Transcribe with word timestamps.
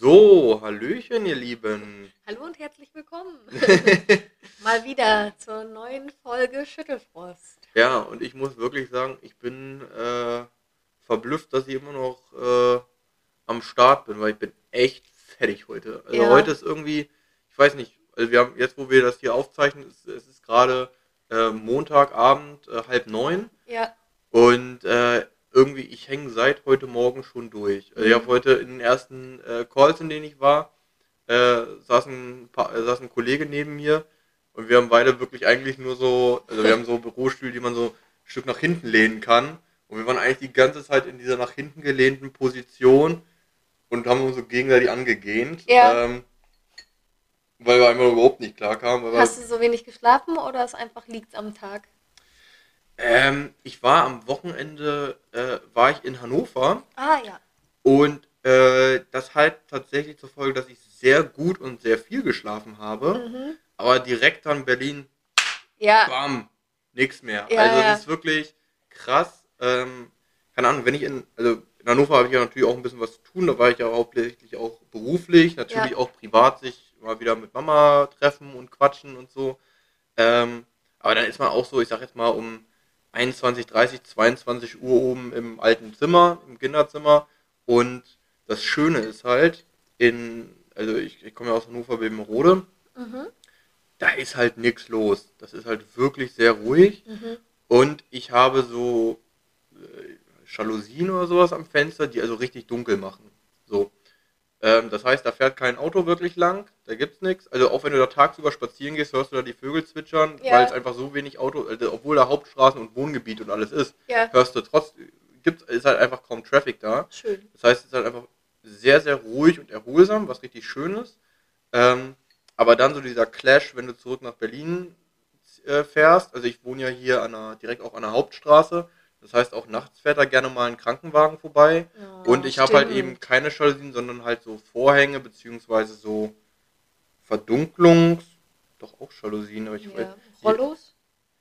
So, 0.00 0.60
Hallöchen, 0.62 1.26
ihr 1.26 1.34
Lieben. 1.34 2.10
Hallo 2.26 2.44
und 2.44 2.58
herzlich 2.58 2.88
willkommen. 2.94 3.38
Mal 4.64 4.84
wieder 4.84 5.32
zur 5.38 5.64
neuen 5.64 6.10
Folge 6.22 6.64
Schüttelfrost. 6.64 7.58
Ja, 7.74 7.98
und 7.98 8.22
ich 8.22 8.32
muss 8.34 8.56
wirklich 8.56 8.88
sagen, 8.88 9.18
ich 9.20 9.36
bin 9.36 9.82
äh, 9.92 10.44
verblüfft, 11.00 11.52
dass 11.52 11.68
ich 11.68 11.74
immer 11.74 11.92
noch 11.92 12.18
äh, 12.32 12.80
am 13.46 13.60
Start 13.60 14.06
bin, 14.06 14.18
weil 14.18 14.30
ich 14.32 14.38
bin 14.38 14.52
echt 14.70 15.06
fertig 15.08 15.68
heute. 15.68 16.02
Also 16.06 16.22
Ja. 16.22 16.30
heute 16.30 16.52
ist 16.52 16.62
irgendwie, 16.62 17.10
ich 17.50 17.58
weiß 17.58 17.74
nicht, 17.74 17.98
also 18.16 18.30
wir 18.30 18.40
haben 18.40 18.54
jetzt, 18.58 18.78
wo 18.78 18.88
wir 18.88 19.02
das 19.02 19.20
hier 19.20 19.34
aufzeichnen, 19.34 19.86
es, 19.88 20.06
es 20.06 20.26
ist 20.26 20.42
gerade 20.42 20.90
äh, 21.30 21.50
Montagabend, 21.50 22.66
äh, 22.68 22.82
halb 22.88 23.06
neun. 23.08 23.50
Ja, 23.66 23.94
Und 24.30 24.84
äh, 24.84 25.26
irgendwie, 25.52 25.82
ich 25.82 26.08
hänge 26.08 26.30
seit 26.30 26.64
heute 26.66 26.86
Morgen 26.86 27.22
schon 27.24 27.50
durch. 27.50 27.92
Ich 27.96 28.08
Mhm. 28.08 28.14
habe 28.14 28.26
heute 28.26 28.52
in 28.54 28.68
den 28.68 28.80
ersten 28.80 29.40
äh, 29.40 29.64
Calls, 29.72 30.00
in 30.00 30.08
denen 30.08 30.24
ich 30.24 30.40
war, 30.40 30.72
äh, 31.26 31.62
saß, 31.86 32.06
ein 32.06 32.48
paar, 32.52 32.74
äh, 32.74 32.82
saß 32.82 33.00
ein 33.00 33.10
Kollege 33.10 33.46
neben 33.46 33.76
mir 33.76 34.04
und 34.52 34.68
wir 34.68 34.76
haben 34.78 34.88
beide 34.88 35.20
wirklich 35.20 35.46
eigentlich 35.46 35.78
nur 35.78 35.96
so, 35.96 36.42
also 36.48 36.64
wir 36.64 36.72
haben 36.72 36.84
so 36.84 36.98
Bürostühle, 37.00 37.52
die 37.52 37.60
man 37.60 37.74
so 37.74 37.86
ein 37.88 37.94
Stück 38.24 38.46
nach 38.46 38.58
hinten 38.58 38.86
lehnen 38.88 39.20
kann. 39.20 39.58
Und 39.88 39.98
wir 39.98 40.06
waren 40.06 40.16
eigentlich 40.18 40.38
die 40.38 40.52
ganze 40.52 40.82
Zeit 40.84 41.06
in 41.06 41.18
dieser 41.18 41.36
nach 41.36 41.52
hinten 41.52 41.82
gelehnten 41.82 42.32
Position 42.32 43.20
und 43.90 44.06
haben 44.06 44.22
uns 44.22 44.36
so 44.36 44.42
gegenseitig 44.44 44.90
angegähnt. 44.90 45.64
Ja. 45.66 46.04
Ähm, 46.04 46.24
weil 47.58 47.78
wir 47.78 47.88
einfach 47.88 48.10
überhaupt 48.10 48.40
nicht 48.40 48.56
klar 48.56 48.76
kamen. 48.76 49.14
Hast 49.14 49.38
du 49.38 49.46
so 49.46 49.60
wenig 49.60 49.84
geschlafen 49.84 50.36
oder 50.36 50.64
es 50.64 50.74
einfach 50.74 51.06
liegt 51.06 51.34
am 51.34 51.54
Tag? 51.54 51.88
Ähm, 52.98 53.54
ich 53.62 53.82
war 53.82 54.04
am 54.04 54.26
Wochenende, 54.28 55.18
äh, 55.32 55.58
war 55.74 55.90
ich 55.90 56.04
in 56.04 56.20
Hannover. 56.20 56.82
Ah 56.96 57.18
ja. 57.24 57.40
Und 57.82 58.28
äh, 58.44 59.00
das 59.10 59.34
halt 59.34 59.56
tatsächlich 59.68 60.18
zur 60.18 60.28
Folge, 60.28 60.54
dass 60.54 60.68
ich 60.68 60.78
sehr 60.78 61.22
gut 61.22 61.60
und 61.60 61.80
sehr 61.80 61.98
viel 61.98 62.22
geschlafen 62.22 62.78
habe. 62.78 63.14
Mhm. 63.28 63.56
Aber 63.76 63.98
direkt 63.98 64.46
dann 64.46 64.64
Berlin, 64.64 65.06
Ja, 65.78 66.06
bam, 66.08 66.48
nichts 66.92 67.22
mehr. 67.22 67.48
Ja, 67.50 67.58
also 67.58 67.80
ja. 67.80 67.92
es 67.92 68.00
ist 68.00 68.06
wirklich 68.06 68.54
krass. 68.90 69.42
Ähm, 69.60 70.10
keine 70.54 70.68
Ahnung, 70.68 70.84
wenn 70.84 70.94
ich 70.94 71.02
in, 71.02 71.26
also 71.36 71.62
in 71.78 71.88
Hannover 71.88 72.16
habe 72.18 72.28
ich 72.28 72.34
ja 72.34 72.40
natürlich 72.40 72.68
auch 72.68 72.76
ein 72.76 72.82
bisschen 72.82 73.00
was 73.00 73.14
zu 73.14 73.22
tun. 73.22 73.46
Da 73.46 73.58
war 73.58 73.70
ich 73.70 73.78
ja 73.78 73.90
hauptsächlich 73.90 74.54
auch 74.56 74.78
beruflich, 74.90 75.56
natürlich 75.56 75.92
Ja. 75.92 75.96
auch 75.96 76.12
privat 76.12 76.60
sich 76.60 76.94
mal 77.00 77.18
wieder 77.18 77.34
mit 77.34 77.52
Mama 77.54 78.06
treffen 78.18 78.54
und 78.54 78.70
quatschen 78.70 79.16
und 79.16 79.30
so. 79.30 79.58
Ähm, 80.16 80.64
aber 81.00 81.16
dann 81.16 81.24
ist 81.26 81.38
man 81.40 81.48
auch 81.48 81.64
so, 81.64 81.80
ich 81.80 81.88
sag 81.88 82.00
jetzt 82.00 82.14
mal 82.14 82.28
um 82.28 82.64
21, 83.12 83.66
30, 83.66 84.02
22 84.02 84.82
Uhr 84.82 85.02
oben 85.02 85.32
im 85.32 85.60
alten 85.60 85.94
Zimmer, 85.94 86.40
im 86.48 86.58
Kinderzimmer. 86.58 87.28
Und 87.66 88.02
das 88.46 88.62
Schöne 88.62 88.98
ist 89.00 89.24
halt, 89.24 89.64
in, 89.98 90.50
also 90.74 90.96
ich, 90.96 91.22
ich 91.24 91.34
komme 91.34 91.50
ja 91.50 91.56
aus 91.56 91.66
Hannover 91.66 91.98
Bebenrode, 91.98 92.66
mhm. 92.96 93.26
da 93.98 94.10
ist 94.10 94.36
halt 94.36 94.56
nichts 94.56 94.88
los. 94.88 95.32
Das 95.38 95.52
ist 95.52 95.66
halt 95.66 95.96
wirklich 95.96 96.32
sehr 96.32 96.52
ruhig. 96.52 97.04
Mhm. 97.06 97.36
Und 97.68 98.04
ich 98.10 98.32
habe 98.32 98.62
so 98.62 99.20
äh, 99.74 100.16
Jalousien 100.46 101.10
oder 101.10 101.26
sowas 101.26 101.52
am 101.52 101.64
Fenster, 101.64 102.06
die 102.06 102.20
also 102.20 102.34
richtig 102.34 102.66
dunkel 102.66 102.96
machen. 102.96 103.30
So. 103.66 103.90
Ähm, 104.64 104.90
das 104.90 105.04
heißt, 105.04 105.26
da 105.26 105.32
fährt 105.32 105.56
kein 105.56 105.76
Auto 105.76 106.06
wirklich 106.06 106.36
lang, 106.36 106.66
da 106.86 106.94
gibt's 106.94 107.20
nichts. 107.20 107.48
Also 107.48 107.70
auch 107.70 107.82
wenn 107.82 107.92
du 107.92 107.98
da 107.98 108.06
tagsüber 108.06 108.52
spazieren 108.52 108.94
gehst, 108.94 109.12
hörst 109.12 109.32
du 109.32 109.36
da 109.36 109.42
die 109.42 109.52
Vögel 109.52 109.84
zwitschern, 109.84 110.40
Ja. 110.42 110.52
weil 110.52 110.64
es 110.64 110.72
einfach 110.72 110.94
so 110.94 111.14
wenig 111.14 111.38
Auto, 111.38 111.66
also 111.68 111.92
obwohl 111.92 112.14
da 112.16 112.28
Hauptstraßen 112.28 112.80
und 112.80 112.94
Wohngebiet 112.94 113.40
und 113.40 113.50
alles 113.50 113.72
ist, 113.72 113.94
ja, 114.08 114.30
hörst 114.32 114.54
du 114.54 114.60
trotz, 114.60 114.94
gibt's, 115.42 115.64
ist 115.64 115.84
halt 115.84 115.98
einfach 115.98 116.22
kaum 116.22 116.44
Traffic 116.44 116.78
da. 116.80 117.06
schön. 117.10 117.48
Das 117.54 117.64
heißt, 117.64 117.80
es 117.80 117.86
ist 117.86 117.92
halt 117.92 118.06
einfach 118.06 118.22
sehr, 118.62 119.00
sehr 119.00 119.16
ruhig 119.16 119.58
und 119.58 119.70
erholsam, 119.72 120.28
was 120.28 120.42
richtig 120.44 120.64
schön 120.64 120.94
ist. 120.96 121.18
Ähm, 121.72 122.14
aber 122.56 122.76
dann 122.76 122.94
so 122.94 123.00
dieser 123.00 123.26
Clash, 123.26 123.74
wenn 123.74 123.88
du 123.88 123.96
zurück 123.96 124.22
nach 124.22 124.34
Berlin 124.34 124.94
äh, 125.64 125.82
fährst. 125.84 126.34
Also 126.34 126.46
ich 126.46 126.64
wohne 126.64 126.82
ja 126.82 126.88
hier 126.88 127.22
an 127.22 127.32
der, 127.32 127.56
direkt 127.56 127.82
auch 127.82 127.94
an 127.94 128.02
der 128.02 128.12
Hauptstraße. 128.12 128.88
Das 129.22 129.32
heiß 129.32 129.52
auch 129.52 129.66
nachts 129.68 130.00
fährt 130.00 130.18
da 130.18 130.24
gerne 130.26 130.48
mal 130.50 130.68
ein 130.68 130.76
Krankenwagen 130.76 131.38
vorbei. 131.38 131.86
Oh, 132.26 132.32
und 132.32 132.44
ich 132.44 132.58
habe 132.58 132.74
halt 132.74 132.90
eben 132.90 133.20
keine 133.20 133.48
Jalousien, 133.50 133.92
sondern 133.92 134.24
halt 134.24 134.42
so 134.42 134.60
Vorhänge, 134.72 135.20
beziehungsweise 135.20 135.94
so 135.94 136.34
Verdunklungs... 137.22 138.24
Doch 138.78 139.00
auch 139.00 139.10
Jalousien, 139.22 139.68
aber 139.68 139.76
ich 139.76 139.88
weiß... 139.88 140.06
ja. 140.08 140.16
Rollos? 140.42 140.96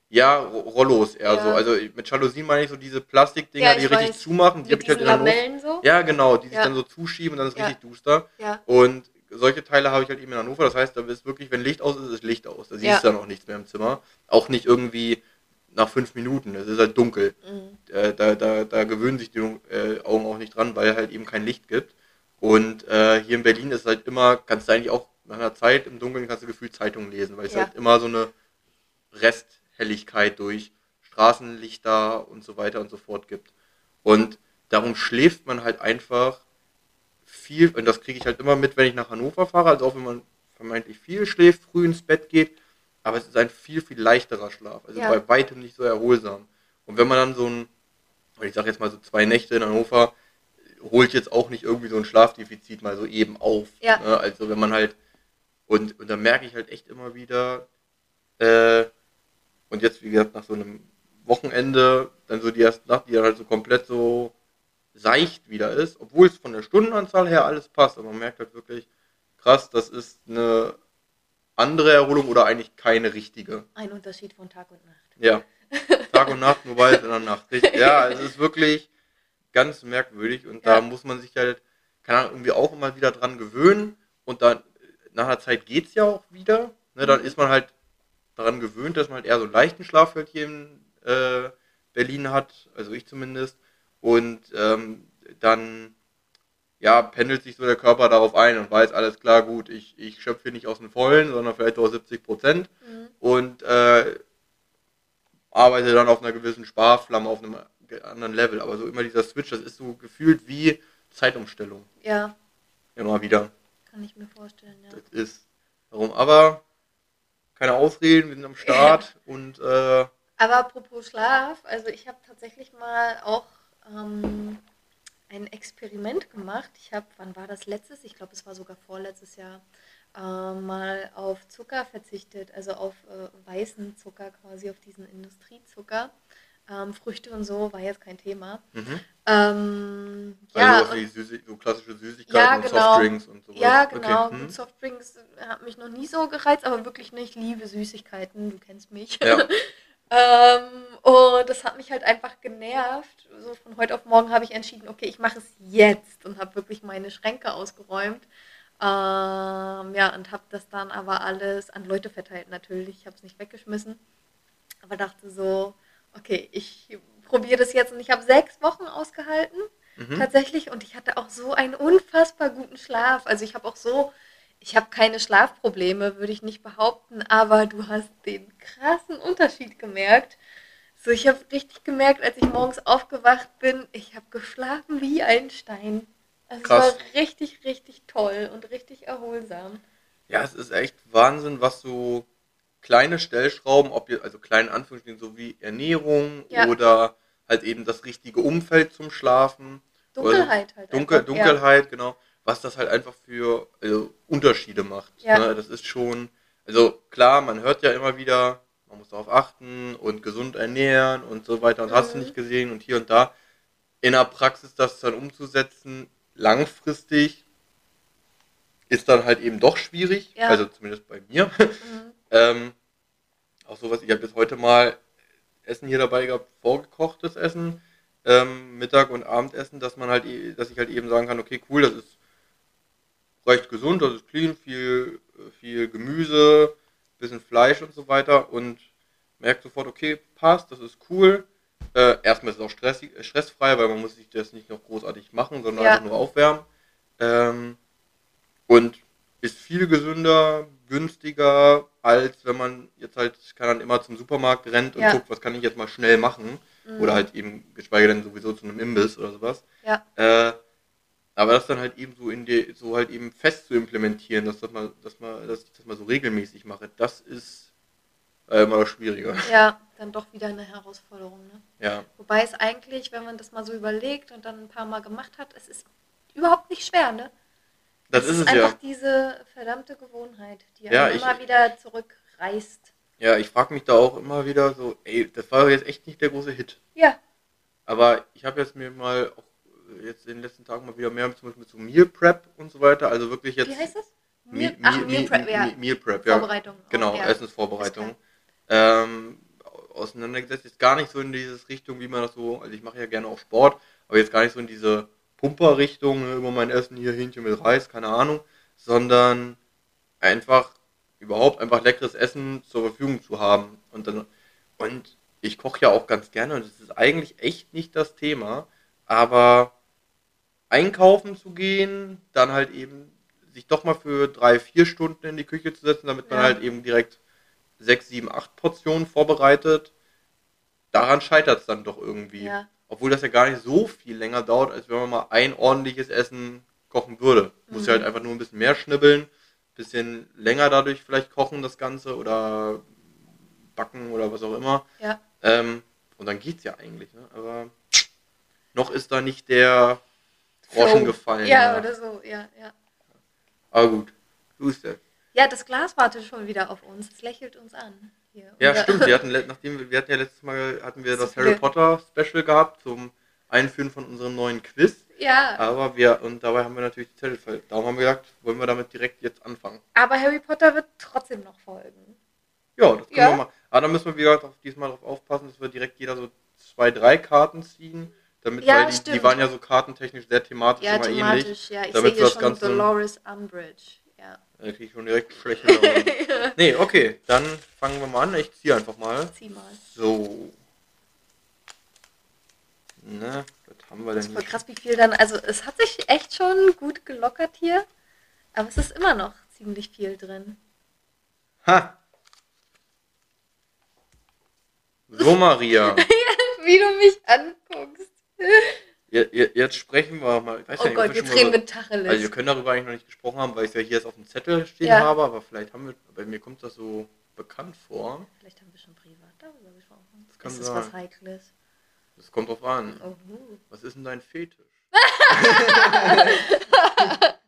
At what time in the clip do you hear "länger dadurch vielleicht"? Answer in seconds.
340.36-341.32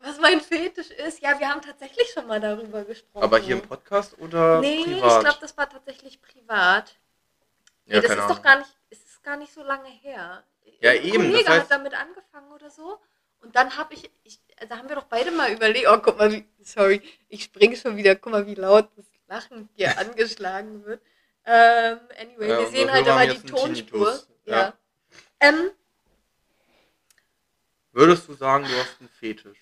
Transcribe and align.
Was 0.00 0.18
mein 0.20 0.40
Fetisch 0.40 0.90
ist? 0.90 1.20
Ja, 1.20 1.38
wir 1.38 1.48
haben 1.48 1.62
tatsächlich 1.62 2.08
schon 2.12 2.26
mal 2.26 2.40
darüber 2.40 2.84
gesprochen. 2.84 3.24
Aber 3.24 3.38
hier 3.38 3.56
im 3.56 3.62
Podcast 3.62 4.16
oder 4.18 4.60
Nee, 4.60 4.84
privat? 4.84 5.12
ich 5.14 5.20
glaube, 5.24 5.38
das 5.40 5.56
war 5.56 5.68
tatsächlich 5.68 6.20
privat. 6.22 6.96
ja, 7.86 7.96
nee, 7.96 8.00
das 8.02 8.10
ist 8.12 8.18
Ahnung. 8.18 8.36
doch 8.36 8.42
gar 8.42 8.58
nicht, 8.58 8.70
ist 8.90 9.05
gar 9.26 9.36
nicht 9.36 9.52
so 9.52 9.62
lange 9.62 9.88
her. 9.88 10.44
Ja, 10.80 10.92
Ein 10.92 11.02
eben, 11.02 11.16
Kollege 11.30 11.44
das 11.44 11.52
heißt- 11.54 11.60
hat 11.62 11.70
damit 11.72 11.94
angefangen 11.94 12.52
oder 12.52 12.70
so. 12.70 12.98
Und 13.40 13.54
dann 13.54 13.76
habe 13.76 13.92
ich, 13.94 14.10
ich, 14.24 14.40
da 14.68 14.78
haben 14.78 14.88
wir 14.88 14.96
doch 14.96 15.04
beide 15.04 15.30
mal 15.30 15.52
überlegt, 15.52 15.86
oh, 15.90 15.98
guck 15.98 16.16
mal, 16.16 16.32
wie, 16.32 16.46
sorry, 16.62 17.02
ich 17.28 17.42
springe 17.44 17.76
schon 17.76 17.96
wieder, 17.96 18.14
guck 18.16 18.32
mal, 18.32 18.46
wie 18.46 18.54
laut 18.54 18.88
das 18.96 19.04
lachend 19.26 19.68
hier 19.74 19.98
angeschlagen 19.98 20.84
wird. 20.84 21.02
Ähm, 21.44 21.98
anyway, 22.18 22.48
Ja, 22.48 22.58
wir 22.60 22.66
sehen 22.68 22.90
halt 22.90 23.06
haben 23.06 23.30
die 23.30 23.42
Tonspur. 23.50 24.20
Ja. 24.46 24.56
Ja. 24.56 24.72
Ähm, 25.40 25.70
Würdest 27.92 28.28
du 28.28 28.34
sagen, 28.34 28.64
du 28.64 28.76
hast 28.78 29.00
einen 29.00 29.08
Fetisch? 29.08 29.58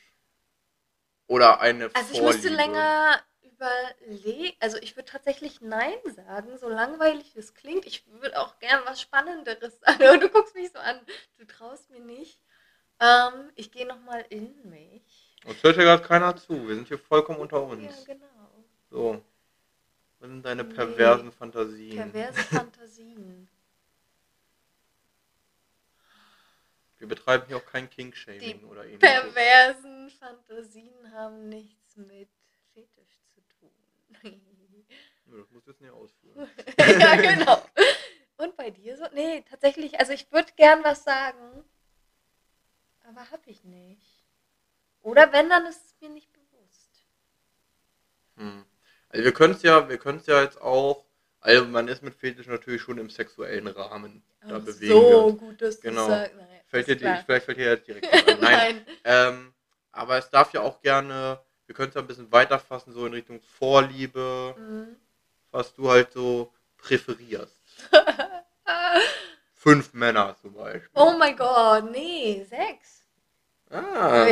Oder 1.27 1.61
eine 1.61 1.91
also 1.95 2.13
ich 2.13 2.19
Vorliebe? 2.19 2.33
müsste 2.33 2.49
länger 2.51 3.21
überlegen. 3.65 4.57
Also 4.61 4.79
ich 4.79 4.97
würde 4.97 5.11
tatsächlich 5.11 5.61
Nein 5.61 5.97
sagen, 6.15 6.57
so 6.59 6.69
langweilig 6.69 7.33
das 7.35 7.55
klingt. 7.55 7.87
Ich 7.87 8.05
würde 8.21 8.39
auch 8.41 8.59
gern 8.59 8.81
was 8.85 9.01
Spannenderes 9.01 9.79
sagen. 9.81 10.21
Du 10.21 10.29
guckst 10.29 10.55
mich 10.55 10.71
so 10.73 10.79
an. 10.79 11.01
Du 11.39 11.47
traust 11.47 11.91
mir 11.91 12.01
nicht. 12.01 12.41
Ähm, 13.01 13.51
ich 13.57 13.73
gehe 13.73 13.87
nochmal 13.87 14.25
in 14.31 14.55
mich. 14.71 15.35
Uns 15.45 15.63
hört 15.63 15.77
ja 15.77 15.83
gerade 15.83 16.03
keiner 16.03 16.37
zu. 16.37 16.67
Wir 16.69 16.75
sind 16.75 16.89
hier 16.89 16.99
vollkommen 16.99 17.39
unter 17.41 17.63
uns. 17.63 17.83
Ja, 18.07 18.15
genau. 18.15 18.65
So. 18.91 19.23
Was 20.21 20.31
sind 20.31 20.43
deine 20.45 20.65
Nee. 20.65 20.73
perversen 20.75 21.33
Fantasien? 21.33 21.97
Perverse 21.97 22.41
Fantasien. 22.57 23.49
Wir 26.99 27.09
betreiben 27.09 27.45
hier 27.49 27.59
auch 27.59 27.67
kein 27.67 27.91
King-Shaming 27.91 28.65
oder 28.65 28.85
ähnliches. 28.85 29.01
Perversen 29.01 30.09
Fantasien 30.11 31.13
haben 31.13 31.49
nichts 31.51 31.97
mit 31.97 32.31
Fetisch 32.73 33.24
Das 35.27 35.51
musst 35.51 35.67
du 35.67 35.71
jetzt 35.73 35.81
nicht 35.81 35.91
ausführen. 35.91 36.49
ja, 36.79 37.17
genau. 37.17 37.63
Und 38.37 38.57
bei 38.57 38.71
dir 38.71 38.97
so? 38.97 39.05
Nee, 39.15 39.45
tatsächlich, 39.49 39.99
also 40.01 40.13
ich 40.13 40.31
würde 40.33 40.53
gern 40.57 40.83
was 40.85 41.05
sagen, 41.05 41.65
aber 43.09 43.31
hab 43.31 43.47
ich 43.47 43.65
nicht. 43.65 44.23
Oder 45.03 45.33
wenn, 45.33 45.49
dann 45.49 45.67
ist 45.67 45.85
es 45.85 45.95
mir 46.01 46.09
nicht 46.11 46.33
bewusst. 46.33 47.05
Hm. 48.37 48.65
Also 49.11 49.25
wir 49.25 49.33
können 49.33 49.55
es 49.55 49.63
ja, 49.63 49.89
wir 49.89 49.99
können 49.99 50.19
es 50.19 50.27
ja 50.27 50.43
jetzt 50.43 50.61
auch, 50.61 51.05
also 51.41 51.65
man 51.67 51.89
ist 51.89 52.03
mit 52.03 52.15
Fetisch 52.15 52.47
natürlich 52.47 52.83
schon 52.83 52.99
im 52.99 53.11
sexuellen 53.11 53.69
Rahmen. 53.69 54.23
Da 54.41 54.57
Ach, 54.57 54.65
bewegen 54.65 54.95
wir 54.95 55.11
so 55.11 55.27
uns. 55.27 55.39
gut, 55.39 55.63
dass 55.63 55.81
Genau. 55.81 56.07
du 56.07 56.13
sagst. 56.13 56.35
Nein, 56.37 56.49
Fällt 56.67 56.89
dir 56.89 56.97
die, 56.97 57.03
vielleicht 57.25 57.45
fällt 57.47 57.59
dir 57.59 57.65
jetzt 57.71 57.87
direkt 57.87 58.07
ein. 58.29 58.41
Nein. 58.41 58.41
Nein. 58.41 58.87
Ähm, 59.05 59.55
aber 59.93 60.19
es 60.19 60.29
darf 60.31 60.53
ja 60.53 60.61
auch 60.63 60.81
gerne, 60.81 61.41
wir 61.67 61.75
können 61.75 61.91
es 61.91 61.95
ja 61.95 62.01
ein 62.01 62.07
bisschen 62.07 62.33
weiterfassen, 62.33 62.93
so 62.93 63.07
in 63.07 63.13
Richtung 63.13 63.41
Vorliebe, 63.41 64.55
Mhm. 64.59 64.97
Was 65.55 65.73
du 65.75 65.89
halt 65.89 66.13
so 66.13 66.53
präferierst. 66.77 67.57
Fünf 69.55 69.95
Männer 69.95 70.37
zum 70.43 70.53
Beispiel. 70.55 70.91
Oh 70.95 71.15
mein 71.19 71.37
Gott, 71.37 71.91
nee, 71.91 72.45
sechs. 72.49 73.03
Ah. 73.71 74.27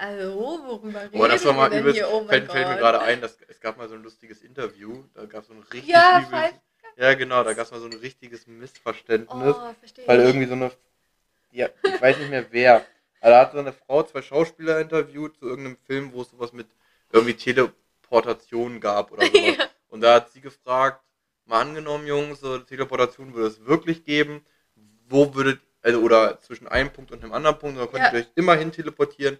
Also, 0.00 0.34
worüber 0.36 1.02
reden 1.02 1.12
Boah, 1.12 1.28
das 1.28 1.44
war 1.44 1.52
mal 1.52 1.72
übelst, 1.72 1.96
hier? 1.98 2.08
Oh 2.10 2.26
fällt, 2.26 2.50
fällt 2.50 2.68
mir 2.68 2.76
gerade 2.76 3.00
ein, 3.00 3.20
dass, 3.20 3.38
es 3.48 3.60
gab 3.60 3.76
mal 3.78 3.88
so 3.88 3.94
ein 3.94 4.02
lustiges 4.02 4.42
Interview, 4.42 5.04
da 5.14 5.24
gab 5.26 5.42
es 5.42 5.48
so 5.48 5.54
ein 5.54 5.60
richtig 5.72 5.88
Ja, 5.90 6.18
übles, 6.18 6.28
Five- 6.30 6.60
ja 6.96 7.14
genau, 7.14 7.44
da 7.44 7.52
gab 7.54 7.66
es 7.66 7.70
mal 7.70 7.80
so 7.80 7.86
ein 7.86 7.92
richtiges 7.94 8.46
Missverständnis, 8.46 9.54
Oh, 9.56 9.74
weil 10.06 10.18
ich. 10.20 10.24
irgendwie 10.26 10.46
so 10.46 10.54
eine, 10.54 10.72
ja, 11.52 11.68
ich 11.82 12.00
weiß 12.00 12.18
nicht 12.18 12.30
mehr 12.30 12.46
wer, 12.50 12.86
aber 13.20 13.30
da 13.30 13.40
hat 13.40 13.52
so 13.52 13.58
eine 13.58 13.72
Frau 13.72 14.02
zwei 14.02 14.22
Schauspieler 14.22 14.80
interviewt 14.80 15.36
zu 15.38 15.46
irgendeinem 15.46 15.78
Film, 15.86 16.12
wo 16.12 16.22
es 16.22 16.30
sowas 16.30 16.52
mit 16.52 16.66
irgendwie 17.12 17.34
Teleportation 17.34 18.80
gab 18.80 19.12
oder 19.12 19.22
sowas. 19.32 19.56
Ja. 19.58 19.68
Und 19.94 20.00
da 20.00 20.14
hat 20.14 20.32
sie 20.32 20.40
gefragt, 20.40 21.00
mal 21.46 21.60
angenommen, 21.60 22.04
Jungs, 22.08 22.40
so 22.40 22.58
Teleportation 22.58 23.32
würde 23.32 23.46
es 23.46 23.64
wirklich 23.64 24.02
geben, 24.04 24.44
wo 25.08 25.32
würdet, 25.36 25.60
also 25.82 26.00
oder 26.00 26.40
zwischen 26.40 26.66
einem 26.66 26.90
Punkt 26.92 27.12
und 27.12 27.22
einem 27.22 27.32
anderen 27.32 27.56
Punkt, 27.60 27.78
da 27.78 27.86
könnt 27.86 28.02
Ja. 28.06 28.12
ihr 28.12 28.18
euch 28.22 28.26
immer 28.34 28.56
hin 28.56 28.72
teleportieren, 28.72 29.38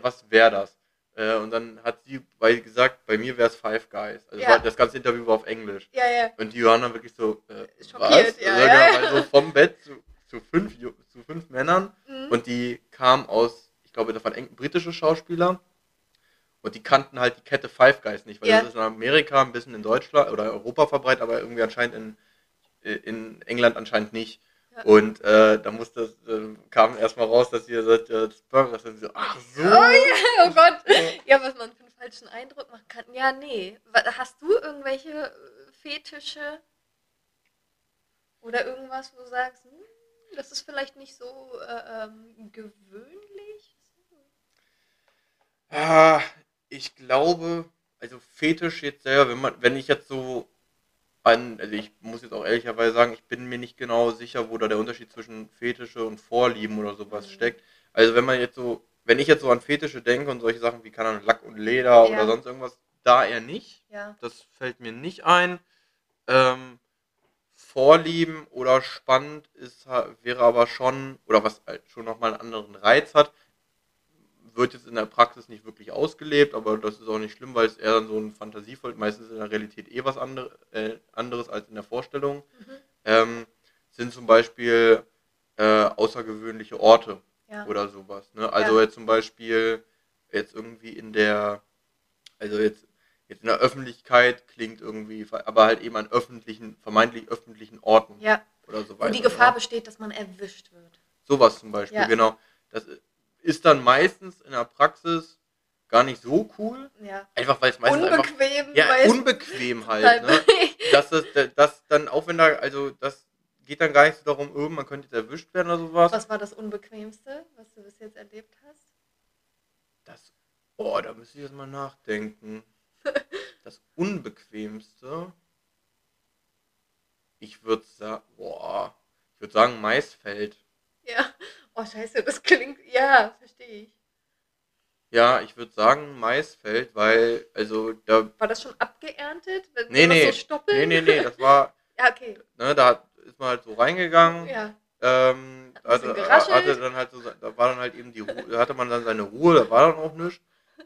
was 0.00 0.24
wäre 0.30 0.50
das? 0.50 0.78
Äh, 1.14 1.34
und 1.36 1.50
dann 1.50 1.78
hat 1.84 2.02
sie 2.04 2.20
bei, 2.38 2.54
gesagt, 2.54 3.04
bei 3.04 3.18
mir 3.18 3.36
wäre 3.36 3.48
es 3.50 3.54
Five 3.56 3.90
Guys. 3.90 4.26
Also 4.30 4.42
Ja. 4.42 4.48
war, 4.48 4.58
das 4.60 4.76
ganze 4.76 4.96
Interview 4.96 5.26
war 5.26 5.34
auf 5.34 5.44
Englisch. 5.44 5.90
Ja, 5.92 6.08
ja. 6.08 6.30
Und 6.38 6.54
die 6.54 6.64
waren 6.64 6.80
dann 6.80 6.94
wirklich 6.94 7.12
so, 7.12 7.42
äh, 7.48 7.66
Schockiert, 7.84 8.28
was? 8.38 8.40
ja, 8.40 8.50
Also, 8.54 8.66
ja, 8.66 8.86
genau, 8.86 8.98
weil 9.12 9.22
so 9.22 9.28
vom 9.28 9.52
Bett 9.52 9.76
zu, 9.84 10.02
zu, 10.26 10.40
fünf, 10.40 10.74
zu 11.08 11.22
fünf 11.26 11.50
Männern 11.50 11.94
Mhm. 12.08 12.28
und 12.30 12.46
die 12.46 12.80
kamen 12.92 13.26
aus, 13.26 13.70
ich 13.84 13.92
glaube, 13.92 14.14
das 14.14 14.24
waren 14.24 14.48
britische 14.56 14.90
Schauspieler. 14.94 15.60
Und 16.62 16.74
die 16.76 16.82
kannten 16.82 17.18
halt 17.18 17.36
die 17.38 17.42
Kette 17.42 17.68
Five 17.68 18.02
Guys 18.02 18.24
nicht, 18.24 18.40
weil 18.40 18.48
Ja. 18.48 18.60
das 18.60 18.70
ist 18.70 18.74
in 18.76 18.80
Amerika, 18.80 19.42
ein 19.42 19.52
bisschen 19.52 19.74
in 19.74 19.82
Deutschland 19.82 20.30
oder 20.30 20.44
Europa 20.52 20.86
verbreitet, 20.86 21.22
aber 21.22 21.40
irgendwie 21.40 21.62
anscheinend 21.62 22.16
in, 22.82 22.96
in 23.02 23.42
England 23.42 23.76
anscheinend 23.76 24.12
nicht. 24.12 24.40
Ja. 24.76 24.82
Und 24.84 25.20
äh, 25.22 25.60
da 25.60 25.70
musste, 25.70 26.14
äh, 26.26 26.56
kam 26.70 26.96
erstmal 26.96 27.26
raus, 27.26 27.50
dass 27.50 27.68
ihr 27.68 27.82
sagt, 27.82 28.08
äh, 28.10 28.28
das 28.28 28.40
Burger 28.42 28.78
so, 28.78 29.10
ach 29.12 29.38
so. 29.54 29.62
Oh 29.62 29.66
ja, 29.66 30.46
oh 30.46 30.50
Gott. 30.50 30.78
Ja, 31.26 31.42
was 31.42 31.56
man 31.56 31.72
für 31.72 31.82
einen 31.82 31.92
falschen 31.92 32.28
Eindruck 32.28 32.70
machen 32.70 32.86
kann. 32.88 33.04
Ja, 33.12 33.32
nee. 33.32 33.78
Hast 34.16 34.40
du 34.40 34.50
irgendwelche 34.50 35.10
äh, 35.10 35.72
Fetische? 35.82 36.60
Oder 38.40 38.64
irgendwas, 38.66 39.12
wo 39.14 39.22
du 39.22 39.28
sagst, 39.28 39.64
hm, 39.64 39.70
das 40.36 40.52
ist 40.52 40.62
vielleicht 40.62 40.96
nicht 40.96 41.16
so 41.16 41.52
äh, 41.60 42.04
ähm, 42.04 42.50
gewöhnlich? 42.52 43.76
Ah, 45.70 46.20
ich 46.72 46.94
glaube, 46.96 47.64
also 48.00 48.18
Fetisch 48.18 48.82
jetzt 48.82 49.02
selber, 49.04 49.30
wenn 49.30 49.40
man, 49.40 49.54
wenn 49.60 49.76
ich 49.76 49.88
jetzt 49.88 50.08
so 50.08 50.48
an, 51.24 51.60
also 51.60 51.72
ich 51.74 51.92
muss 52.00 52.22
jetzt 52.22 52.32
auch 52.32 52.44
ehrlicherweise 52.44 52.94
sagen, 52.94 53.12
ich 53.12 53.24
bin 53.24 53.46
mir 53.48 53.58
nicht 53.58 53.76
genau 53.76 54.10
sicher, 54.12 54.50
wo 54.50 54.58
da 54.58 54.68
der 54.68 54.78
Unterschied 54.78 55.12
zwischen 55.12 55.48
Fetische 55.50 56.04
und 56.04 56.20
Vorlieben 56.20 56.78
oder 56.78 56.94
sowas 56.94 57.26
Mhm. 57.28 57.32
steckt. 57.32 57.62
Also 57.92 58.14
wenn 58.14 58.24
man 58.24 58.40
jetzt 58.40 58.56
so, 58.56 58.84
wenn 59.04 59.18
ich 59.18 59.28
jetzt 59.28 59.42
so 59.42 59.50
an 59.50 59.60
Fetische 59.60 60.02
denke 60.02 60.30
und 60.30 60.40
solche 60.40 60.60
Sachen 60.60 60.84
wie, 60.84 60.90
keine 60.90 61.10
Ahnung, 61.10 61.24
Lack 61.24 61.42
und 61.44 61.58
Leder 61.58 61.90
Ja. 62.08 62.12
oder 62.12 62.26
sonst 62.26 62.46
irgendwas, 62.46 62.78
da 63.04 63.24
eher 63.24 63.40
nicht. 63.40 63.84
Ja. 63.90 64.16
Das 64.20 64.42
fällt 64.58 64.80
mir 64.80 64.92
nicht 64.92 65.24
ein. 65.24 65.60
Ähm, 66.28 66.78
Vorlieben 67.54 68.46
oder 68.50 68.82
spannend 68.82 69.48
ist, 69.54 69.86
wäre 70.22 70.40
aber 70.42 70.66
schon, 70.66 71.18
oder 71.26 71.44
was 71.44 71.62
halt 71.66 71.88
schon 71.88 72.04
nochmal 72.04 72.32
einen 72.32 72.40
anderen 72.40 72.74
Reiz 72.76 73.14
hat, 73.14 73.32
wird 74.54 74.74
jetzt 74.74 74.86
in 74.86 74.94
der 74.94 75.06
Praxis 75.06 75.48
nicht 75.48 75.64
wirklich 75.64 75.90
ausgelebt, 75.92 76.54
aber 76.54 76.76
das 76.78 77.00
ist 77.00 77.08
auch 77.08 77.18
nicht 77.18 77.36
schlimm, 77.36 77.54
weil 77.54 77.66
es 77.66 77.76
eher 77.78 77.94
dann 77.94 78.08
so 78.08 78.18
ein 78.18 78.34
Fantasievoll, 78.34 78.94
meistens 78.94 79.30
in 79.30 79.36
der 79.36 79.50
Realität 79.50 79.88
eh 79.90 80.04
was 80.04 80.18
andere, 80.18 80.58
äh, 80.72 80.98
anderes 81.12 81.48
als 81.48 81.68
in 81.68 81.74
der 81.74 81.84
Vorstellung, 81.84 82.42
Mhm. 82.58 82.72
ähm, 83.04 83.46
sind 83.90 84.12
zum 84.12 84.26
Beispiel 84.26 85.02
äh, 85.56 85.84
außergewöhnliche 85.84 86.80
Orte 86.80 87.20
Ja. 87.48 87.66
oder 87.66 87.88
sowas. 87.88 88.32
Ne? 88.34 88.50
Also 88.52 88.76
Ja. 88.76 88.84
jetzt 88.84 88.94
zum 88.94 89.04
Beispiel 89.06 89.84
jetzt 90.32 90.54
irgendwie 90.54 90.90
in 90.90 91.12
der, 91.12 91.62
also 92.38 92.58
jetzt, 92.58 92.86
jetzt 93.28 93.42
in 93.42 93.48
der 93.48 93.58
Öffentlichkeit 93.58 94.48
klingt 94.48 94.80
irgendwie, 94.80 95.26
aber 95.30 95.64
halt 95.66 95.82
eben 95.82 95.96
an 95.96 96.10
öffentlichen, 96.10 96.76
vermeintlich 96.82 97.28
öffentlichen 97.28 97.80
Orten 97.80 98.18
ja. 98.20 98.42
oder 98.66 98.82
so 98.82 98.94
Wo 98.96 99.00
weiter. 99.00 99.10
die 99.12 99.20
Gefahr 99.20 99.48
ne? 99.50 99.54
besteht, 99.56 99.86
dass 99.86 99.98
man 99.98 100.10
erwischt 100.10 100.72
wird. 100.72 101.00
Sowas 101.24 101.58
zum 101.58 101.70
Beispiel, 101.70 102.06
genau. 102.06 102.38
Das 102.70 102.86
ist 103.42 103.64
dann 103.64 103.82
meistens 103.82 104.40
in 104.40 104.52
der 104.52 104.64
Praxis 104.64 105.38
gar 105.88 106.02
nicht 106.02 106.22
so 106.22 106.50
cool. 106.58 106.90
Ja. 107.02 107.28
Einfach 107.34 107.60
weil 107.60 107.70
es 107.70 107.78
meistens 107.78 108.04
einfach. 108.04 108.30
Unbequem. 108.30 108.74
Ja, 108.74 108.88
weil 108.88 109.06
es 109.06 109.12
unbequem 109.12 109.86
halt, 109.86 110.22
ne? 110.22 110.40
Dass 110.90 111.10
das, 111.10 111.24
das 111.54 111.82
dann, 111.88 112.08
auch 112.08 112.26
wenn 112.26 112.38
da, 112.38 112.46
also 112.46 112.90
das 112.90 113.26
geht 113.66 113.80
dann 113.80 113.92
gar 113.92 114.06
nicht 114.06 114.18
so 114.18 114.24
darum, 114.24 114.50
oh, 114.54 114.68
man 114.68 114.86
könnte 114.86 115.06
jetzt 115.06 115.14
erwischt 115.14 115.52
werden 115.54 115.68
oder 115.68 115.78
sowas. 115.78 116.12
Was 116.12 116.28
war 116.28 116.38
das 116.38 116.52
Unbequemste, 116.52 117.44
was 117.56 117.72
du 117.74 117.82
bis 117.82 117.98
jetzt 117.98 118.16
erlebt 118.16 118.56
hast? 118.66 118.94
Das, 120.04 120.32
oh, 120.76 121.00
da 121.00 121.12
müsste 121.14 121.38
ich 121.38 121.44
jetzt 121.44 121.54
mal 121.54 121.66
nachdenken. 121.66 122.62
Das 123.64 123.80
Unbequemste. 123.94 125.32
Ich 127.38 127.62
würde 127.62 127.84
sagen, 127.84 128.24
boah, 128.36 128.92
ich 129.34 129.40
würde 129.40 129.52
sagen 129.52 129.80
Maisfeld. 129.80 130.56
Ja. 131.04 131.32
Oh, 131.74 131.84
scheiße, 131.84 132.22
das 132.22 132.42
klingt. 132.42 132.78
Ja, 132.92 133.34
verstehe 133.38 133.82
ich. 133.84 133.94
Ja, 135.10 135.40
ich 135.42 135.56
würde 135.56 135.72
sagen 135.72 136.18
Maisfeld, 136.18 136.94
weil, 136.94 137.46
also 137.54 137.92
da, 137.92 138.30
War 138.38 138.48
das 138.48 138.62
schon 138.62 138.74
abgeerntet? 138.78 139.68
Wenn 139.74 139.88
Nee, 139.88 140.06
nee. 140.06 140.26
So 140.26 140.32
stoppeln? 140.32 140.88
nee, 140.88 141.00
nee, 141.00 141.00
nee, 141.02 141.22
das 141.22 141.38
war, 141.38 141.74
Ja, 141.98 142.10
okay. 142.10 142.38
ne, 142.56 142.74
da 142.74 143.02
ist 143.26 143.38
man 143.38 143.50
halt 143.50 143.64
so 143.64 143.74
reingegangen. 143.74 144.48
Ja. 144.48 144.74
Ähm, 145.02 145.74
hatte, 145.84 146.14
hatte 146.28 146.76
dann 146.76 146.94
halt 146.94 147.10
so, 147.10 147.20
da 147.20 147.56
war 147.56 147.68
dann 147.70 147.78
halt 147.78 147.94
eben 147.94 148.12
die 148.12 148.20
Ruhe, 148.20 148.44
da 148.48 148.58
hatte 148.58 148.72
man 148.72 148.88
dann 148.88 149.04
seine 149.04 149.22
Ruhe, 149.22 149.54
da 149.54 149.68
war 149.68 149.88
dann 149.92 150.00
auch 150.00 150.14
nichts. 150.14 150.40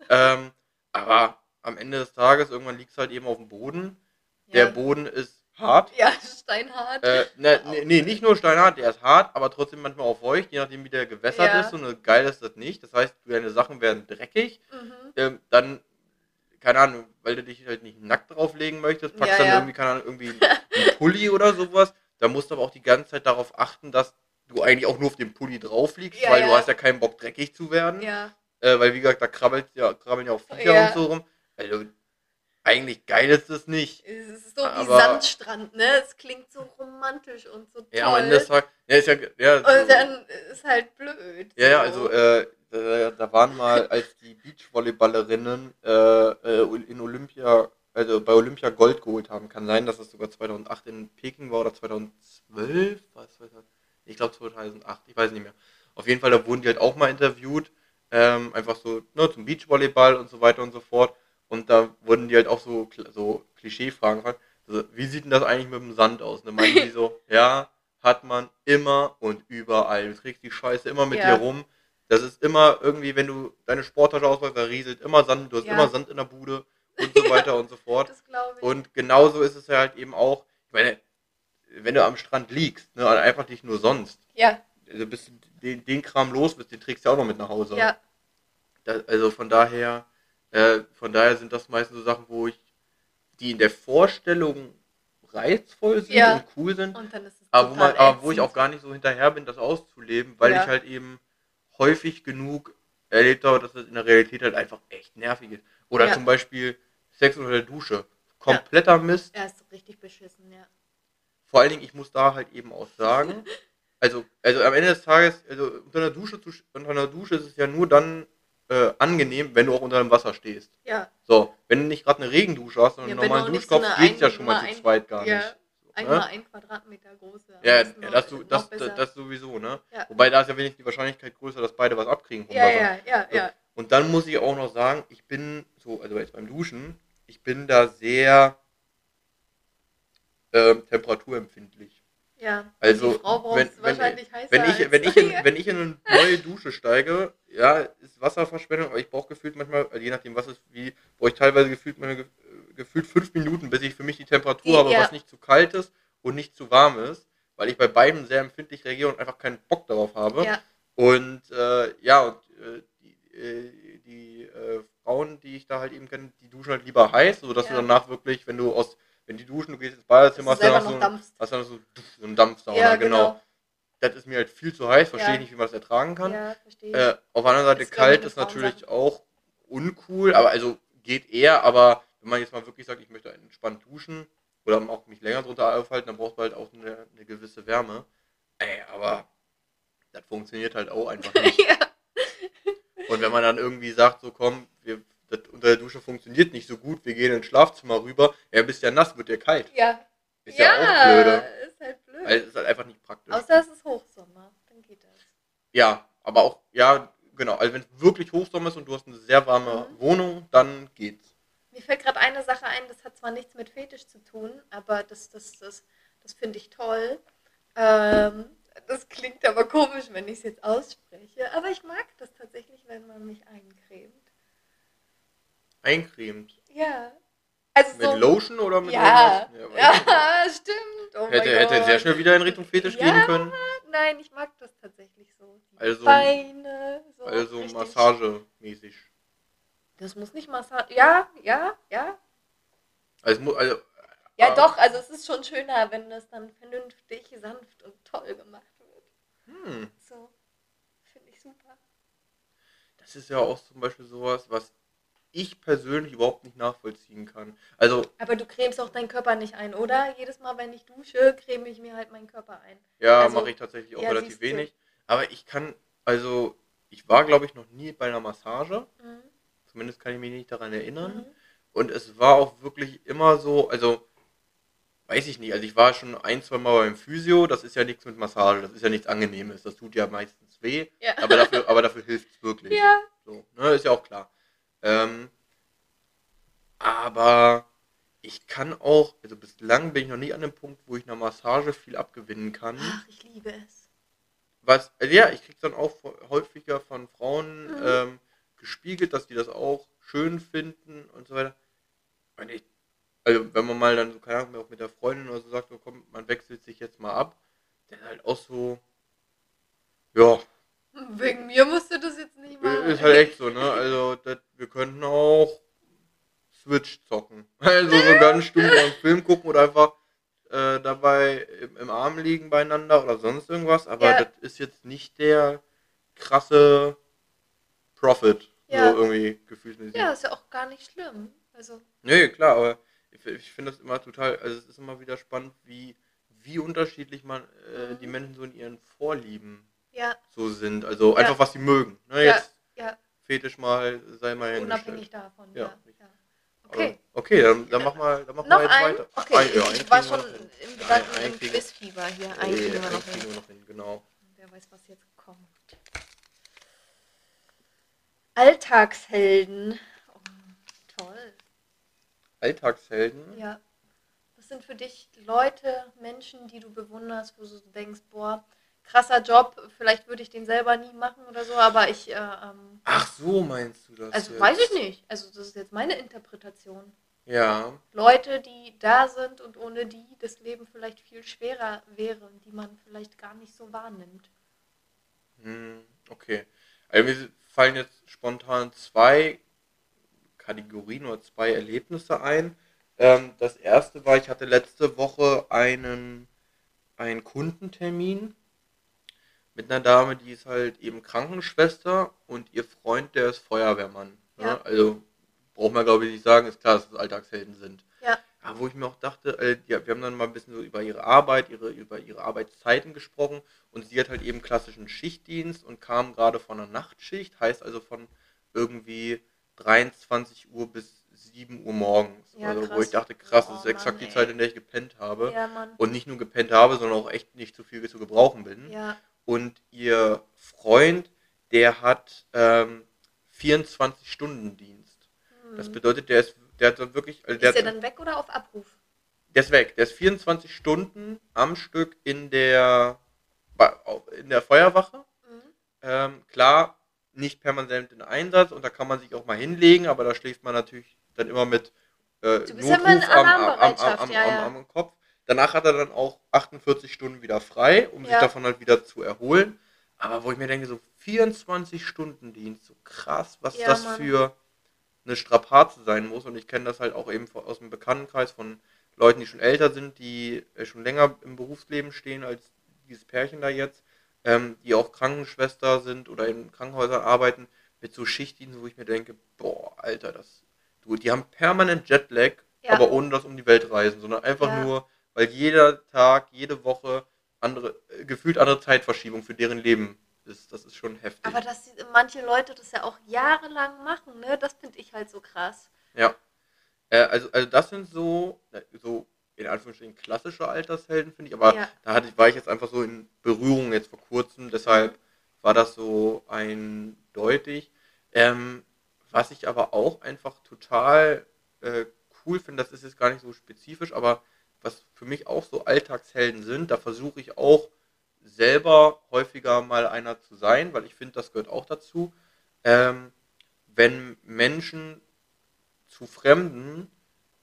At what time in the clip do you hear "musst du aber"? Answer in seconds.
22.28-22.64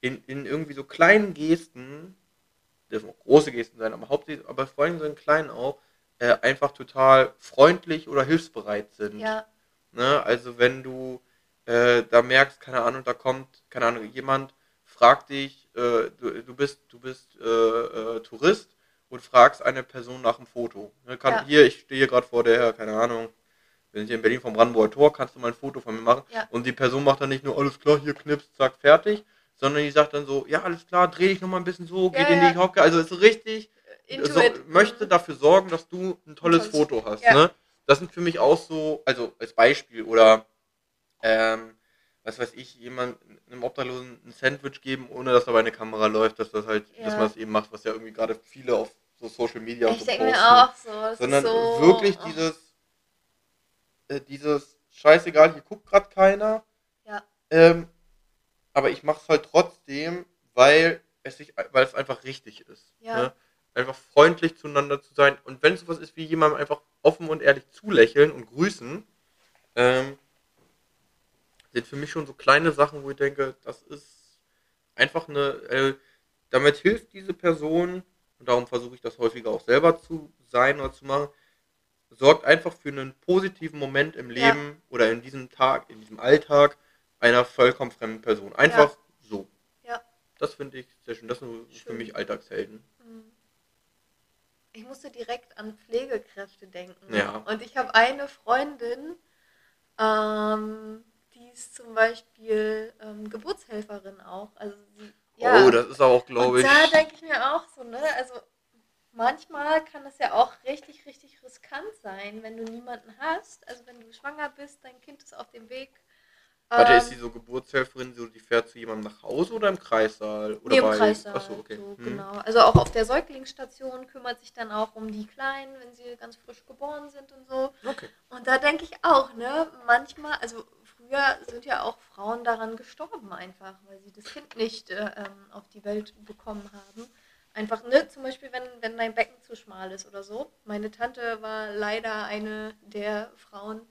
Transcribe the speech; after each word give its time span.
in, 0.01 0.23
in 0.25 0.45
irgendwie 0.45 0.73
so 0.73 0.83
kleinen 0.83 1.33
Gesten, 1.33 2.15
dürfen 2.91 3.09
auch 3.09 3.19
große 3.19 3.51
Gesten 3.51 3.77
sein, 3.77 3.93
aber 3.93 4.09
hauptsächlich, 4.09 4.47
aber 4.47 4.67
vor 4.67 4.83
allem 4.83 4.99
so 4.99 5.05
in 5.05 5.15
kleinen 5.15 5.49
auch, 5.49 5.79
äh, 6.19 6.37
einfach 6.41 6.73
total 6.73 7.33
freundlich 7.39 8.07
oder 8.07 8.23
hilfsbereit 8.23 8.93
sind. 8.93 9.19
Ja, 9.19 9.45
Ne? 9.93 10.23
Also 10.23 10.57
wenn 10.57 10.83
du 10.83 11.21
äh, 11.65 12.03
da 12.09 12.21
merkst, 12.21 12.59
keine 12.59 12.81
Ahnung, 12.81 13.03
da 13.03 13.13
kommt, 13.13 13.63
keine 13.69 13.85
Ahnung, 13.85 14.05
jemand 14.11 14.53
fragt 14.93 15.29
dich, 15.29 15.67
äh, 15.75 16.09
du, 16.19 16.43
du 16.45 16.55
bist, 16.55 16.79
du 16.89 16.99
bist 16.99 17.35
äh, 17.41 17.45
äh, 17.45 18.19
Tourist 18.21 18.69
und 19.09 19.21
fragst 19.21 19.61
eine 19.61 19.83
Person 19.83 20.21
nach 20.21 20.37
einem 20.37 20.47
Foto. 20.47 20.91
Ne? 21.05 21.17
Kann, 21.17 21.33
Ja. 21.33 21.45
Hier, 21.45 21.65
ich 21.65 21.81
stehe 21.81 21.99
hier 21.99 22.07
gerade 22.07 22.27
vor 22.27 22.43
der, 22.43 22.73
keine 22.73 22.93
Ahnung, 22.95 23.29
wir 23.91 23.99
sind 23.99 24.07
hier 24.07 24.15
in 24.15 24.21
Berlin 24.21 24.41
vom 24.41 24.53
Brandenburger 24.53 24.91
Tor, 24.91 25.13
kannst 25.13 25.35
du 25.35 25.39
mal 25.39 25.49
ein 25.49 25.53
Foto 25.53 25.79
von 25.79 25.95
mir 25.95 26.01
machen? 26.01 26.23
Ja. 26.29 26.47
Und 26.51 26.65
die 26.65 26.71
Person 26.71 27.03
macht 27.03 27.21
dann 27.21 27.29
nicht 27.29 27.43
nur, 27.43 27.57
alles 27.57 27.79
klar, 27.79 27.99
hier 27.99 28.13
knipst, 28.13 28.55
zack, 28.55 28.75
fertig, 28.79 29.23
sondern 29.55 29.83
die 29.83 29.91
sagt 29.91 30.13
dann 30.13 30.25
so, 30.25 30.45
ja, 30.47 30.63
alles 30.63 30.85
klar, 30.87 31.07
dreh 31.09 31.27
dich 31.27 31.41
nochmal 31.41 31.59
ein 31.61 31.63
bisschen 31.63 31.87
so, 31.87 32.11
Ja, 32.13 32.19
geht 32.23 32.29
in 32.29 32.39
die. 32.53 32.57
Hocke, 32.57 32.81
also 32.81 32.99
ist 32.99 33.11
richtig, 33.21 33.69
into 34.07 34.31
so, 34.31 34.41
möchte 34.67 35.07
dafür 35.07 35.35
sorgen, 35.35 35.69
dass 35.69 35.87
du 35.87 36.17
ein 36.27 36.35
tolles 36.35 36.63
tolles- 36.63 36.71
Foto 36.71 37.05
hast. 37.05 37.23
Ne? 37.23 37.51
Das 37.85 37.99
sind 37.99 38.11
für 38.11 38.21
mich 38.21 38.39
auch 38.39 38.57
so, 38.57 39.01
also 39.05 39.33
als 39.39 39.53
Beispiel 39.53 40.03
oder 40.03 40.45
ähm, 41.21 41.75
was 42.23 42.39
weiß 42.39 42.53
ich, 42.55 42.75
jemand 42.75 43.17
einem 43.49 43.63
Obdachlosen 43.63 44.19
ein 44.25 44.31
Sandwich 44.31 44.81
geben, 44.81 45.09
ohne 45.09 45.33
dass 45.33 45.45
dabei 45.45 45.59
eine 45.59 45.71
Kamera 45.71 46.07
läuft, 46.07 46.39
dass 46.39 46.51
das 46.51 46.65
halt, 46.65 46.85
Ja. 46.97 47.05
dass 47.05 47.17
man 47.17 47.27
es 47.27 47.35
eben 47.35 47.51
macht, 47.51 47.71
was 47.71 47.83
ja 47.83 47.91
irgendwie 47.91 48.13
gerade 48.13 48.35
viele 48.35 48.75
auf 48.75 48.91
so 49.19 49.27
Social 49.27 49.61
Media 49.61 49.89
Ich 49.89 49.99
so 49.99 50.05
denke 50.05 50.25
mir 50.25 50.31
posten. 50.31 50.45
auch 50.45 50.75
so. 50.75 50.91
Das 50.91 51.17
sondern 51.19 51.45
ist 51.45 51.51
so 51.51 51.81
wirklich 51.81 52.17
oh. 52.19 52.25
dieses, 52.25 52.75
äh, 54.07 54.21
dieses 54.21 54.77
scheißegal, 54.91 55.53
hier 55.53 55.61
guckt 55.61 55.85
gerade 55.85 56.09
keiner. 56.09 56.63
Ja. 57.05 57.23
Ähm, 57.49 57.87
aber 58.73 58.89
ich 58.89 59.03
mache 59.03 59.19
es 59.21 59.29
halt 59.29 59.47
trotzdem, 59.49 60.25
weil 60.53 61.01
es 61.23 61.37
sich, 61.37 61.53
weil 61.71 61.85
es 61.85 61.93
einfach 61.93 62.23
richtig 62.23 62.61
ist. 62.67 62.93
Ja. 63.01 63.17
Ne? 63.17 63.33
Einfach 63.75 63.95
freundlich 63.95 64.57
zueinander 64.57 65.01
zu 65.01 65.13
sein. 65.13 65.37
Und 65.43 65.63
wenn 65.63 65.73
es 65.73 65.81
sowas 65.81 65.99
ist 65.99 66.15
wie 66.15 66.25
jemandem 66.25 66.59
einfach 66.59 66.81
offen 67.01 67.29
und 67.29 67.41
ehrlich 67.41 67.69
zulächeln 67.71 68.31
und 68.31 68.45
grüßen, 68.45 69.05
ähm, 69.75 70.17
sind 71.73 71.87
für 71.87 71.95
mich 71.95 72.11
schon 72.11 72.25
so 72.25 72.33
kleine 72.33 72.71
Sachen, 72.71 73.03
wo 73.03 73.09
ich 73.11 73.17
denke, 73.17 73.55
das 73.63 73.81
ist 73.83 74.39
einfach 74.95 75.27
eine, 75.27 75.49
äh, 75.69 75.95
damit 76.49 76.77
hilft 76.77 77.13
diese 77.13 77.33
Person, 77.33 78.03
und 78.39 78.47
darum 78.47 78.67
versuche 78.67 78.95
ich 78.95 79.01
das 79.01 79.17
häufiger 79.17 79.49
auch 79.49 79.61
selber 79.61 79.99
zu 79.99 80.31
sein 80.45 80.79
oder 80.79 80.93
zu 80.93 81.05
machen, 81.05 81.29
sorgt 82.11 82.45
einfach 82.45 82.73
für 82.73 82.89
einen 82.89 83.13
positiven 83.21 83.79
Moment 83.79 84.15
im 84.15 84.29
Ja. 84.29 84.53
Leben 84.53 84.81
oder 84.89 85.11
in 85.11 85.21
diesem 85.21 85.49
Tag, 85.49 85.89
in 85.89 85.99
diesem 85.99 86.19
Alltag 86.19 86.77
einer 87.19 87.43
vollkommen 87.43 87.91
fremden 87.91 88.21
Person. 88.21 88.53
Einfach 88.55 88.95
so. 89.21 89.47
Ja. 89.83 90.01
Das 90.37 90.53
finde 90.53 90.77
ich 90.77 90.87
sehr 91.05 91.15
schön. 91.15 91.27
Das 91.27 91.39
sind 91.39 91.49
so 91.49 91.65
für 91.65 91.89
Schön. 91.89 91.97
mich 91.97 92.15
Alltagshelden. 92.15 92.83
Mhm. 92.99 93.23
Ich 94.73 94.83
musste 94.83 95.09
direkt 95.09 95.57
an 95.57 95.77
Pflegekräfte 95.77 96.67
denken. 96.67 97.13
Ja. 97.13 97.37
Und 97.37 97.61
ich 97.61 97.77
habe 97.77 97.95
eine 97.95 98.27
Freundin, 98.27 99.15
ähm, 99.99 101.03
die 101.43 101.49
ist 101.49 101.75
zum 101.75 101.93
Beispiel 101.93 102.93
ähm, 103.01 103.29
Geburtshelferin 103.29 104.21
auch. 104.21 104.55
Also 104.55 104.75
sie, 104.97 105.13
ja. 105.37 105.65
Oh, 105.65 105.71
das 105.71 105.87
ist 105.87 106.01
auch, 106.01 106.25
glaube 106.25 106.61
ich. 106.61 106.67
da 106.67 106.87
denke 106.87 107.15
ich 107.15 107.21
mir 107.21 107.53
auch 107.55 107.67
so, 107.75 107.83
ne? 107.83 108.01
Also 108.17 108.33
manchmal 109.11 109.83
kann 109.85 110.05
es 110.05 110.17
ja 110.19 110.33
auch 110.33 110.53
richtig, 110.65 111.05
richtig 111.05 111.41
riskant 111.43 111.93
sein, 112.01 112.43
wenn 112.43 112.57
du 112.57 112.63
niemanden 112.63 113.13
hast. 113.19 113.67
Also 113.67 113.85
wenn 113.85 113.99
du 113.99 114.13
schwanger 114.13 114.49
bist, 114.49 114.79
dein 114.83 114.99
Kind 115.01 115.21
ist 115.23 115.35
auf 115.35 115.49
dem 115.51 115.69
Weg. 115.69 115.89
Warte, 116.69 116.93
ähm, 116.93 116.97
ist 116.97 117.09
sie 117.09 117.15
so 117.15 117.29
Geburtshelferin, 117.29 118.13
so 118.13 118.25
die 118.25 118.39
fährt 118.39 118.69
zu 118.69 118.79
jemandem 118.79 119.11
nach 119.11 119.21
Hause 119.23 119.53
oder 119.53 119.69
im 119.69 119.77
Kreissaal? 119.79 120.55
Oder 120.55 120.69
Nee, 120.69 120.77
im 120.77 120.83
beides? 120.83 120.97
Kreissaal. 120.99 121.35
Achso, 121.35 121.53
okay. 121.53 121.75
So, 121.75 121.97
Hm. 121.97 122.03
genau. 122.03 122.31
Also 122.39 122.61
auch 122.61 122.75
auf 122.75 122.91
der 122.91 123.05
Säuglingsstation 123.05 124.07
kümmert 124.07 124.39
sich 124.39 124.53
dann 124.53 124.71
auch 124.71 124.95
um 124.95 125.11
die 125.11 125.27
Kleinen, 125.27 125.75
wenn 125.79 125.93
sie 125.93 126.15
ganz 126.17 126.35
frisch 126.37 126.65
geboren 126.65 127.09
sind 127.09 127.31
und 127.31 127.47
so. 127.47 127.73
Okay. 127.85 128.09
Und 128.29 128.47
da 128.47 128.57
denke 128.57 128.85
ich 128.85 128.93
auch, 129.03 129.33
ne, 129.33 129.69
manchmal, 129.85 130.33
also 130.41 130.65
früher 131.13 131.37
sind 131.49 131.65
ja 131.65 131.83
auch 131.83 131.97
Frauen 131.99 132.43
daran 132.43 132.75
gestorben 132.75 133.31
einfach, 133.31 133.75
weil 133.87 133.99
sie 133.99 134.11
das 134.11 134.25
Kind 134.25 134.55
nicht 134.55 134.89
äh, 134.89 135.11
ähm, 135.15 135.51
auf 135.51 135.67
die 135.69 135.83
Welt 135.83 136.13
bekommen 136.25 136.69
haben. 136.73 137.07
Einfach, 137.53 137.83
ne, 137.83 138.07
zum 138.07 138.23
Beispiel, 138.23 138.51
wenn, 138.51 138.63
wenn 138.81 138.97
dein 138.97 139.13
Becken 139.13 139.39
zu 139.43 139.55
schmal 139.55 139.91
ist 139.91 140.07
oder 140.07 140.23
so. 140.23 140.51
Meine 140.65 140.89
Tante 140.89 141.41
war 141.41 141.71
leider 141.71 142.23
eine 142.25 142.73
der 142.81 143.31
Frauen, 143.35 143.81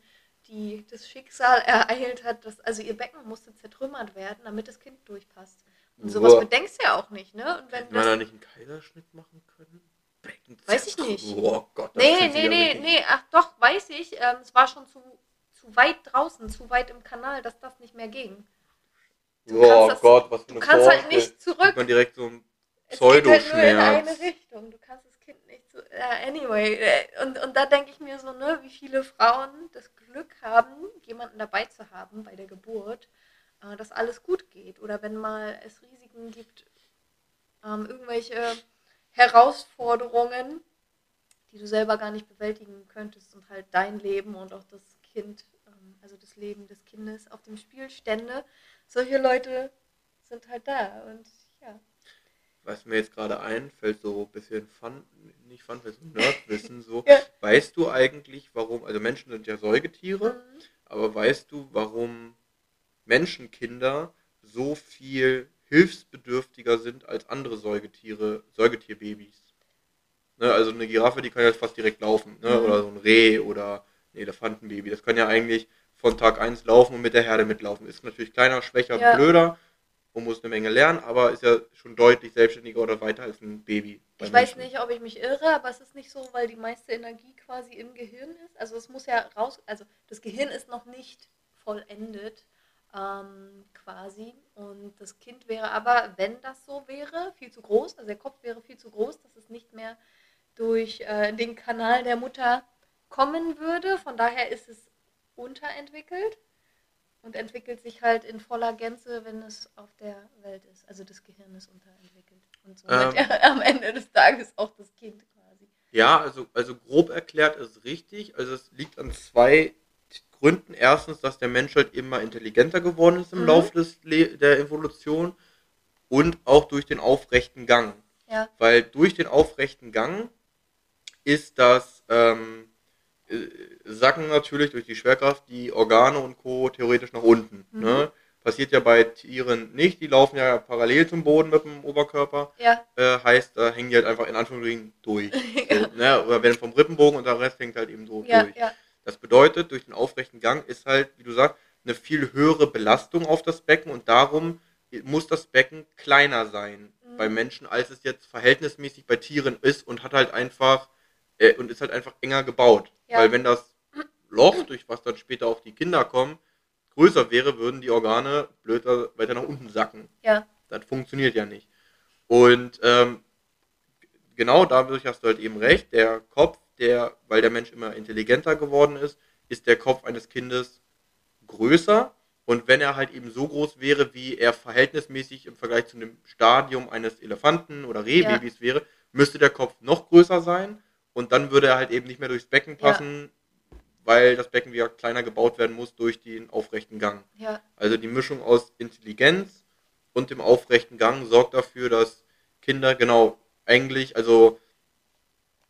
die 0.49 0.85
das 0.91 1.09
Schicksal 1.09 1.61
ereilt 1.61 2.25
hat, 2.25 2.45
dass, 2.45 2.59
also 2.61 2.83
ihr 2.83 2.97
Becken 2.97 3.25
musste 3.29 3.55
zertrümmert 3.55 4.17
werden, 4.17 4.41
damit 4.45 4.67
das 4.67 4.81
Kind 4.81 5.09
durchpasst. 5.09 5.65
Und 5.99 6.09
sowas 6.09 6.33
Boah. 6.33 6.41
bedenkst 6.41 6.81
du 6.81 6.87
ja 6.87 6.99
auch 6.99 7.11
nicht, 7.11 7.35
ne? 7.35 7.63
Und 7.63 7.71
wenn 7.71 7.85
Hätte 7.85 7.95
man 7.95 8.05
da 8.05 8.17
nicht 8.17 8.31
einen 8.31 8.41
Kaiserschnitt 8.41 9.15
machen 9.15 9.45
können? 9.57 9.81
Becken 10.23 10.57
Weiß 10.67 10.89
ich 10.89 10.97
nicht. 10.99 11.37
Oh 11.37 11.69
Gott, 11.75 11.95
das 11.95 12.03
nee, 12.03 12.29
nee, 12.29 12.49
nee, 12.49 12.75
nee, 12.81 13.05
ach 13.07 13.23
doch, 13.31 13.61
weiß 13.61 13.91
ich. 13.91 14.15
Ähm, 14.15 14.39
es 14.41 14.53
war 14.55 14.67
schon 14.67 14.87
zu, 14.89 15.01
zu 15.63 15.77
weit 15.77 15.97
draußen, 16.05 16.49
zu 16.49 16.69
weit 16.71 16.91
im 16.91 17.03
Kanal, 17.05 17.41
dass 17.43 17.59
das 17.61 17.79
nicht 17.79 17.95
mehr 17.95 18.09
ging. 18.09 18.47
Du 19.47 19.59
oh 19.59 19.69
kannst 19.69 19.91
das- 19.93 20.01
Gott, 20.01 20.31
was 20.31 20.41
für 20.43 20.47
Du 20.49 20.53
eine 20.55 20.61
kannst 20.61 20.87
halt 20.89 21.01
Vorstellung. 21.01 21.17
nicht 21.29 21.43
zurück. 21.43 21.77
Man 21.77 21.87
direkt 21.87 22.17
so 22.17 22.27
ein 22.27 22.45
Es 22.89 22.99
geht 22.99 23.09
halt 23.11 23.25
nur 23.25 23.35
in 23.35 23.77
eine 23.77 24.03
Pseudoschmerz. 24.03 24.21
Richtung. 24.21 24.71
Du 24.71 24.79
kannst 24.79 25.07
das 25.07 25.19
Kind 25.21 25.47
nicht 25.47 25.71
so. 25.71 25.79
Äh, 25.79 26.29
anyway. 26.29 26.75
äh, 26.75 27.23
Und, 27.23 27.39
und 27.43 27.57
da 27.57 27.67
denke 27.67 27.91
ich 27.91 28.01
mir 28.01 28.19
so, 28.19 28.33
ne, 28.33 28.59
wie 28.63 28.71
viele 28.71 29.03
Frauen 29.05 29.51
das 29.73 29.95
Glück 29.97 30.35
haben, 30.43 30.77
jemanden 31.03 31.39
dabei 31.39 31.65
zu 31.67 31.91
haben 31.91 32.23
bei 32.25 32.35
der 32.37 32.47
Geburt, 32.47 33.09
äh, 33.63 33.77
dass 33.77 33.93
alles 33.93 34.23
gut 34.23 34.51
geht. 34.51 34.81
Oder 34.81 35.01
wenn 35.03 35.17
mal 35.17 35.59
es 35.65 35.81
Risiken 35.83 36.31
gibt, 36.33 36.67
ähm, 37.65 37.87
irgendwelche 37.87 38.57
Herausforderungen, 39.13 40.61
die 41.53 41.59
du 41.59 41.67
selber 41.67 41.99
gar 41.99 42.11
nicht 42.11 42.29
bewältigen 42.29 42.87
könntest 42.89 43.35
und 43.35 43.49
halt 43.49 43.67
dein 43.73 43.99
Leben 43.99 44.35
und 44.35 44.53
auch 44.55 44.65
das 44.65 44.83
Kind, 45.03 45.45
also 46.03 46.17
das 46.17 46.37
Leben 46.37 46.67
des 46.67 46.85
Kindes 46.85 47.31
auf 47.31 47.43
dem 47.43 47.57
Spiel 47.57 47.89
stände. 47.89 48.45
Solche 48.87 49.19
Leute 49.19 49.73
sind 50.25 50.49
halt 50.49 50.67
da 50.67 51.03
und 51.05 51.27
ja. 51.61 51.81
Was 52.65 52.85
mir 52.85 52.97
jetzt 52.97 53.13
gerade 53.15 53.41
einfällt, 53.41 54.01
so 54.03 54.23
ein 54.25 54.33
bisschen 54.33 54.67
Fun, 54.69 55.05
nicht 55.49 55.63
Fun, 55.63 55.81
so 55.85 55.91
Nerdwissen, 56.13 56.83
so. 56.83 57.05
Ja. 57.07 57.21
Weißt 57.41 57.77
du 57.77 57.91
eigentlich, 57.91 58.51
warum, 58.55 58.85
also 58.85 59.01
Menschen 59.01 59.33
sind 59.33 59.47
ja 59.47 59.57
Säugetiere, 59.57 60.35
Mhm. 60.35 60.63
aber 60.85 61.15
weißt 61.15 61.51
du, 61.51 61.69
warum 61.73 62.37
Menschenkinder 63.05 64.15
so 64.43 64.75
viel 64.75 65.49
hilfsbedürftiger 65.65 66.79
sind 66.79 67.09
als 67.09 67.29
andere 67.29 67.57
Säugetiere, 67.57 68.45
Säugetierbabys? 68.53 69.43
Ne, 70.39 70.53
also 70.53 70.71
eine 70.71 70.87
Giraffe, 70.89 71.23
die 71.23 71.31
kann 71.31 71.43
ja 71.45 71.53
fast 71.53 71.77
direkt 71.77 72.01
laufen, 72.01 72.39
ne? 72.41 72.51
Mhm. 72.59 72.65
oder 72.65 72.83
so 72.83 72.89
ein 72.89 72.97
Reh 72.99 73.39
oder 73.39 73.85
ein 74.15 74.21
Elefantenbaby. 74.21 74.91
Das 74.91 75.03
kann 75.03 75.17
ja 75.17 75.27
eigentlich 75.29 75.69
von 76.03 76.19
Tag 76.19 76.41
1 76.41 76.65
laufen 76.65 76.97
und 76.97 77.01
mit 77.01 77.15
der 77.15 77.23
Herde 77.23 77.45
mitlaufen. 77.47 77.87
Ist 77.87 78.03
natürlich 78.05 78.33
kleiner, 78.33 78.61
schwächer, 78.61 78.99
Ja. 78.99 79.15
blöder 79.15 79.57
und 80.13 80.25
muss 80.25 80.43
eine 80.43 80.51
Menge 80.51 80.69
lernen, 80.69 80.99
aber 80.99 81.31
ist 81.31 81.45
ja 81.45 81.59
schon 81.73 81.95
deutlich 81.97 82.33
selbstständiger 82.35 82.81
oder 82.81 83.01
weiter 83.01 83.23
als 83.23 83.41
ein 83.41 83.65
Baby. 83.65 84.03
Ich 84.19 84.33
weiß 84.33 84.57
Menschen. 84.57 84.59
nicht, 84.59 84.81
ob 84.81 84.91
ich 84.91 85.01
mich 85.01 85.21
irre, 85.21 85.55
aber 85.55 85.71
es 85.71 85.81
ist 85.81 85.95
nicht 85.95 86.11
so, 86.11 86.29
weil 86.33 86.49
die 86.49 86.57
meiste 86.57 86.93
Energie 86.93 87.35
quasi 87.37 87.75
im 87.75 87.95
Gehirn 87.95 88.31
ist. 88.45 88.57
Also 88.61 88.77
es 88.77 88.89
muss 88.89 89.07
ja 89.07 89.21
raus, 89.37 89.63
also 89.67 89.85
das 90.09 90.21
Gehirn 90.21 90.49
ist 90.49 90.69
noch 90.69 90.85
nicht 90.87 91.29
vollendet 91.65 92.45
ähm, 92.95 93.65
quasi. 93.73 94.35
Und 94.57 95.01
das 95.01 95.19
Kind 95.21 95.49
wäre 95.49 95.71
aber, 95.71 96.13
wenn 96.17 96.41
das 96.41 96.67
so 96.67 96.83
wäre, 96.89 97.33
viel 97.39 97.53
zu 97.53 97.63
groß. 97.63 97.97
Also 97.99 98.07
der 98.09 98.17
Kopf 98.17 98.43
wäre 98.43 98.61
viel 98.61 98.77
zu 98.77 98.91
groß, 98.91 99.21
dass 99.23 99.37
es 99.37 99.49
nicht 99.51 99.73
mehr 99.73 99.97
durch 100.57 101.01
äh, 101.03 101.33
den 101.33 101.55
Kanal 101.55 102.03
der 102.03 102.17
Mutter 102.17 102.65
kommen 103.09 103.59
würde. 103.59 103.99
Von 103.99 104.17
daher 104.17 104.51
ist 104.51 104.69
es 104.69 104.92
unterentwickelt 105.37 106.39
und 107.23 107.37
entwickelt 107.37 107.81
sich 107.81 108.03
halt 108.03 108.25
in 108.25 108.41
voller 108.41 108.73
Gänze, 108.73 109.25
wenn 109.25 109.43
es 109.43 109.71
auf 109.77 109.95
der 109.97 110.29
Welt 110.43 110.65
ist. 110.73 110.89
Also 110.89 111.05
das 111.05 111.23
Gehirn 111.25 111.55
ist 111.55 111.69
unterentwickelt. 111.71 112.43
Und 112.65 112.79
somit 112.79 113.15
Ähm. 113.17 113.27
am 113.43 113.61
Ende 113.61 113.93
des 113.93 114.11
Tages 114.11 114.53
auch 114.57 114.73
das 114.77 114.95
Kind 114.95 115.25
quasi. 115.33 115.69
Ja, 115.93 116.21
also, 116.21 116.47
also 116.55 116.75
grob 116.75 117.11
erklärt 117.11 117.57
ist 117.57 117.85
richtig. 117.85 118.37
Also 118.37 118.55
es 118.55 118.71
liegt 118.73 118.99
an 118.99 119.13
zwei 119.13 119.75
Gründen. 120.41 120.75
Erstens, 120.75 121.21
dass 121.21 121.39
der 121.39 121.49
Mensch 121.49 121.77
halt 121.77 121.95
immer 121.95 122.21
intelligenter 122.21 122.81
geworden 122.81 123.21
ist 123.21 123.33
im 123.33 123.41
Mhm. 123.43 123.47
Laufe 123.47 123.73
des 123.73 124.03
Le 124.03 124.37
der 124.37 124.59
Evolution 124.59 125.37
und 126.09 126.39
auch 126.45 126.65
durch 126.65 126.85
den 126.85 126.99
aufrechten 126.99 127.67
Gang. 127.67 127.95
Ja. 128.29 128.49
Weil 128.59 128.83
durch 128.83 129.15
den 129.15 129.27
aufrechten 129.27 129.93
Gang 129.93 130.31
ist 131.25 131.59
das 131.59 132.03
ähm, 132.09 132.65
äh, 132.65 132.72
Sacken 133.85 134.29
natürlich 134.29 134.71
durch 134.71 134.85
die 134.85 134.95
Schwerkraft 134.97 135.45
die 135.49 135.73
Organe 135.73 136.19
und 136.19 136.39
Co. 136.39 136.69
theoretisch 136.69 137.13
nach 137.13 137.23
unten. 137.23 137.67
Mhm. 137.73 137.81
Ne? 137.85 138.13
Passiert 138.43 138.73
ja 138.73 138.81
bei 138.81 139.05
Tieren 139.05 139.73
nicht, 139.75 140.01
die 140.01 140.09
laufen 140.09 140.37
ja 140.37 140.59
parallel 140.59 141.07
zum 141.09 141.23
Boden 141.23 141.51
mit 141.51 141.65
dem 141.65 141.85
Oberkörper. 141.85 142.53
Ja, 142.59 142.85
Äh, 142.97 143.19
heißt, 143.21 143.57
da 143.57 143.71
hängen 143.73 143.91
die 143.91 143.97
halt 143.97 144.05
einfach 144.07 144.27
in 144.27 144.37
Anführungsstrichen 144.37 144.93
durch. 145.03 145.31
So, 145.71 145.87
ne? 145.97 146.25
Oder 146.27 146.43
werden 146.43 146.59
vom 146.59 146.73
Rippenbogen 146.73 147.19
und 147.19 147.25
der 147.27 147.39
Rest 147.41 147.59
hängt 147.61 147.77
halt 147.77 147.89
eben 147.89 148.07
so 148.07 148.25
ja, 148.27 148.43
durch. 148.43 148.57
ja. 148.57 148.73
Das 149.05 149.17
bedeutet, 149.17 149.71
durch 149.71 149.85
den 149.87 149.95
aufrechten 149.95 150.41
Gang 150.41 150.69
ist 150.69 150.87
halt, 150.87 151.11
wie 151.17 151.23
du 151.23 151.33
sagst, 151.33 151.57
eine 151.85 151.95
viel 151.95 152.33
höhere 152.33 152.67
Belastung 152.67 153.27
auf 153.27 153.43
das 153.43 153.61
Becken 153.63 153.91
und 153.91 154.09
darum 154.09 154.61
muss 155.05 155.27
das 155.27 155.47
Becken 155.47 155.87
kleiner 155.97 156.47
sein 156.47 156.93
Mhm. 157.05 157.17
bei 157.17 157.29
Menschen, 157.29 157.67
als 157.67 157.91
es 157.91 158.03
jetzt 158.05 158.27
verhältnismäßig 158.27 159.07
bei 159.07 159.17
Tieren 159.17 159.57
ist 159.63 159.87
und 159.87 160.03
hat 160.03 160.13
halt 160.15 160.33
einfach 160.35 160.89
äh, 161.43 161.55
und 161.57 161.71
ist 161.71 161.81
halt 161.81 161.91
einfach 161.91 162.15
enger 162.21 162.45
gebaut. 162.45 162.93
Ja. 163.09 163.19
Weil 163.19 163.33
wenn 163.33 163.45
das 163.45 163.75
Loch, 164.31 164.63
durch 164.65 164.89
was 164.89 165.03
dann 165.03 165.17
später 165.17 165.47
auch 165.47 165.61
die 165.61 165.75
Kinder 165.75 166.05
kommen, 166.05 166.39
größer 166.95 167.31
wäre, 167.31 167.59
würden 167.59 167.81
die 167.81 167.91
Organe 167.91 168.49
blöder 168.63 169.11
weiter 169.17 169.35
nach 169.35 169.43
unten 169.43 169.69
sacken. 169.69 170.09
Ja, 170.23 170.47
Das 170.69 170.85
funktioniert 170.85 171.35
ja 171.35 171.45
nicht. 171.45 171.69
Und 172.29 172.81
ähm, 172.83 173.23
genau 174.37 174.65
dadurch 174.65 175.05
hast 175.05 175.23
du 175.23 175.27
halt 175.27 175.39
eben 175.41 175.59
recht. 175.59 175.93
Der 175.93 176.21
Kopf, 176.21 176.59
der, 176.79 177.17
weil 177.29 177.43
der 177.43 177.51
Mensch 177.51 177.73
immer 177.73 177.95
intelligenter 177.95 178.57
geworden 178.57 178.97
ist, 178.97 179.19
ist 179.49 179.67
der 179.67 179.77
Kopf 179.77 180.05
eines 180.05 180.29
Kindes 180.29 180.81
größer. 181.47 182.15
Und 182.45 182.69
wenn 182.69 182.81
er 182.81 182.97
halt 182.97 183.11
eben 183.11 183.31
so 183.31 183.49
groß 183.49 183.81
wäre, 183.81 184.15
wie 184.15 184.39
er 184.39 184.53
verhältnismäßig 184.53 185.47
im 185.47 185.57
Vergleich 185.57 185.87
zu 185.87 185.97
einem 185.97 186.17
Stadium 186.25 186.89
eines 186.89 187.21
Elefanten 187.21 187.85
oder 187.85 188.05
Rehbabys 188.07 188.61
wäre, 188.61 188.85
müsste 189.13 189.39
der 189.39 189.51
Kopf 189.51 189.75
noch 189.81 190.09
größer 190.09 190.41
sein. 190.41 190.83
Und 191.15 191.33
dann 191.33 191.51
würde 191.51 191.69
er 191.69 191.77
halt 191.77 191.91
eben 191.91 192.07
nicht 192.07 192.21
mehr 192.21 192.29
durchs 192.29 192.47
Becken 192.47 192.77
Ja. 192.79 192.93
passen, 192.93 193.31
weil 194.05 194.37
das 194.37 194.51
Becken 194.51 194.73
wieder 194.73 194.89
kleiner 194.89 195.23
gebaut 195.23 195.59
werden 195.59 195.77
muss 195.77 195.95
durch 195.95 196.21
den 196.21 196.51
aufrechten 196.51 196.99
Gang. 196.99 197.23
ja, 197.35 197.61
Also 197.77 197.97
die 197.97 198.09
Mischung 198.09 198.43
aus 198.43 198.73
Intelligenz 198.79 199.65
und 200.13 200.31
dem 200.31 200.41
aufrechten 200.41 200.99
Gang 200.99 201.27
sorgt 201.27 201.55
dafür, 201.55 201.89
dass 201.89 202.25
Kinder 202.61 202.95
genau 202.95 203.39
eigentlich, 203.65 204.17
also 204.17 204.59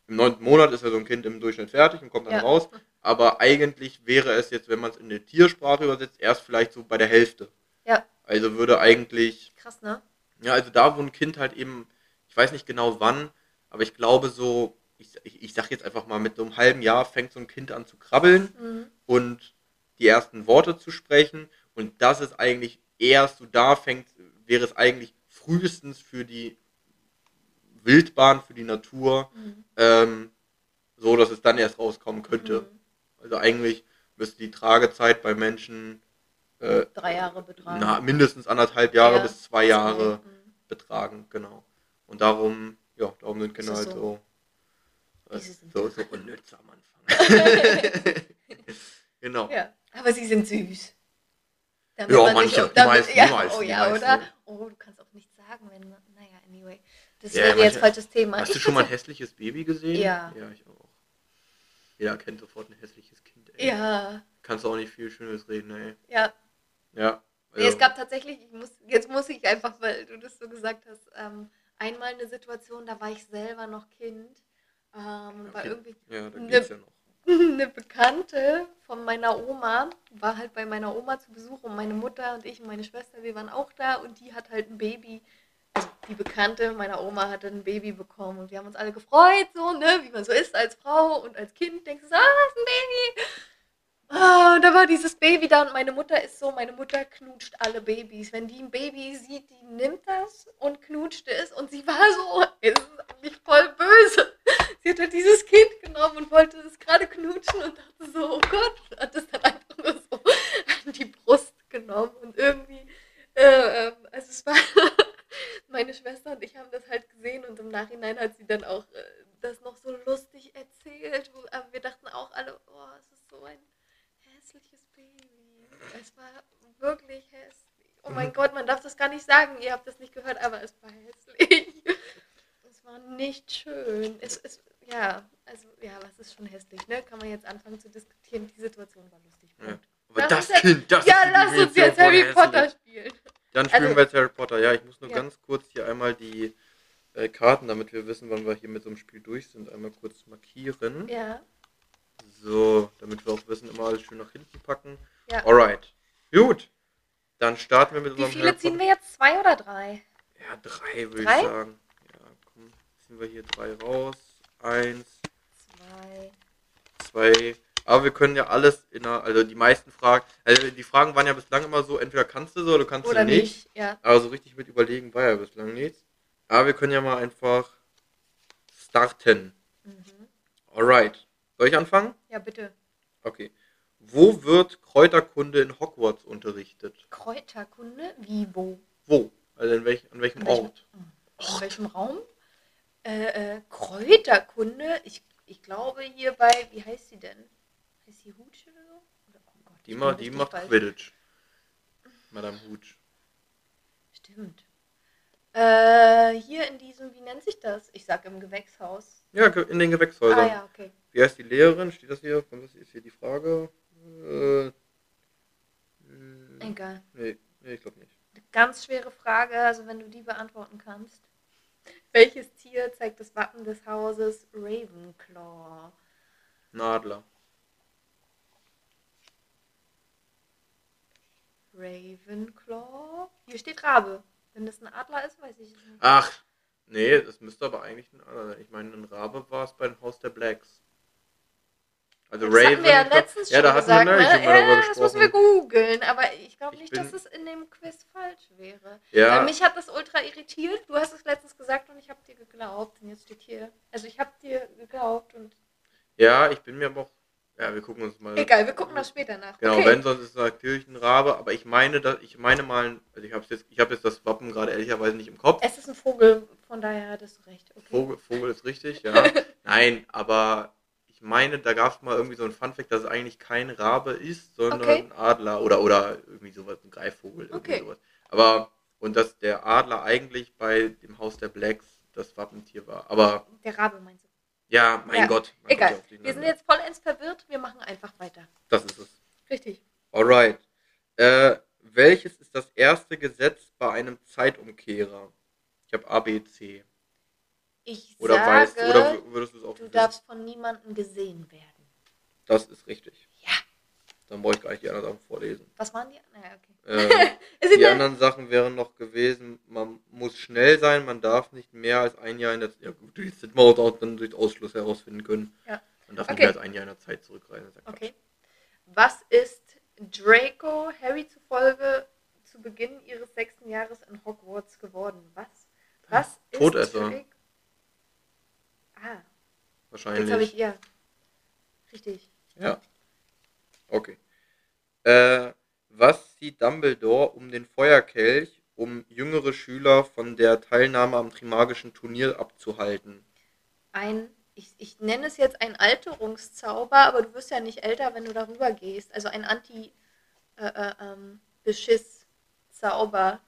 im 0.07 0.15
neunten 0.17 0.43
Monat 0.43 0.71
ist 0.73 0.83
ja 0.83 0.89
so 0.89 0.97
ein 0.97 1.05
Kind 1.05 1.25
im 1.25 1.39
Durchschnitt 1.39 1.69
fertig 1.71 2.01
und 2.01 2.09
kommt 2.09 2.27
dann 2.27 2.35
Ja. 2.35 2.41
raus. 2.41 2.69
Aber 3.01 3.41
eigentlich 3.41 4.05
wäre 4.05 4.31
es 4.33 4.49
jetzt, 4.49 4.69
wenn 4.69 4.79
man 4.79 4.91
es 4.91 4.97
in 4.97 5.05
eine 5.05 5.23
Tiersprache 5.25 5.83
übersetzt, 5.83 6.19
erst 6.19 6.41
vielleicht 6.41 6.71
so 6.73 6.83
bei 6.83 6.97
der 6.97 7.07
Hälfte. 7.07 7.51
ja. 7.85 8.05
Also 8.23 8.53
würde 8.57 8.79
eigentlich, 8.79 9.53
Krass, 9.57 9.81
ne? 9.81 10.01
ja, 10.41 10.53
also 10.53 10.69
da, 10.69 10.95
wo 10.97 11.01
ein 11.01 11.11
Kind 11.11 11.37
halt 11.37 11.53
eben, 11.53 11.87
ich 12.29 12.37
weiß 12.37 12.53
nicht 12.53 12.65
genau 12.65 12.99
wann, 13.01 13.29
aber 13.69 13.83
ich 13.83 13.93
glaube 13.95 14.29
so, 14.29 14.77
ich, 15.03 15.19
ich, 15.25 15.43
ich 15.43 15.53
sag 15.53 15.69
jetzt 15.71 15.83
einfach 15.83 16.07
mal, 16.07 16.19
mit 16.19 16.35
so 16.35 16.43
einem 16.43 16.57
halben 16.57 16.81
Jahr 16.81 17.05
fängt 17.05 17.31
so 17.33 17.39
ein 17.39 17.47
Kind 17.47 17.71
an 17.71 17.85
zu 17.85 17.97
krabbeln 17.97 18.53
Mhm. 18.59 18.87
und 19.05 19.53
die 19.99 20.07
ersten 20.07 20.47
Worte 20.47 20.77
zu 20.77 20.91
sprechen. 20.91 21.49
Und 21.75 22.01
das 22.01 22.21
ist 22.21 22.39
eigentlich 22.39 22.79
erst 22.99 23.37
so 23.39 23.45
da 23.45 23.75
fängt, 23.75 24.07
wäre 24.45 24.63
es 24.63 24.75
eigentlich 24.75 25.13
frühestens 25.27 25.99
für 25.99 26.25
die 26.25 26.57
Wildbahn, 27.83 28.41
für 28.41 28.53
die 28.53 28.63
Natur, 28.63 29.29
Mhm. 29.33 29.63
ähm, 29.77 30.31
so 30.97 31.17
dass 31.17 31.31
es 31.31 31.41
dann 31.41 31.57
erst 31.57 31.79
rauskommen 31.79 32.23
könnte. 32.23 32.61
Mhm. 32.61 32.79
Also 33.23 33.37
eigentlich 33.37 33.83
müsste 34.15 34.37
die 34.37 34.51
Tragezeit 34.51 35.21
bei 35.21 35.33
Menschen 35.35 36.01
äh, 36.59 36.85
Drei 36.93 37.15
Jahre 37.15 37.41
betragen. 37.41 37.79
na, 37.81 37.99
mindestens 37.99 38.47
anderthalb 38.47 38.93
Jahre 38.93 39.17
Ja, 39.17 39.21
bis 39.23 39.43
zwei 39.43 39.65
Jahre 39.65 40.21
Mhm. 40.23 40.53
betragen, 40.69 41.25
genau. 41.29 41.63
Und 42.07 42.21
darum, 42.21 42.77
ja, 42.95 43.13
darum 43.19 43.41
sind 43.41 43.53
Kinder 43.53 43.73
halt 43.75 43.89
so, 43.91 43.99
so? 43.99 44.19
Es 45.35 45.59
so? 45.71 45.89
so, 45.89 46.01
unnütz 46.11 46.53
am 46.53 46.69
Anfang. 46.69 46.83
genau. 49.21 49.49
Ja, 49.49 49.73
aber 49.93 50.13
sie 50.13 50.25
sind 50.25 50.47
süß. 50.47 50.93
kann 51.95 52.09
Ja, 52.09 52.15
immer 52.15 52.33
manche, 52.33 52.61
nicht 52.63 52.77
damit- 52.77 52.77
die 52.77 52.81
meisten, 52.97 53.17
ja, 53.17 53.25
die 53.27 53.31
meisten, 53.33 53.57
Oh 53.57 53.61
die 53.61 53.67
ja, 53.67 53.79
meisten. 53.89 53.97
oder? 54.05 54.21
Oh, 54.45 54.69
du 54.69 54.75
kannst 54.75 54.99
auch 55.01 55.11
nichts 55.13 55.35
sagen, 55.35 55.69
wenn. 55.71 55.81
Naja, 56.15 56.39
anyway. 56.47 56.79
Das 57.19 57.33
Ja, 57.33 57.43
wäre 57.43 57.49
jetzt 57.59 57.63
manche- 57.65 57.79
falsches 57.79 58.09
Thema. 58.09 58.39
Hast 58.39 58.49
Ich 58.49 58.53
du 58.55 58.59
schon 58.59 58.73
mal 58.73 58.83
ein 58.83 58.89
hässliches 58.89 59.33
Baby 59.33 59.63
gesehen? 59.63 59.95
Ja. 60.01 60.33
Ja, 60.35 60.49
ich 60.51 60.65
auch. 60.67 60.89
Jeder 61.97 62.17
kennt 62.17 62.39
sofort 62.39 62.69
ein 62.69 62.73
hässliches 62.79 63.23
Kind, 63.23 63.51
ey. 63.57 63.67
Ja, 63.67 64.23
Kannst 64.41 64.65
du 64.65 64.71
auch 64.71 64.75
nicht 64.75 64.91
viel 64.91 65.09
Schönes 65.09 65.47
reden, 65.47 65.71
ey. 65.71 65.95
ja. 66.09 66.33
Ja. 66.93 67.23
Nee, 67.55 67.67
es 67.67 67.77
gab 67.77 67.95
tatsächlich, 67.95 68.39
ich 68.41 68.51
muss, 68.51 68.71
jetzt 68.87 69.07
muss 69.09 69.29
ich 69.29 69.45
einfach, 69.45 69.79
weil 69.79 70.05
du 70.07 70.17
das 70.17 70.37
so 70.39 70.49
gesagt 70.49 70.85
hast, 70.87 71.07
ähm, 71.15 71.49
einmal 71.77 72.13
eine 72.13 72.27
Situation, 72.27 72.85
da 72.85 72.99
war 72.99 73.11
ich 73.11 73.23
selber 73.25 73.67
noch 73.67 73.89
Kind. 73.91 74.42
Ähm, 74.95 75.45
und 75.45 75.53
war 75.53 75.61
Okay. 75.61 75.69
irgendwie 75.69 75.95
ja, 76.09 76.29
da 76.29 76.39
geht's 76.39 76.69
ja 76.69 76.77
noch. 76.77 76.87
eine 77.27 77.67
Bekannte 77.67 78.67
von 78.85 79.03
meiner 79.05 79.37
Oma 79.47 79.89
war 80.11 80.37
halt 80.37 80.53
bei 80.53 80.65
meiner 80.65 80.95
Oma 80.95 81.19
zu 81.19 81.31
Besuch 81.31 81.63
und 81.63 81.75
meine 81.75 81.93
Mutter 81.93 82.35
und 82.35 82.45
ich 82.45 82.59
und 82.61 82.67
meine 82.67 82.83
Schwester, 82.83 83.23
wir 83.23 83.33
waren 83.35 83.49
auch 83.49 83.71
da 83.73 83.95
und 83.95 84.19
die 84.19 84.33
hat 84.33 84.49
halt 84.51 84.69
ein 84.69 84.77
Baby, 84.77 85.21
also 85.73 85.87
die 86.09 86.15
Bekannte 86.15 86.73
meiner 86.73 87.01
Oma 87.01 87.29
hatte 87.29 87.47
ein 87.47 87.63
Baby 87.63 87.93
bekommen 87.93 88.39
und 88.39 88.51
wir 88.51 88.57
haben 88.59 88.67
uns 88.67 88.75
alle 88.75 88.91
gefreut, 88.91 89.47
so, 89.55 89.71
ne, 89.73 90.01
wie 90.03 90.09
man 90.11 90.23
so 90.25 90.31
ist 90.33 90.53
als 90.55 90.75
Frau 90.75 91.21
und 91.23 91.37
als 91.37 91.53
Kind, 91.53 91.87
denkst 91.87 92.03
du 92.03 92.09
so, 92.09 92.15
ah, 92.15 92.47
ist 92.49 92.57
ein 92.57 92.65
Baby. 92.65 93.27
Ah, 94.09 94.55
und 94.55 94.61
da 94.63 94.73
war 94.73 94.85
dieses 94.85 95.15
Baby 95.15 95.47
da 95.47 95.63
und 95.63 95.73
meine 95.73 95.91
Mutter 95.91 96.21
ist 96.23 96.39
so, 96.39 96.51
meine 96.51 96.71
Mutter 96.73 97.03
knutscht 97.05 97.55
alle 97.59 97.81
Babys. 97.81 98.31
Wenn 98.31 98.47
die 98.47 98.59
ein 98.59 98.69
Baby 98.69 99.15
sieht, 99.15 99.49
die 99.49 99.63
nimmt 99.65 100.07
das 100.07 100.47
und 100.59 100.81
knutscht 100.81 101.27
es 101.27 101.51
und 101.51 101.71
sie 101.71 101.85
war 101.87 101.99
so, 102.13 102.43
es 102.61 102.71
ist 102.73 102.89
eigentlich 103.09 103.35
voll 103.43 103.69
böse. 103.77 104.33
Sie 104.83 104.89
hat 104.89 104.99
halt 104.99 105.13
dieses 105.13 105.45
Kind 105.45 105.81
genommen 105.81 106.17
und 106.17 106.31
wollte 106.31 106.57
es 106.59 106.77
gerade 106.77 107.07
knutschen 107.07 107.63
und 107.63 107.77
dachte 107.77 108.11
so, 108.11 108.35
oh 108.35 108.41
Gott, 108.49 108.99
hat 108.99 109.15
es 109.15 109.25
dann 109.29 109.41
einfach 109.41 109.77
nur 109.77 109.93
so 109.93 110.21
an 110.85 110.91
die 110.91 111.05
Brust 111.05 111.53
genommen 111.69 112.13
und 112.17 112.37
irgendwie, 112.37 112.85
äh, 113.33 113.87
ähm, 113.87 113.93
also 114.11 114.29
es 114.29 114.45
war, 114.45 114.55
meine 115.69 115.93
Schwester 115.93 116.31
und 116.31 116.43
ich 116.43 116.57
haben 116.57 116.69
das 116.71 116.89
halt 116.89 117.09
gesehen 117.09 117.45
und 117.45 117.59
im 117.59 117.69
Nachhinein 117.69 118.19
hat 118.19 118.35
sie 118.35 118.45
dann 118.45 118.65
auch 118.65 118.83
äh, 118.91 119.03
das 119.39 119.61
noch 119.61 119.77
so 119.77 119.95
lustig 120.05 120.53
erzählt, 120.53 121.31
wo, 121.33 121.45
aber 121.51 121.71
wir 121.71 121.79
dachten 121.79 122.07
auch 122.07 122.31
alle, 122.33 122.59
oh, 122.67 122.87
es 122.99 123.09
ist 123.11 123.29
so 123.29 123.41
ein 123.45 123.59
hässliches 124.35 124.85
Baby. 124.95 125.69
Es 125.99 126.15
war 126.17 126.43
wirklich 126.79 127.31
hässlich. 127.31 127.63
Oh 128.03 128.09
mein 128.09 128.33
Gott, 128.33 128.53
man 128.53 128.65
darf 128.65 128.81
das 128.81 128.97
gar 128.97 129.07
nicht 129.07 129.25
sagen. 129.25 129.61
Ihr 129.61 129.71
habt 129.71 129.87
das 129.87 129.99
nicht 129.99 130.13
gehört, 130.13 130.43
aber 130.43 130.61
es 130.61 130.75
war 130.81 130.91
hässlich. 130.91 131.73
Es 132.65 132.83
war 132.85 132.99
nicht 132.99 133.49
schön. 133.49 134.17
Es 134.19 134.35
ist, 134.35 134.61
ja, 134.91 135.23
also, 135.45 135.67
ja, 135.81 135.91
was 136.01 136.17
ist 136.19 136.35
schon 136.35 136.45
hässlich, 136.45 136.85
ne? 136.87 137.01
Kann 137.03 137.19
man 137.19 137.29
jetzt 137.29 137.45
anfangen 137.45 137.79
zu 137.79 137.89
diskutieren. 137.89 138.49
Die 138.55 138.61
Situation 138.61 139.09
war 139.11 139.19
lustig. 139.19 139.49
Ja. 139.61 139.77
Aber 140.09 140.27
das 140.27 140.47
jetzt- 140.49 140.61
Kind, 140.61 140.91
das 140.91 141.05
Ja, 141.05 141.15
lass 141.31 141.57
uns 141.57 141.75
jetzt 141.75 141.99
Harry 141.99 142.17
hässlich. 142.19 142.35
Potter 142.35 142.69
spielen. 142.69 143.13
Dann 143.53 143.65
spielen 143.67 143.83
Also- 143.83 143.95
wir 143.95 144.03
jetzt 144.03 144.13
Harry 144.13 144.29
Potter. 144.29 144.59
Ja, 144.59 144.73
ich 144.73 144.83
muss 144.83 144.99
nur 145.01 145.09
Ja. 145.09 145.15
ganz 145.17 145.39
kurz 145.41 145.67
hier 145.69 145.87
einmal 145.87 146.13
die 146.13 146.53
äh, 147.15 147.29
Karten, 147.29 147.67
damit 147.67 147.93
wir 147.93 148.07
wissen, 148.07 148.31
wann 148.31 148.43
wir 148.43 148.55
hier 148.55 148.69
mit 148.69 148.81
so 148.81 148.89
einem 148.89 148.97
Spiel 148.97 149.19
durch 149.19 149.47
sind, 149.47 149.71
einmal 149.71 149.91
kurz 149.91 150.25
markieren. 150.25 151.07
Ja, 151.07 151.41
So, 152.41 152.91
damit 152.99 153.23
wir 153.25 153.33
auch 153.33 153.47
wissen, 153.47 153.69
immer 153.69 153.83
alles 153.85 154.01
schön 154.01 154.17
nach 154.17 154.31
hinten 154.31 154.59
packen. 154.61 154.97
ja. 155.29 155.45
Alright. 155.45 155.93
Gut. 156.31 156.69
Dann 157.37 157.55
starten 157.57 157.93
wir 157.95 158.01
mit 158.01 158.17
Wie 158.17 158.23
unserem 158.23 158.31
viele 158.41 158.57
ziehen 158.57 158.79
wir 158.79 158.85
jetzt? 158.87 159.13
Zwei 159.13 159.39
oder 159.39 159.55
drei? 159.55 160.01
Ja, 160.39 160.55
drei 160.57 161.03
würde 161.11 161.21
ich 161.21 161.27
sagen. 161.29 161.79
Ja, 162.13 162.19
komm, 162.51 162.71
ziehen 163.05 163.19
wir 163.19 163.27
hier 163.27 163.43
drei 163.43 163.73
raus. 163.75 164.15
Eins, 164.63 165.05
Zwei. 165.77 166.31
zwei. 167.11 167.55
Aber 167.85 168.05
wir 168.05 168.11
können 168.11 168.37
ja 168.37 168.47
alles 168.47 168.85
in 168.91 169.05
einer, 169.05 169.21
also 169.23 169.43
die 169.43 169.55
meisten 169.55 169.91
Fragen, 169.91 170.25
also 170.45 170.69
die 170.71 170.83
Fragen 170.83 171.13
waren 171.15 171.27
ja 171.27 171.33
bislang 171.33 171.65
immer 171.65 171.83
so, 171.83 171.97
entweder 171.99 172.23
kannst 172.23 172.55
du 172.55 172.63
so 172.63 172.75
oder 172.75 172.85
kannst 172.85 173.09
Oder 173.09 173.25
du 173.25 173.31
nicht. 173.31 173.41
nicht? 173.65 173.69
Ja. 173.75 173.99
Aber 174.01 174.21
so 174.21 174.29
richtig 174.29 174.55
mit 174.55 174.69
überlegen 174.69 175.13
war 175.13 175.23
ja 175.29 175.35
bislang 175.35 175.73
nichts. 175.73 175.99
Aber 176.47 176.67
wir 176.67 176.73
können 176.73 176.93
ja 176.93 177.01
mal 177.01 177.17
einfach 177.17 177.69
starten. 178.87 179.53
Mhm. 179.83 179.93
Alright. 180.73 181.27
Soll 181.57 181.67
ich 181.67 181.75
anfangen? 181.75 182.13
Ja, 182.29 182.39
bitte. 182.39 182.71
Okay. 183.23 183.51
Wo 183.99 184.43
wird 184.43 184.81
Kräuterkunde 184.81 185.61
in 185.61 185.77
Hogwarts 185.79 186.23
unterrichtet? 186.23 186.95
Kräuterkunde? 187.09 188.15
Wie, 188.19 188.47
wo? 188.53 188.79
Wo? 189.07 189.29
Also 189.57 189.75
in 189.75 189.83
welch, 189.85 190.03
an 190.11 190.21
welchem 190.21 190.41
An 190.41 190.47
welchem- 190.47 190.63
Ort? 190.65 190.85
In 191.39 191.61
welchem 191.61 191.85
Raum? 191.87 192.17
Äh, 193.03 193.55
äh, 193.55 193.61
Kräuterkunde? 193.69 195.01
Ich, 195.03 195.23
ich 195.45 195.61
glaube 195.61 196.01
hier 196.03 196.31
bei, 196.33 196.51
wie 196.71 196.83
heißt 196.83 197.09
sie 197.09 197.17
denn? 197.17 197.37
Heißt 198.07 198.23
sie 198.23 198.33
Hutsch 198.33 198.67
oder 198.67 198.85
so? 198.85 199.03
Oder, 199.29 199.41
oh 199.45 199.51
Gott, 199.65 199.75
Die, 199.85 199.95
ma, 199.95 200.13
die 200.13 200.31
macht 200.31 200.51
falsch. 200.51 200.67
Quidditch. 200.67 201.11
Madame 202.31 202.59
Hooch. 202.67 202.97
Stimmt. 204.13 204.65
Äh, 205.53 206.33
hier 206.39 206.67
in 206.67 206.79
diesem, 206.79 207.13
wie 207.13 207.21
nennt 207.21 207.43
sich 207.43 207.59
das? 207.59 207.89
Ich 207.93 208.05
sag 208.05 208.25
im 208.25 208.39
Gewächshaus. 208.39 209.23
Ja, 209.33 209.47
in 209.47 209.77
den 209.77 209.91
Gewächshäusern. 209.91 210.39
Ah 210.39 210.47
ja, 210.47 210.63
okay. 210.63 210.91
Wie 211.11 211.21
heißt 211.21 211.37
die 211.37 211.43
Lehrerin? 211.43 211.91
Steht 211.91 212.09
das 212.09 212.21
hier? 212.21 212.43
Was 212.49 212.73
ist 212.73 212.91
hier 212.91 213.01
die 213.01 213.11
Frage? 213.11 213.69
Äh, 214.03 214.67
äh, 214.67 214.71
Egal. 216.59 217.03
nee, 217.13 217.37
nee, 217.61 217.73
ich 217.75 217.81
glaube 217.81 217.99
nicht. 217.99 218.11
Eine 218.33 218.43
ganz 218.51 218.85
schwere 218.85 219.11
Frage, 219.11 219.59
also 219.59 219.85
wenn 219.85 219.99
du 219.99 220.09
die 220.09 220.23
beantworten 220.23 220.79
kannst. 220.79 221.21
Welches 222.13 222.53
Tier 222.53 222.93
zeigt 222.93 223.19
das 223.19 223.35
Wappen 223.35 223.65
des 223.65 223.85
Hauses 223.87 224.45
Ravenclaw? 224.53 225.91
Nadler. 226.71 227.23
Ravenclaw? 231.73 233.29
Hier 233.47 233.57
steht 233.57 233.83
Rabe. 233.83 234.23
Wenn 234.53 234.67
das 234.67 234.79
ein 234.79 234.93
Adler 234.93 235.25
ist, 235.25 235.41
weiß 235.41 235.57
ich 235.59 235.69
nicht. 235.71 235.97
Ach, 236.01 236.31
nee, 236.85 237.19
das 237.19 237.41
müsste 237.41 237.65
aber 237.65 237.81
eigentlich 237.81 238.13
ein 238.13 238.21
anderer 238.21 238.49
sein. 238.49 238.61
Ich 238.61 238.69
meine, 238.69 238.93
ein 238.93 239.05
Rabe 239.05 239.49
war 239.49 239.63
es 239.63 239.73
beim 239.73 239.99
Haus 239.99 240.19
der 240.19 240.29
Blacks. 240.29 240.82
Also 242.33 242.49
Das 242.49 242.65
hatten 242.65 242.83
wir 242.83 242.89
ja 242.89 243.01
letztens 243.03 243.49
ja, 243.51 243.61
da 243.61 243.75
hatten 243.75 243.87
wir 243.87 244.03
gesagt, 244.05 244.05
ne? 244.05 244.11
mal 244.11 244.23
darüber 244.23 244.73
Ja, 244.73 244.75
das 244.87 244.99
müssen 244.99 245.19
wir 245.19 245.29
gesprochen. 245.29 245.59
googeln, 245.61 246.01
aber 246.01 246.33
ich 246.43 246.57
glaube 246.57 246.73
Ich 246.73 246.81
nicht, 246.81 246.97
dass 246.97 247.13
es 247.13 247.27
in 247.27 247.45
dem 247.45 247.69
Quiz 247.69 248.07
falsch 248.11 248.49
wäre. 248.57 248.99
Ja, 249.11 249.37
Weil 249.37 249.45
mich 249.45 249.61
hat 249.61 249.77
das 249.77 249.87
ultra 249.87 250.23
irritiert. 250.23 250.81
Du 250.87 250.95
hast 250.95 251.13
es 251.13 251.23
letztens 251.25 251.55
gesagt 251.55 251.91
und 251.91 251.99
ich 251.99 252.09
habe 252.09 252.19
dir 252.27 252.33
geglaubt. 252.33 252.99
Und 253.03 253.09
jetzt 253.09 253.25
steht 253.25 253.43
hier. 253.43 253.69
Also 253.91 254.07
ich 254.07 254.19
habe 254.19 254.31
dir 254.41 254.67
geglaubt 254.79 255.35
und. 255.35 255.55
ja, 256.17 256.49
ich 256.49 256.59
bin 256.61 256.79
mir 256.79 256.87
aber 256.87 257.01
auch. 257.01 257.11
Ja, 257.59 257.71
wir 257.71 257.81
gucken 257.83 258.01
uns 258.01 258.19
mal. 258.19 258.35
Egal, 258.35 258.65
wir 258.65 258.73
gucken 258.73 258.95
das 258.95 259.09
später 259.09 259.37
nach. 259.37 259.59
Genau, 259.59 259.75
okay. 259.75 259.85
wenn 259.85 260.01
sonst 260.01 260.21
ist 260.21 260.35
es 260.35 260.87
ein 260.87 260.95
Rabe, 260.95 261.37
aber 261.37 261.53
ich 261.53 261.65
meine, 261.65 262.01
dass 262.01 262.17
ich 262.21 262.39
meine 262.39 262.63
mal, 262.63 262.99
also 263.13 263.27
ich 263.27 263.31
habe 263.31 263.45
jetzt, 263.47 263.65
ich 263.69 263.79
habe 263.79 263.93
jetzt 263.93 264.03
das 264.03 264.25
Wappen 264.25 264.51
gerade 264.51 264.71
ehrlicherweise 264.71 265.15
nicht 265.15 265.27
im 265.27 265.37
Kopf. 265.37 265.61
Es 265.63 265.77
ist 265.77 265.87
ein 265.87 265.93
Vogel, 265.93 266.47
von 266.67 266.81
daher 266.81 267.09
hattest 267.09 267.37
du 267.37 267.51
recht. 267.51 267.69
Okay. 267.75 267.85
Vogel, 267.91 268.17
Vogel 268.17 268.49
ist 268.49 268.65
richtig, 268.65 269.03
ja. 269.03 269.13
Nein, 269.63 270.03
aber 270.11 270.73
meine, 271.23 271.59
da 271.59 271.73
gab 271.73 271.95
es 271.95 272.01
mal 272.01 272.15
irgendwie 272.17 272.35
so 272.35 272.43
ein 272.45 272.51
Funfact, 272.51 272.91
dass 272.91 273.01
es 273.01 273.07
eigentlich 273.07 273.39
kein 273.39 273.69
Rabe 273.69 274.11
ist, 274.13 274.55
sondern 274.55 274.81
Okay. 274.89 275.03
ein 275.07 275.11
Adler 275.13 275.61
oder 275.61 275.81
oder 275.81 276.17
irgendwie 276.27 276.51
sowas, 276.51 276.79
ein 276.83 276.91
Greifvogel, 276.91 277.47
irgendwie 277.47 277.71
Okay. 277.71 277.79
sowas. 277.79 277.97
Aber 278.29 278.71
und 278.99 279.15
dass 279.15 279.37
der 279.39 279.65
Adler 279.65 280.03
eigentlich 280.03 280.55
bei 280.57 280.89
dem 280.89 281.17
Haus 281.19 281.37
der 281.37 281.49
Blacks 281.49 281.99
das 282.13 282.37
Wappentier 282.37 282.87
war. 282.87 283.09
Aber 283.11 283.47
Der 283.63 283.77
Rabe 283.77 283.99
meinst 283.99 284.23
du? 284.25 284.29
ja, 284.69 285.03
mein 285.07 285.21
Ja, 285.21 285.27
Gott. 285.27 285.53
man 285.63 285.71
Egal. 285.71 285.91
ja 285.91 286.17
Wir 286.23 286.33
sind 286.33 286.43
jetzt 286.43 286.65
vollends 286.65 286.99
verwirrt. 286.99 287.45
Wir 287.49 287.59
machen 287.59 287.79
einfach 287.81 288.13
weiter. 288.19 288.47
Das 288.69 288.85
ist 288.85 288.97
es. 288.97 289.21
Richtig. 289.49 289.81
Alright. 290.11 290.59
Äh, 291.17 291.57
welches 291.81 292.35
ist 292.37 292.55
das 292.55 292.69
erste 292.75 293.17
Gesetz 293.17 293.71
bei 293.77 293.91
einem 293.91 294.17
Zeitumkehrer? 294.25 295.31
Ich 295.87 295.93
habe 295.93 296.09
A, 296.09 296.19
B, 296.19 296.43
C. 296.43 296.83
Ich 297.85 298.15
Oder 298.19 298.35
sage, 298.35 298.51
weißt 298.51 298.77
oder 298.89 299.25
würdest 299.33 299.53
du 299.53 299.57
es 299.59 299.63
auch 299.65 299.75
du 299.75 299.81
wissen? 299.83 299.91
darfst 299.91 300.25
von 300.25 300.43
niemandem 300.45 300.93
gesehen 300.93 301.51
werden. 301.51 301.87
Das 302.45 302.65
ist 302.65 302.87
richtig. 302.87 303.27
Ja. 303.41 303.51
Dann 304.27 304.41
brauche 304.41 304.55
ich 304.55 304.61
gar 304.61 304.71
nicht 304.71 304.83
die 304.83 304.89
anderen 304.89 305.15
Sachen 305.17 305.27
vorlesen. 305.27 305.69
Was 305.77 305.93
waren 305.93 306.09
die? 306.11 306.19
Naja, 306.33 306.55
okay. 306.55 307.37
Ähm, 307.61 307.69
die 307.79 307.85
anderen 307.85 308.17
Sachen 308.17 308.49
wären 308.49 308.75
noch 308.75 308.95
gewesen, 308.95 309.59
man 309.67 309.99
muss 310.11 310.37
schnell 310.37 310.79
sein, 310.79 311.05
man 311.05 311.21
darf 311.21 311.51
nicht 311.51 311.73
mehr 311.73 311.99
als 311.99 312.17
ein 312.17 312.39
Jahr 312.39 312.53
in 312.53 312.61
der 312.61 312.71
Ja 312.79 312.91
gut, 312.91 313.17
das 313.17 313.41
hätten 313.41 313.55
wir 313.55 313.61
auch 313.63 313.99
dann 313.99 314.17
durch 314.17 314.33
Ausschluss 314.33 314.73
herausfinden 314.73 315.23
können. 315.23 315.57
Ja. 315.67 315.81
Man 316.07 316.15
darf 316.15 316.25
Okay. 316.27 316.33
nicht 316.33 316.39
mehr 316.39 316.47
als 316.49 316.57
ein 316.57 316.73
Jahr 316.73 316.83
in 316.83 316.89
der 316.89 316.99
Zeit 316.99 317.23
zurückreisen. 317.23 317.71
Okay. 317.85 318.13
Was 318.87 319.21
ist 319.29 319.61
Draco 319.97 320.91
Harry 321.01 321.27
zufolge 321.27 322.07
zu 322.43 322.61
Beginn 322.61 323.01
ihres 323.05 323.33
sechsten 323.33 323.69
Jahres 323.69 323.99
in 324.09 324.23
Hogwarts 324.25 324.79
geworden? 324.79 325.31
Was? 325.35 325.47
Was 326.09 326.39
ist 326.51 326.59
Todesser. 326.59 327.09
Draco? 327.09 327.25
Ah, 329.03 329.21
jetzt 330.17 330.31
habe 330.31 330.43
Wahrscheinlich. 330.43 330.53
ich 330.53 330.53
ja. 330.53 330.77
Richtig. 331.91 332.29
Ja. 332.55 332.81
Okay. 333.87 334.17
Äh, 335.03 335.51
was 335.89 336.35
sieht 336.37 336.61
Dumbledore 336.61 337.31
um 337.31 337.51
den 337.51 337.65
Feuerkelch, 337.65 338.61
um 338.75 339.05
jüngere 339.09 339.53
Schüler 339.53 340.05
von 340.05 340.37
der 340.37 340.61
Teilnahme 340.61 341.17
am 341.17 341.29
Trimagischen 341.29 341.93
Turnier 341.93 342.39
abzuhalten? 342.39 343.23
Ein, 343.91 344.29
ich, 344.55 344.73
ich 344.77 344.99
nenne 344.99 345.27
es 345.27 345.37
jetzt 345.37 345.61
ein 345.61 345.75
Alterungszauber, 345.75 346.97
aber 346.97 347.21
du 347.21 347.33
wirst 347.33 347.51
ja 347.51 347.59
nicht 347.59 347.83
älter, 347.83 348.15
wenn 348.15 348.25
du 348.25 348.33
darüber 348.33 348.71
gehst. 348.71 349.13
Also 349.13 349.27
ein 349.27 349.45
Anti, 349.45 349.91
äh, 350.55 350.65
äh, 350.65 350.93
ähm, 351.01 351.39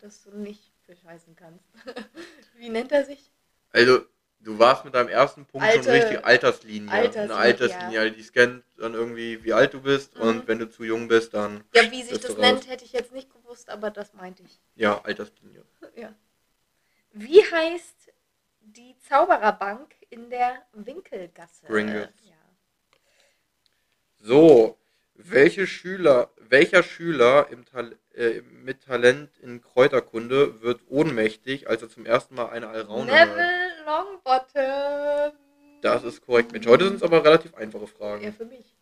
dass 0.02 0.24
du 0.24 0.32
nicht 0.32 0.72
bescheißen 0.86 1.36
kannst. 1.36 1.66
Wie 2.56 2.70
nennt 2.70 2.92
er 2.92 3.06
sich? 3.06 3.32
Also, 3.72 4.06
du 4.46 4.58
warst 4.60 4.86
mit 4.86 4.94
deinem 4.96 5.10
ersten 5.10 5.46
Punkt 5.46 5.68
Alte- 5.68 5.84
schon 5.84 5.92
richtig 5.92 6.24
Alterslinie. 6.26 6.92
Alterslinie, 6.92 7.26
Eine 7.36 7.36
Alterslinie, 7.36 8.00
also 8.00 8.16
die 8.16 8.24
scannt 8.24 8.64
dann 8.78 8.94
irgendwie, 8.94 9.44
wie 9.44 9.54
alt 9.54 9.74
du 9.74 9.82
bist 9.82 10.16
Mhm. 10.16 10.22
und 10.22 10.48
wenn 10.48 10.60
du 10.60 10.70
zu 10.70 10.84
jung 10.84 11.08
bist, 11.08 11.34
dann, 11.34 11.64
Ja, 11.74 11.92
wie 11.92 12.04
sich 12.04 12.20
das 12.20 12.38
nennt, 12.38 12.68
hätte 12.70 12.86
ich 12.86 12.94
jetzt 12.94 13.12
nicht 13.12 13.32
gewusst, 13.34 13.70
aber 13.70 13.92
das 13.92 14.14
meinte 14.14 14.44
ich. 14.44 14.60
ja, 14.76 15.02
Alterslinie. 15.04 15.64
Ja. 15.96 16.14
Wie 17.12 17.42
heißt 17.42 18.12
die 18.62 18.96
Zaubererbank 19.08 19.96
in 20.10 20.30
der 20.30 20.62
Winkelgasse? 20.74 21.66
Gringotts. 21.68 22.26
Ja. 22.26 22.36
So, 24.18 24.78
welche 25.14 25.66
Schüler, 25.68 26.30
welcher 26.38 26.84
Schüler 26.84 27.48
im 27.52 27.64
Tal 27.66 27.98
äh, 28.14 28.42
mit 28.42 28.84
Talent 28.84 29.38
in 29.38 29.62
Kräuterkunde 29.62 30.62
wird 30.62 30.82
ohnmächtig, 30.88 31.70
als 31.70 31.82
er 31.82 31.90
zum 31.90 32.06
ersten 32.06 32.36
Mal 32.36 32.50
eine 32.50 32.68
Alraune? 32.68 33.06
Neville 33.12 33.75
Longbottom. 33.86 35.34
Das 35.82 36.04
ist 36.04 36.26
korrekt, 36.26 36.52
Mensch. 36.52 36.66
Heute 36.68 36.86
sind 36.86 36.96
es 36.96 37.04
aber 37.04 37.24
relativ 37.24 37.54
einfache 37.56 37.84
Ja, 37.84 37.88
Fragen. 37.88 38.34
für 38.34 38.46
mich. 38.46 38.76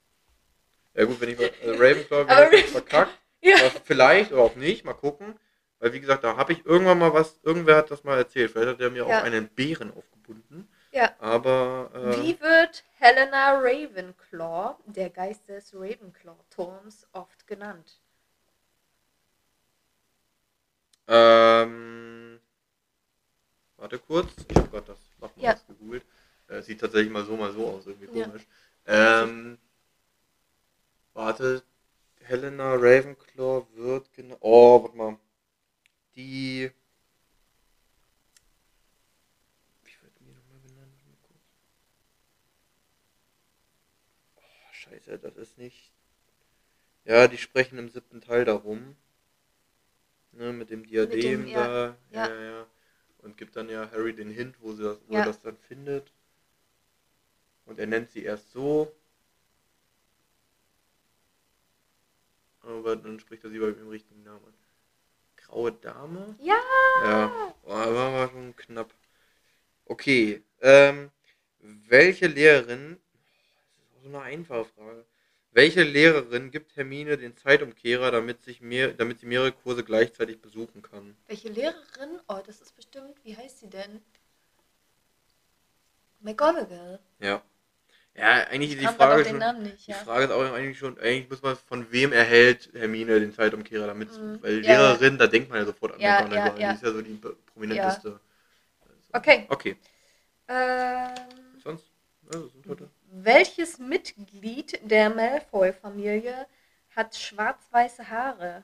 Ja 0.94 1.06
gut, 1.06 1.20
wenn 1.20 1.30
ich 1.30 1.38
mal, 1.38 1.46
äh, 1.62 1.70
Ravenclaw 1.72 2.26
wieder 2.28 2.68
verkackt, 2.70 3.18
Ja. 3.42 3.58
vielleicht 3.84 4.32
oder 4.32 4.42
auch 4.44 4.56
nicht, 4.56 4.86
mal 4.86 4.94
gucken. 4.94 5.38
Weil 5.80 5.92
wie 5.92 6.00
gesagt, 6.00 6.24
da 6.24 6.38
habe 6.38 6.54
ich 6.54 6.66
irgendwann 6.66 6.98
mal 7.00 7.14
was, 7.14 7.40
irgendwer 7.44 7.76
hat 7.78 7.92
das 7.92 8.04
mal 8.06 8.18
erzählt. 8.18 8.52
Vielleicht 8.52 8.70
hat 8.70 8.80
er 8.80 8.90
mir 8.90 9.06
Ja. 9.08 9.20
auch 9.20 9.24
einen 9.24 9.50
Bären 9.50 9.92
aufgebunden. 9.94 10.70
Ja. 10.92 11.12
Aber 11.20 11.90
äh, 11.94 12.18
Wie 12.22 12.40
wird 12.40 12.84
Helena 13.00 13.60
Ravenclaw, 13.60 14.76
der 14.86 15.10
Geist 15.10 15.50
des 15.50 15.74
Ravenclaw-Turms, 15.74 17.08
oft 17.12 17.46
genannt? 17.48 18.00
Ähm, 21.08 22.23
warte 23.84 24.00
kurz. 24.00 24.34
Ich 24.50 24.56
habe 24.56 24.70
gerade 24.70 24.88
das 24.88 25.00
Wappen 25.20 25.42
Ja. 25.42 25.56
gegoogelt. 25.68 26.06
Äh, 26.48 26.62
sieht 26.62 26.80
tatsächlich 26.80 27.12
mal 27.12 27.26
so, 27.26 27.36
mal 27.36 27.52
so 27.52 27.68
aus. 27.68 27.86
Irgendwie 27.86 28.18
Ja. 28.18 28.26
komisch. 28.28 28.48
Ähm, 28.86 29.58
warte. 31.14 31.64
Helena 32.22 32.76
Ravenclaw 32.76 33.68
wird 33.76 34.14
genau. 34.14 34.38
Oh, 34.40 34.84
warte 34.84 34.96
mal. 34.96 35.20
Die. 36.16 36.72
Wie 39.84 40.02
wird 40.02 40.20
die 40.20 40.32
nochmal 40.32 40.62
genannt? 40.62 40.96
Mal 41.06 41.18
kurz. 41.28 41.42
Oh, 44.38 44.72
scheiße, 44.72 45.20
das 45.20 45.36
ist 45.36 45.58
nicht. 45.58 45.92
Ja, 47.04 47.28
die 47.28 47.38
sprechen 47.38 47.78
im 47.78 47.90
siebten 47.90 48.22
Teil 48.22 48.46
darum. 48.46 48.96
Ne, 50.32 50.54
mit 50.54 50.70
dem 50.70 50.86
Diadem 50.86 51.48
ja, 51.48 51.54
da. 51.54 51.98
Ja, 52.12 52.28
ja. 52.28 52.28
ja, 52.30 52.42
ja. 52.44 52.68
Und 53.24 53.38
gibt 53.38 53.56
dann 53.56 53.70
ja 53.70 53.90
Harry 53.92 54.14
den 54.14 54.30
Hint, 54.30 54.56
wo, 54.60 54.74
sie 54.74 54.84
das, 54.84 55.00
wo 55.08 55.14
Ja. 55.14 55.20
er 55.20 55.26
das 55.26 55.40
dann 55.40 55.58
findet. 55.58 56.12
Und 57.66 57.80
er 57.80 57.88
nennt 57.88 58.12
sie 58.12 58.24
erst 58.24 58.52
so. 58.52 58.94
Aber 62.62 62.96
dann 62.96 63.20
spricht 63.20 63.44
er 63.44 63.50
sie 63.50 63.60
bei 63.60 63.72
dem 63.72 63.88
richtigen 63.88 64.24
Namen 64.24 64.46
an. 64.46 64.54
Graue 65.38 65.72
Dame? 65.72 66.36
Ja! 66.40 66.60
Ja, 67.04 67.54
oh, 67.64 67.70
war 67.70 68.30
schon 68.30 68.56
knapp. 68.56 68.94
Okay, 69.86 70.44
ähm, 70.62 71.12
welche 71.60 72.28
Lehrerin, 72.28 72.98
das 73.14 73.84
ist 73.84 73.98
auch 73.98 74.02
so 74.04 74.08
eine 74.10 74.22
einfache 74.22 74.66
Frage, 74.66 75.06
welche 75.54 75.84
Lehrerin 75.84 76.52
gibt 76.52 76.76
Hermine 76.76 77.18
den 77.18 77.36
Zeitumkehrer, 77.38 78.12
damit, 78.12 78.44
sich 78.44 78.62
mehr, 78.62 78.90
damit 78.94 79.20
sie 79.20 79.26
mehrere 79.26 79.52
Kurse 79.52 79.84
gleichzeitig 79.84 80.42
besuchen 80.42 80.82
kann? 80.82 81.16
Welche 81.28 81.50
Lehrerin? 81.50 82.20
Oh, 82.28 82.40
das 82.46 82.62
ist 82.62 82.76
bestimmt. 82.76 83.16
Wie 83.24 83.36
heißt 83.38 83.60
sie 83.60 83.70
denn? 83.70 84.02
McGonagall. 86.22 87.00
Ja. 87.20 87.42
Ja, 88.16 88.46
eigentlich 88.50 88.74
ist 88.74 88.82
die 88.82 88.88
Frage 88.88 89.16
auf 89.16 89.24
den 89.24 89.32
schon, 89.32 89.40
Namen 89.40 89.64
nicht, 89.64 89.88
die 89.88 89.92
ja. 89.92 89.98
Frage 89.98 90.26
ist 90.26 90.32
auch 90.32 90.54
eigentlich 90.54 90.78
schon, 90.78 91.00
eigentlich 91.00 91.30
muss 91.30 91.42
man, 91.42 91.56
von 91.58 91.92
wem 91.92 92.14
erhält 92.14 92.70
Hermine 92.74 93.20
den 93.20 93.34
Zeitumkehrer, 93.34 93.88
damit, 93.88 94.10
Mhm. 94.10 94.40
weil 94.42 94.60
Ja, 94.62 94.94
Lehrerin, 94.94 95.18
da 95.18 95.28
denkt 95.28 95.50
man 95.50 95.60
ja 95.60 95.66
sofort 95.66 95.94
an 95.94 96.02
Ja, 96.02 96.20
McGonagall, 96.22 96.60
die 96.60 96.76
ist 96.76 96.84
ja 96.84 96.92
so 96.92 97.02
die 97.02 97.20
prominenteste. 97.54 98.20
Okay. 99.16 99.48
Okay, 99.50 99.76
Ähm, 100.50 101.14
sonst, 101.64 101.86
das 102.30 102.52
sind 102.54 102.68
heute. 102.68 102.90
Welches 103.14 103.78
Mitglied 103.78 104.80
der 104.90 105.10
Malfoy-Familie 105.10 106.48
hat 106.96 107.16
schwarz-weiße 107.16 108.10
Haare? 108.10 108.64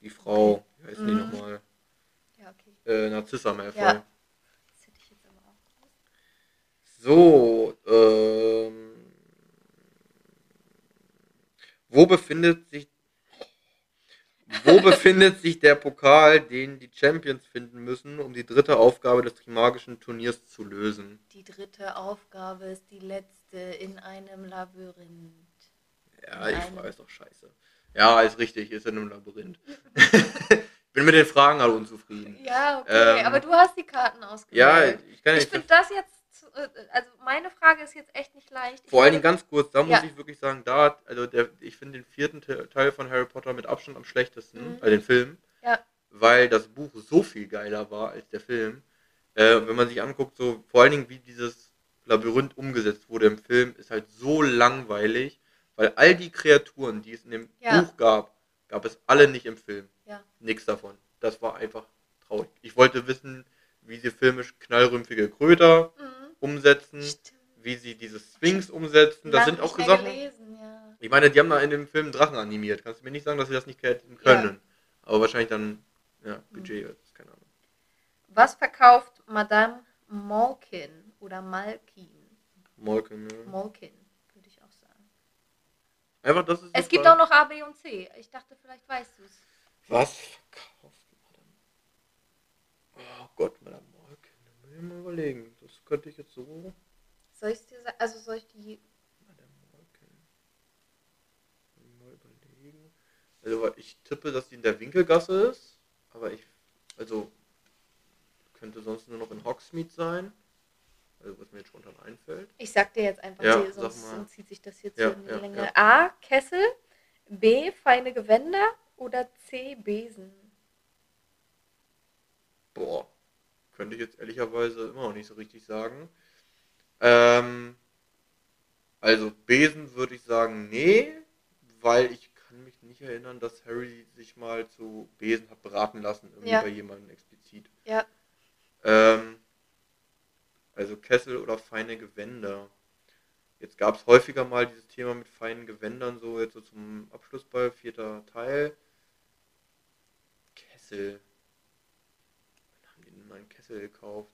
Die 0.00 0.10
Frau, 0.10 0.64
wie 0.78 0.86
heißt 0.88 1.00
die 1.00 1.12
Mhm. 1.12 1.18
nochmal? 1.18 1.60
Ja, 2.38 2.50
okay. 2.50 2.76
Äh, 2.84 3.10
Narzissa 3.10 3.52
Malfoy. 3.52 3.82
Ja. 3.82 4.06
Das 4.72 4.86
hätte 4.86 5.00
ich 5.02 5.10
jetzt 5.10 5.26
aber 5.26 5.40
auch 5.40 5.60
gewusst. 5.74 6.00
So, 7.00 7.76
ähm, 7.86 8.92
wo 11.88 12.06
befindet 12.06 12.68
sich 12.70 12.88
wo 14.64 14.80
befindet 14.80 15.40
sich 15.40 15.58
der 15.58 15.74
Pokal, 15.74 16.40
den 16.40 16.78
die 16.78 16.90
Champions 16.94 17.44
finden 17.46 17.80
müssen, 17.84 18.20
um 18.20 18.32
die 18.32 18.44
dritte 18.46 18.76
Aufgabe 18.76 19.22
des 19.22 19.34
Trimagischen 19.34 20.00
Turniers 20.00 20.46
zu 20.46 20.64
lösen? 20.64 21.18
Die 21.32 21.44
dritte 21.44 21.96
Aufgabe 21.96 22.66
ist 22.66 22.90
die 22.90 22.98
letzte 22.98 23.58
in 23.58 23.98
einem 23.98 24.44
Labyrinth. 24.44 25.32
Ja, 26.26 26.48
ich 26.48 26.56
Nein. 26.56 26.76
weiß 26.76 26.96
doch 26.96 27.08
scheiße. 27.08 27.50
Ja, 27.94 28.20
ist 28.22 28.38
richtig, 28.38 28.70
ist 28.72 28.86
in 28.86 28.98
einem 28.98 29.08
Labyrinth. 29.08 29.58
Bin 30.92 31.04
mit 31.04 31.14
den 31.14 31.26
Fragen 31.26 31.60
alle 31.60 31.72
unzufrieden. 31.72 32.38
Ja, 32.42 32.80
okay, 32.80 33.20
Ähm, 33.20 33.26
aber 33.26 33.40
du 33.40 33.50
hast 33.52 33.76
die 33.76 33.84
Karten 33.84 34.22
Ja, 34.22 34.28
ausgewählt. 34.30 35.00
ich 35.12 35.22
kann 35.22 35.34
ich 35.34 35.40
nicht. 35.40 35.50
finde 35.50 35.66
das 35.68 35.90
jetzt, 35.90 36.15
also 36.92 37.08
meine 37.24 37.50
Frage 37.50 37.82
ist 37.82 37.94
jetzt 37.94 38.14
echt 38.14 38.34
nicht 38.34 38.50
leicht. 38.50 38.82
Ich 38.84 38.90
Vor 38.90 39.02
allen 39.02 39.12
Dingen 39.12 39.22
ganz 39.22 39.46
kurz, 39.48 39.70
da 39.70 39.82
muss 39.82 39.90
Ja. 39.98 40.04
ich 40.04 40.16
wirklich 40.16 40.38
sagen, 40.38 40.62
da, 40.64 40.84
hat- 40.84 41.06
also 41.06 41.26
der, 41.26 41.48
ich 41.60 41.76
finde 41.76 41.98
den 41.98 42.04
vierten 42.04 42.40
Te- 42.40 42.68
Teil 42.70 42.92
von 42.92 43.10
Harry 43.10 43.26
Potter 43.26 43.52
mit 43.52 43.66
Abstand 43.66 43.96
am 43.96 44.04
schlechtesten, 44.04 44.60
Mhm. 44.60 44.74
also 44.80 44.86
den 44.90 45.02
Film, 45.02 45.38
Ja. 45.62 45.78
weil 46.10 46.48
das 46.48 46.68
Buch 46.68 46.90
so 46.94 47.22
viel 47.22 47.46
geiler 47.46 47.90
war 47.90 48.10
als 48.12 48.28
der 48.28 48.40
Film. 48.40 48.82
Äh, 49.34 49.66
wenn 49.66 49.76
man 49.76 49.88
sich 49.88 50.00
anguckt, 50.00 50.36
so 50.36 50.64
vor 50.68 50.82
allen 50.82 50.92
Dingen 50.92 51.08
wie 51.10 51.18
dieses 51.18 51.70
Labyrinth 52.06 52.56
umgesetzt 52.56 53.08
wurde 53.08 53.26
im 53.26 53.38
Film, 53.38 53.74
ist 53.78 53.90
halt 53.90 54.08
so 54.10 54.40
langweilig, 54.42 55.40
weil 55.74 55.92
all 55.96 56.14
die 56.14 56.30
Kreaturen, 56.30 57.02
die 57.02 57.12
es 57.12 57.24
in 57.24 57.32
dem 57.32 57.48
Ja. 57.60 57.80
Buch 57.82 57.96
gab, 57.96 58.34
gab 58.68 58.84
es 58.84 58.98
alle 59.06 59.28
nicht 59.28 59.44
im 59.44 59.56
Film. 59.56 59.88
Ja. 60.06 60.22
Nix 60.40 60.64
davon. 60.64 60.96
Das 61.20 61.42
war 61.42 61.56
einfach 61.56 61.84
traurig. 62.26 62.48
Ich 62.62 62.76
wollte 62.76 63.06
wissen, 63.06 63.44
wie 63.82 63.98
sie 63.98 64.10
filmisch 64.10 64.54
knallrümpfige 64.58 65.28
Kröter 65.28 65.92
Mhm. 65.98 66.15
Umsetzen 66.40 67.02
Stimmt. 67.02 67.32
wie 67.62 67.76
sie 67.76 67.94
diese 67.96 68.20
Sphinx 68.20 68.70
umsetzen. 68.70 69.30
Das 69.30 69.44
sind 69.46 69.60
auch 69.60 69.78
Sachen. 69.78 70.04
Gelesen, 70.04 70.54
ja. 70.60 70.96
Ich 71.00 71.10
meine, 71.10 71.30
die 71.30 71.38
haben 71.40 71.50
da 71.50 71.60
in 71.60 71.70
dem 71.70 71.86
Film 71.86 72.12
Drachen 72.12 72.36
animiert. 72.36 72.82
Kannst 72.84 73.00
du 73.00 73.04
mir 73.04 73.10
nicht 73.10 73.24
sagen, 73.24 73.38
dass 73.38 73.48
sie 73.48 73.54
das 73.54 73.66
nicht 73.66 73.80
können. 73.80 74.60
Aber 75.02 75.20
wahrscheinlich 75.20 75.48
dann, 75.48 75.84
ja, 76.24 76.42
Budget, 76.50 76.88
Mhm. 76.88 76.96
keine 77.14 77.30
Ahnung. 77.30 77.46
Was 78.28 78.54
verkauft 78.54 79.22
Madame 79.26 79.82
Malkin 80.08 81.12
oder 81.20 81.40
Malkin? 81.42 82.10
Molken, 82.76 83.26
ne? 83.26 83.34
Malkin, 83.46 83.92
würde 84.34 84.48
ich 84.48 84.60
auch 84.62 84.70
sagen. 84.72 85.10
Einfach, 86.22 86.44
das 86.44 86.62
ist. 86.62 86.70
Es 86.74 86.88
gibt 86.88 87.04
Frage. 87.04 87.22
auch 87.22 87.26
noch 87.26 87.30
A, 87.30 87.44
B 87.44 87.62
und 87.62 87.74
C. 87.76 88.10
Ich 88.18 88.28
dachte, 88.30 88.54
vielleicht 88.60 88.86
weißt 88.88 89.18
du 89.18 89.24
es. 89.24 89.40
Was 89.88 90.16
verkauft 90.16 91.06
Madame? 91.24 91.48
Oh 93.22 93.28
Gott, 93.36 93.62
Madame 93.62 93.85
ich 94.76 94.82
mal 94.82 94.98
überlegen. 94.98 95.56
Das 95.60 95.84
könnte 95.84 96.08
ich 96.08 96.16
jetzt 96.16 96.32
so. 96.32 96.72
Soll 97.32 97.50
ich 97.50 97.66
dir 97.66 97.82
sagen? 97.82 97.96
Also 97.98 98.18
soll 98.18 98.36
ich 98.36 98.46
die. 98.48 98.80
Madame 99.26 99.50
Molken. 99.72 100.08
Mal 101.98 102.12
überlegen. 102.14 102.92
Also, 103.42 103.76
ich 103.76 103.96
tippe, 104.04 104.32
dass 104.32 104.48
die 104.48 104.56
in 104.56 104.62
der 104.62 104.78
Winkelgasse 104.80 105.48
ist. 105.48 105.78
Aber 106.10 106.32
ich. 106.32 106.46
Also. 106.96 107.30
Könnte 108.54 108.80
sonst 108.80 109.08
nur 109.08 109.18
noch 109.18 109.30
in 109.30 109.44
Hogsmeade 109.44 109.90
sein. 109.90 110.32
Also, 111.20 111.38
was 111.38 111.52
mir 111.52 111.58
jetzt 111.58 111.68
spontan 111.68 111.94
einfällt. 112.00 112.48
Ich 112.58 112.72
sag 112.72 112.92
dir 112.94 113.04
jetzt 113.04 113.22
einfach, 113.22 113.44
Ja, 113.44 113.62
die, 113.62 113.70
sonst, 113.72 114.08
sonst 114.10 114.30
zieht 114.32 114.48
sich 114.48 114.62
das 114.62 114.80
jetzt 114.82 114.98
Ja, 114.98 115.10
in 115.10 115.22
die 115.24 115.28
ja, 115.28 115.36
Länge. 115.38 115.56
ja. 115.58 115.72
A. 115.74 116.08
Kessel. 116.20 116.62
B. 117.28 117.70
Feine 117.72 118.12
Gewänder. 118.14 118.66
Oder 118.96 119.28
C. 119.34 119.74
Besen. 119.74 120.32
Boah, 122.72 123.06
könnte 123.76 123.94
ich 123.94 124.00
jetzt 124.00 124.18
ehrlicherweise 124.18 124.88
immer 124.88 125.02
noch 125.02 125.12
nicht 125.12 125.26
so 125.26 125.34
richtig 125.34 125.64
sagen. 125.64 126.08
Ähm, 127.00 127.76
also 129.00 129.30
Besen 129.30 129.94
würde 129.94 130.14
ich 130.14 130.22
sagen, 130.22 130.68
nee, 130.68 131.12
weil 131.80 132.10
ich 132.10 132.34
kann 132.34 132.64
mich 132.64 132.82
nicht 132.82 133.02
erinnern, 133.02 133.38
dass 133.38 133.64
Harry 133.66 134.06
sich 134.14 134.36
mal 134.36 134.68
zu 134.68 135.08
Besen 135.18 135.48
hat 135.50 135.62
beraten 135.62 136.02
lassen, 136.02 136.30
irgendwie 136.32 136.50
Ja. 136.50 136.62
bei 136.62 136.68
jemandem 136.68 137.10
explizit. 137.10 137.70
Ja. 137.84 138.04
Ähm, 138.84 139.38
also 140.74 140.96
Kessel 140.96 141.36
oder 141.36 141.58
feine 141.58 141.96
Gewänder. 141.96 142.70
Jetzt 143.58 143.78
gab 143.78 143.96
es 143.96 144.06
häufiger 144.06 144.44
mal 144.44 144.66
dieses 144.66 144.86
Thema 144.86 145.14
mit 145.14 145.28
feinen 145.28 145.66
Gewändern, 145.66 146.18
so 146.18 146.40
jetzt 146.40 146.52
so 146.54 146.60
zum 146.60 147.08
Abschluss 147.12 147.44
bei 147.44 147.70
vierter 147.70 148.24
Teil. 148.26 148.76
Kessel. 150.54 151.20
Kessel 153.66 153.80
gekauft? 153.80 154.30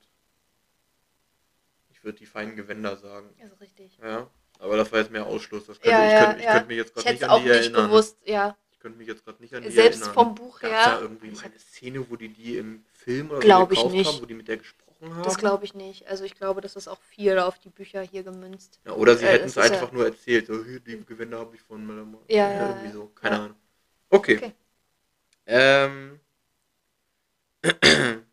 Ich 1.90 2.04
würde 2.04 2.18
die 2.18 2.26
feinen 2.26 2.56
Gewänder 2.56 2.96
sagen. 2.96 3.30
Also 3.40 3.54
richtig. 3.56 3.98
Ja, 4.02 4.28
aber 4.58 4.76
das 4.76 4.90
war 4.92 4.98
jetzt 5.00 5.10
mehr 5.10 5.26
Ausschluss. 5.26 5.66
Das 5.66 5.80
könnte, 5.80 5.96
Ja, 5.96 6.06
ich, 6.06 6.12
ja, 6.12 6.24
könnte, 6.26 6.38
ich 6.40 6.44
ja. 6.44 6.52
könnte 6.52 6.68
mich 6.68 6.76
jetzt 6.76 6.94
gerade 6.94 7.12
nicht 7.12 7.24
an 7.24 7.42
die 7.42 7.48
nicht 7.48 7.56
erinnern. 7.58 7.86
gewusst, 7.90 8.16
ja. 8.24 8.56
Ich 8.72 8.78
könnte 8.80 8.98
mich 8.98 9.06
jetzt 9.08 9.24
gerade 9.24 9.40
nicht 9.42 9.54
an 9.54 9.62
die 9.62 9.70
Selbst 9.70 10.00
erinnern. 10.00 10.14
vom 10.14 10.34
Buch 10.34 10.58
Gab's 10.60 10.74
her. 10.74 10.94
da 10.96 11.00
irgendwie 11.00 11.28
eine 11.28 11.58
Szene, 11.58 12.10
wo 12.10 12.16
die 12.16 12.28
die 12.28 12.56
im 12.58 12.84
Film 12.92 13.30
oder 13.30 13.40
so 13.60 13.66
gekauft 13.66 13.92
nicht. 13.92 14.06
haben, 14.12 14.20
wo 14.22 14.26
die 14.26 14.34
mit 14.34 14.48
der 14.48 14.56
gesprochen 14.56 15.14
haben? 15.14 15.22
Das 15.22 15.38
glaube 15.38 15.64
ich 15.64 15.74
nicht. 15.74 16.06
Also 16.08 16.24
ich 16.24 16.34
glaube, 16.34 16.60
das 16.60 16.74
ist 16.74 16.88
auch 16.88 17.00
viel 17.00 17.38
auf 17.38 17.58
die 17.60 17.70
Bücher 17.70 18.02
hier 18.02 18.24
gemünzt. 18.24 18.80
Ja, 18.84 18.92
oder 18.92 19.16
sie 19.16 19.24
Äh, 19.24 19.32
hätten 19.34 19.44
es 19.46 19.56
ist 19.56 19.58
einfach 19.62 19.88
ja- 19.88 19.94
nur 19.94 20.04
erzählt. 20.06 20.48
So, 20.48 20.62
die 20.62 21.04
Gewinner 21.04 21.38
habe 21.38 21.54
ich 21.54 21.62
von 21.62 21.86
Melamar. 21.86 22.20
Ja, 22.28 22.50
ja, 22.52 22.68
irgendwie 22.70 22.90
so. 22.92 23.06
Keine. 23.14 23.36
Ahnung. 23.40 23.56
Okay. 24.10 24.36
Okay. 24.36 24.52
Ähm. 25.46 26.20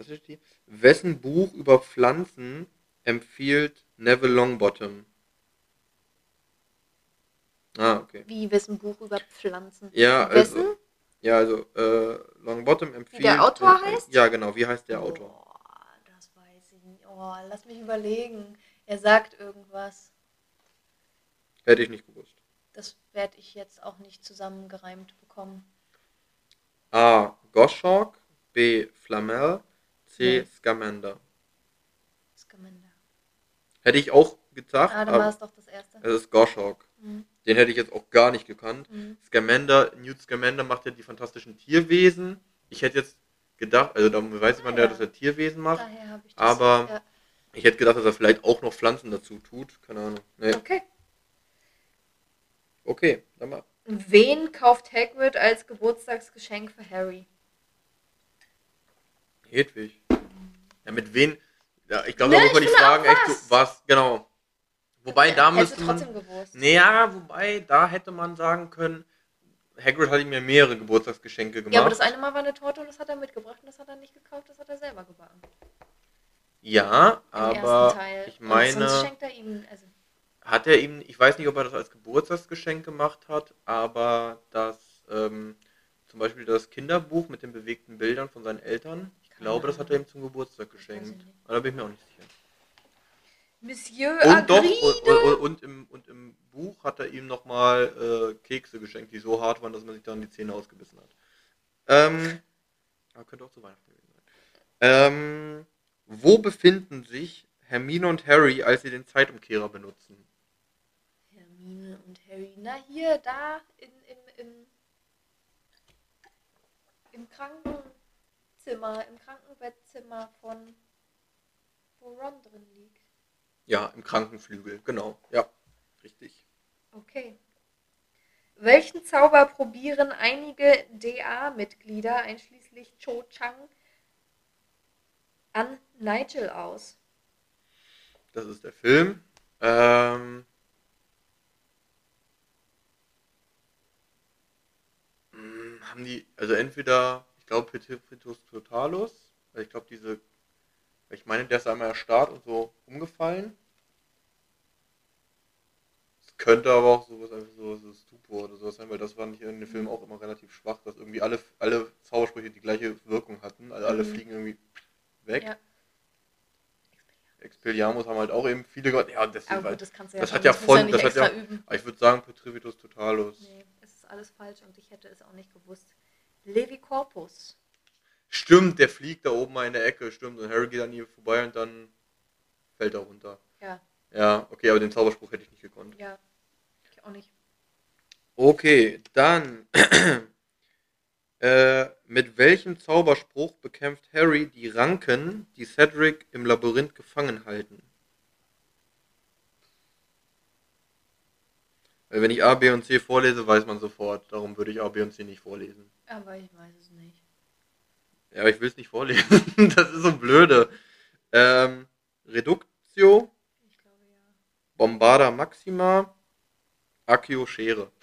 Was 0.00 0.08
ist 0.08 0.26
die? 0.28 0.40
Wessen 0.64 1.20
Buch 1.20 1.52
über 1.52 1.78
Pflanzen 1.78 2.66
empfiehlt 3.04 3.84
Neville 3.98 4.32
Longbottom? 4.32 5.04
Ah, 7.76 7.98
okay. 7.98 8.24
Wie 8.26 8.50
wessen 8.50 8.78
Buch 8.78 8.98
über 9.02 9.18
Pflanzen? 9.20 9.90
Ja, 9.92 10.30
Wessen? 10.30 10.56
also. 10.56 10.78
Ja, 11.20 11.36
also, 11.36 11.66
äh, 11.74 12.18
Longbottom 12.38 12.94
empfiehlt. 12.94 13.24
der 13.24 13.44
Autor 13.44 13.74
äh, 13.74 13.92
heißt? 13.92 14.10
Ja, 14.14 14.28
genau. 14.28 14.56
Wie 14.56 14.66
heißt 14.66 14.88
der 14.88 15.02
Autor? 15.02 15.28
Boah, 15.28 15.98
das 16.06 16.30
weiß 16.34 16.72
ich 16.72 16.82
nicht. 16.84 17.04
Oh, 17.06 17.34
lass 17.50 17.66
mich 17.66 17.78
überlegen. 17.78 18.56
Er 18.86 18.96
sagt 18.96 19.38
irgendwas. 19.38 20.12
Hätte 21.66 21.82
ich 21.82 21.90
nicht 21.90 22.06
gewusst. 22.06 22.36
Das 22.72 22.96
werde 23.12 23.36
ich 23.36 23.54
jetzt 23.54 23.82
auch 23.82 23.98
nicht 23.98 24.24
zusammengereimt 24.24 25.20
bekommen. 25.20 25.62
A. 26.90 27.36
Goshawk. 27.52 28.18
B. 28.54 28.86
Flamel. 28.94 29.62
C. 30.20 30.44
Scamander. 30.56 31.18
Scamander. 32.36 32.88
Hätte 33.80 33.98
ich 33.98 34.10
auch 34.10 34.36
gedacht, 34.52 34.94
Ah, 34.94 35.04
dann 35.06 35.18
war 35.18 35.28
es 35.30 35.38
doch 35.38 35.50
das 35.52 35.66
erste. 35.66 35.98
es 36.02 36.12
ist 36.22 36.30
Goshawk. 36.30 36.86
Mhm. 36.98 37.24
Den 37.46 37.56
hätte 37.56 37.70
ich 37.70 37.76
jetzt 37.78 37.92
auch 37.92 38.10
gar 38.10 38.30
nicht 38.30 38.46
gekannt. 38.46 38.90
Mhm. 38.90 39.16
Scamander, 39.24 39.94
Newt 39.96 40.20
Scamander 40.20 40.62
macht 40.64 40.84
ja 40.84 40.90
die 40.90 41.02
fantastischen 41.02 41.56
Tierwesen. 41.56 42.38
Ich 42.68 42.82
hätte 42.82 42.98
jetzt 42.98 43.16
gedacht, 43.56 43.96
also 43.96 44.10
da 44.10 44.18
weiß 44.40 44.62
man 44.62 44.74
Ah, 44.74 44.76
ja, 44.76 44.82
ja. 44.84 44.88
dass 44.90 45.00
er 45.00 45.10
Tierwesen 45.12 45.62
macht. 45.62 45.82
Ich 46.26 46.34
das. 46.34 46.44
Aber- 46.44 46.86
Ja. 46.90 47.02
Ich 47.52 47.64
hätte 47.64 47.78
gedacht, 47.78 47.96
dass 47.96 48.04
er 48.04 48.12
vielleicht 48.12 48.44
auch 48.44 48.62
noch 48.62 48.72
Pflanzen 48.72 49.10
dazu 49.10 49.38
tut. 49.40 49.82
Keine 49.82 50.00
Ahnung. 50.00 50.20
Nee. 50.36 50.54
Okay. 50.54 50.82
Okay, 52.84 53.24
dann 53.38 53.48
mal. 53.48 53.64
Wen 53.86 54.52
kauft 54.52 54.92
Hagrid 54.92 55.36
als 55.36 55.66
Geburtstagsgeschenk 55.66 56.70
für 56.70 56.88
Harry? 56.90 57.26
Hedwig. 59.48 59.99
Ja, 60.90 60.94
mit 60.94 61.14
wen? 61.14 61.38
Ja, 61.88 62.04
ich 62.04 62.16
glaube, 62.16 62.34
da 62.34 62.40
muss 62.40 62.52
man 62.52 62.62
finde 62.62 62.78
Fragen 62.78 63.04
echt 63.04 63.28
was. 63.28 63.48
so. 63.48 63.50
Was? 63.50 63.82
Genau. 63.86 64.26
Wobei, 65.04 65.30
da 65.30 65.54
Hättest 65.54 65.78
müsste 65.78 66.02
du 66.02 66.08
man. 66.08 66.46
Naja, 66.52 67.14
wobei, 67.14 67.60
da 67.60 67.88
hätte 67.88 68.10
man 68.10 68.36
sagen 68.36 68.70
können, 68.70 69.04
Hagrid 69.82 70.10
hat 70.10 70.20
ihm 70.20 70.32
ja 70.32 70.40
mehrere 70.40 70.76
Geburtstagsgeschenke 70.76 71.62
gemacht. 71.62 71.74
Ja, 71.74 71.80
aber 71.80 71.90
das 71.90 72.00
eine 72.00 72.18
Mal 72.18 72.34
war 72.34 72.40
eine 72.40 72.52
Torte 72.52 72.80
und 72.80 72.88
das 72.88 72.98
hat 72.98 73.08
er 73.08 73.16
mitgebracht 73.16 73.56
und 73.62 73.68
das 73.68 73.78
hat 73.78 73.88
er 73.88 73.96
nicht 73.96 74.12
gekauft, 74.12 74.48
das 74.48 74.58
hat 74.58 74.68
er 74.68 74.76
selber 74.76 75.04
gebacken. 75.04 75.40
Ja, 76.60 77.22
Im 77.32 77.38
aber 77.38 77.98
ich 78.26 78.40
Und 78.40 78.48
meine, 78.48 78.88
sonst 78.88 79.00
schenkt 79.00 79.22
er 79.22 79.32
ihm, 79.32 79.64
also 79.70 79.86
hat 80.42 80.66
er 80.66 80.80
ihm, 80.80 81.02
ich 81.06 81.18
weiß 81.18 81.38
nicht, 81.38 81.48
ob 81.48 81.56
er 81.56 81.64
das 81.64 81.74
als 81.74 81.90
Geburtstagsgeschenk 81.90 82.84
gemacht 82.84 83.28
hat, 83.28 83.54
aber 83.64 84.42
das, 84.50 84.76
ähm, 85.08 85.56
zum 86.08 86.20
Beispiel 86.20 86.44
das 86.44 86.68
Kinderbuch 86.68 87.28
mit 87.28 87.42
den 87.42 87.52
bewegten 87.52 87.96
Bildern 87.96 88.28
von 88.28 88.42
seinen 88.42 88.58
Eltern, 88.58 89.10
glaube, 89.40 89.66
das 89.66 89.78
hat 89.78 89.90
er 89.90 89.96
ihm 89.96 90.06
zum 90.06 90.22
Geburtstag 90.22 90.70
geschenkt. 90.70 91.24
Aber 91.44 91.54
da 91.54 91.60
bin 91.60 91.70
ich 91.70 91.76
mir 91.76 91.84
auch 91.84 91.88
nicht 91.88 92.02
sicher. 92.06 92.28
Monsieur 93.62 94.12
Und 94.24 94.48
doch, 94.48 94.56
Agride. 94.58 94.80
und, 94.80 95.24
und, 95.24 95.40
und, 95.40 95.62
im, 95.62 95.86
und 95.90 96.08
im 96.08 96.34
Buch 96.50 96.82
hat 96.82 96.98
er 96.98 97.08
ihm 97.08 97.26
nochmal 97.26 98.32
äh, 98.32 98.34
Kekse 98.46 98.80
geschenkt, 98.80 99.12
die 99.12 99.18
so 99.18 99.42
hart 99.42 99.60
waren, 99.60 99.72
dass 99.72 99.84
man 99.84 99.94
sich 99.94 100.02
dann 100.02 100.20
die 100.20 100.30
Zähne 100.30 100.54
ausgebissen 100.54 100.98
hat. 100.98 101.10
Ähm, 101.88 102.40
aber 103.14 103.24
könnte 103.24 103.44
auch 103.44 103.50
zu 103.50 103.62
Weihnachten 103.62 103.84
gewesen 103.90 104.08
sein. 104.14 104.22
Ähm, 104.80 105.66
wo 106.06 106.38
befinden 106.38 107.04
sich 107.04 107.46
Hermine 107.60 108.08
und 108.08 108.26
Harry, 108.26 108.62
als 108.62 108.82
sie 108.82 108.90
den 108.90 109.06
Zeitumkehrer 109.06 109.68
benutzen? 109.68 110.26
Hermine 111.30 112.00
und 112.06 112.18
Harry. 112.28 112.54
Na 112.56 112.76
hier, 112.88 113.18
da 113.18 113.60
in, 113.76 113.90
im, 114.08 114.18
im, 114.38 114.66
im 117.12 117.28
Krankenzimmer, 118.60 119.06
im 119.08 119.18
Krankenbettzimmer 119.18 120.28
von 120.40 120.74
wo 122.00 122.08
Ron 122.20 122.42
drin 122.42 122.66
liegt. 122.74 123.00
Ja, 123.66 123.86
im 123.94 124.04
Krankenflügel, 124.04 124.80
genau. 124.84 125.18
Ja, 125.30 125.48
richtig. 126.02 126.46
Okay. 126.92 127.38
Welchen 128.56 129.02
Zauber 129.04 129.46
probieren 129.46 130.12
einige 130.12 130.86
DA-Mitglieder, 130.92 132.16
einschließlich 132.16 132.98
Cho 132.98 133.22
Chang, 133.30 133.54
an 135.54 135.78
Nigel 135.98 136.50
aus? 136.50 136.98
Das 138.32 138.46
ist 138.46 138.64
der 138.64 138.72
Film. 138.72 139.22
Ähm, 139.60 140.44
mh, 145.32 145.90
haben 145.90 146.04
die, 146.04 146.26
also 146.36 146.54
entweder, 146.54 147.26
glaube, 147.50 147.70
Petitus 147.70 148.38
Totalus, 148.50 149.12
ich 149.54 149.68
glaube, 149.68 149.86
diese, 149.90 150.20
ich 151.10 151.26
meine, 151.26 151.44
der 151.44 151.58
ist 151.58 151.66
einmal 151.66 151.88
erstarrt 151.88 152.30
und 152.30 152.44
so 152.44 152.72
umgefallen. 152.86 153.56
Es 156.22 156.36
könnte 156.38 156.70
aber 156.72 156.86
auch 156.86 157.06
sowas, 157.08 157.32
einfach 157.32 157.52
so, 157.56 157.76
so 157.76 157.92
Stupor 157.92 158.44
oder 158.44 158.56
sowas 158.56 158.76
sein, 158.76 158.88
weil 158.88 158.98
das 158.98 159.14
fand 159.14 159.34
ich 159.34 159.42
in 159.42 159.58
den 159.60 159.66
Filmen 159.66 159.88
auch 159.88 160.02
immer 160.02 160.20
relativ 160.20 160.52
schwach, 160.54 160.78
dass 160.84 160.96
irgendwie 160.96 161.20
alle, 161.20 161.38
alle 161.58 161.90
Zaubersprüche 162.04 162.50
die 162.50 162.60
gleiche 162.60 162.96
Wirkung 163.04 163.42
hatten. 163.42 163.72
Also 163.72 163.86
alle 163.88 164.04
Mhm. 164.04 164.14
fliegen 164.14 164.30
irgendwie 164.30 164.56
weg. 165.24 165.42
Ja. 165.42 165.56
Expelliarmus 167.40 168.06
haben 168.06 168.18
halt 168.18 168.30
auch 168.30 168.46
eben 168.46 168.64
viele 168.64 168.90
gemacht. 168.90 169.08
Ja, 169.10 169.26
deswegen, 169.26 169.58
Aber 169.60 169.70
gut, 169.70 169.80
das 169.82 169.92
kannst 169.92 170.12
du 170.14 170.18
ja 170.18 170.20
das 170.20 170.32
hat 170.32 170.44
ja 170.44 170.52
nicht 170.82 170.94
das 170.94 171.02
hat 171.04 171.14
ja- 171.16 171.30
üben. 171.32 171.62
aber 171.66 171.74
ich 171.74 171.84
würde 171.84 171.98
sagen, 171.98 172.22
Petrivitus 172.22 172.76
Totalus. 172.78 173.40
Nee, 173.40 173.64
es 173.80 173.94
ist 173.94 174.04
alles 174.04 174.30
falsch 174.30 174.60
und 174.62 174.76
ich 174.78 174.90
hätte 174.90 175.08
es 175.08 175.22
auch 175.22 175.32
nicht 175.32 175.50
gewusst. 175.52 175.96
Levi 176.44 176.78
Corpus. 176.78 177.56
Stimmt, 178.28 178.78
der 178.78 178.88
fliegt 178.88 179.26
da 179.26 179.30
oben 179.30 179.52
mal 179.54 179.66
in 179.66 179.72
der 179.72 179.84
Ecke, 179.84 180.12
stimmt. 180.12 180.38
Und 180.38 180.50
Harry 180.50 180.68
geht 180.68 180.80
an 180.80 180.92
ihm 180.92 181.06
vorbei 181.06 181.44
und 181.44 181.56
dann 181.56 181.88
fällt 182.76 182.94
er 182.94 183.00
runter. 183.00 183.38
Ja, 183.60 183.80
Ja, 184.12 184.46
okay, 184.50 184.70
aber 184.70 184.80
den 184.80 184.92
Zauberspruch 184.92 185.32
hätte 185.32 185.42
ich 185.42 185.50
nicht 185.50 185.62
gekonnt. 185.62 185.94
ja. 185.98 186.18
Ich 186.92 187.04
auch 187.04 187.10
nicht. 187.10 187.30
Okay, 188.36 189.02
dann. 189.12 189.66
äh, 191.40 191.86
mit 192.06 192.38
welchem 192.38 192.78
Zauberspruch 192.78 193.52
bekämpft 193.54 194.12
Harry 194.12 194.46
die 194.46 194.68
Ranken, 194.68 195.46
die 195.56 195.64
Cedric 195.64 196.26
im 196.32 196.46
Labyrinth 196.46 196.94
gefangen 196.94 197.44
halten? 197.44 197.82
Weil 202.08 202.22
wenn 202.22 202.30
ich 202.30 202.42
A, 202.42 202.54
B 202.54 202.70
und 202.70 202.84
C 202.84 202.98
vorlese, 202.98 203.46
weiß 203.46 203.66
man 203.66 203.78
sofort. 203.78 204.30
Darum 204.32 204.56
würde 204.56 204.72
ich 204.72 204.80
A, 204.82 204.88
B 204.88 205.00
und 205.02 205.12
C 205.12 205.22
nicht 205.22 205.40
vorlesen. 205.40 205.90
Aber 206.10 206.36
ich 206.36 206.50
weiß 206.56 206.74
es 206.80 206.90
nicht. 206.90 207.22
Ja, 208.32 208.40
aber 208.40 208.50
ich 208.50 208.60
will 208.60 208.68
es 208.68 208.76
nicht 208.76 208.88
vorlesen. 208.88 209.24
das 209.76 209.90
ist 209.90 210.02
so 210.02 210.12
blöde. 210.12 210.68
Ähm, 211.32 211.86
Reductio, 212.26 213.30
Ich 213.68 213.78
glaube 213.78 213.96
ja. 214.08 214.16
Bombarda 214.76 215.30
Maxima, 215.30 216.12
Accio 217.06 217.46
Schere. 217.46 217.92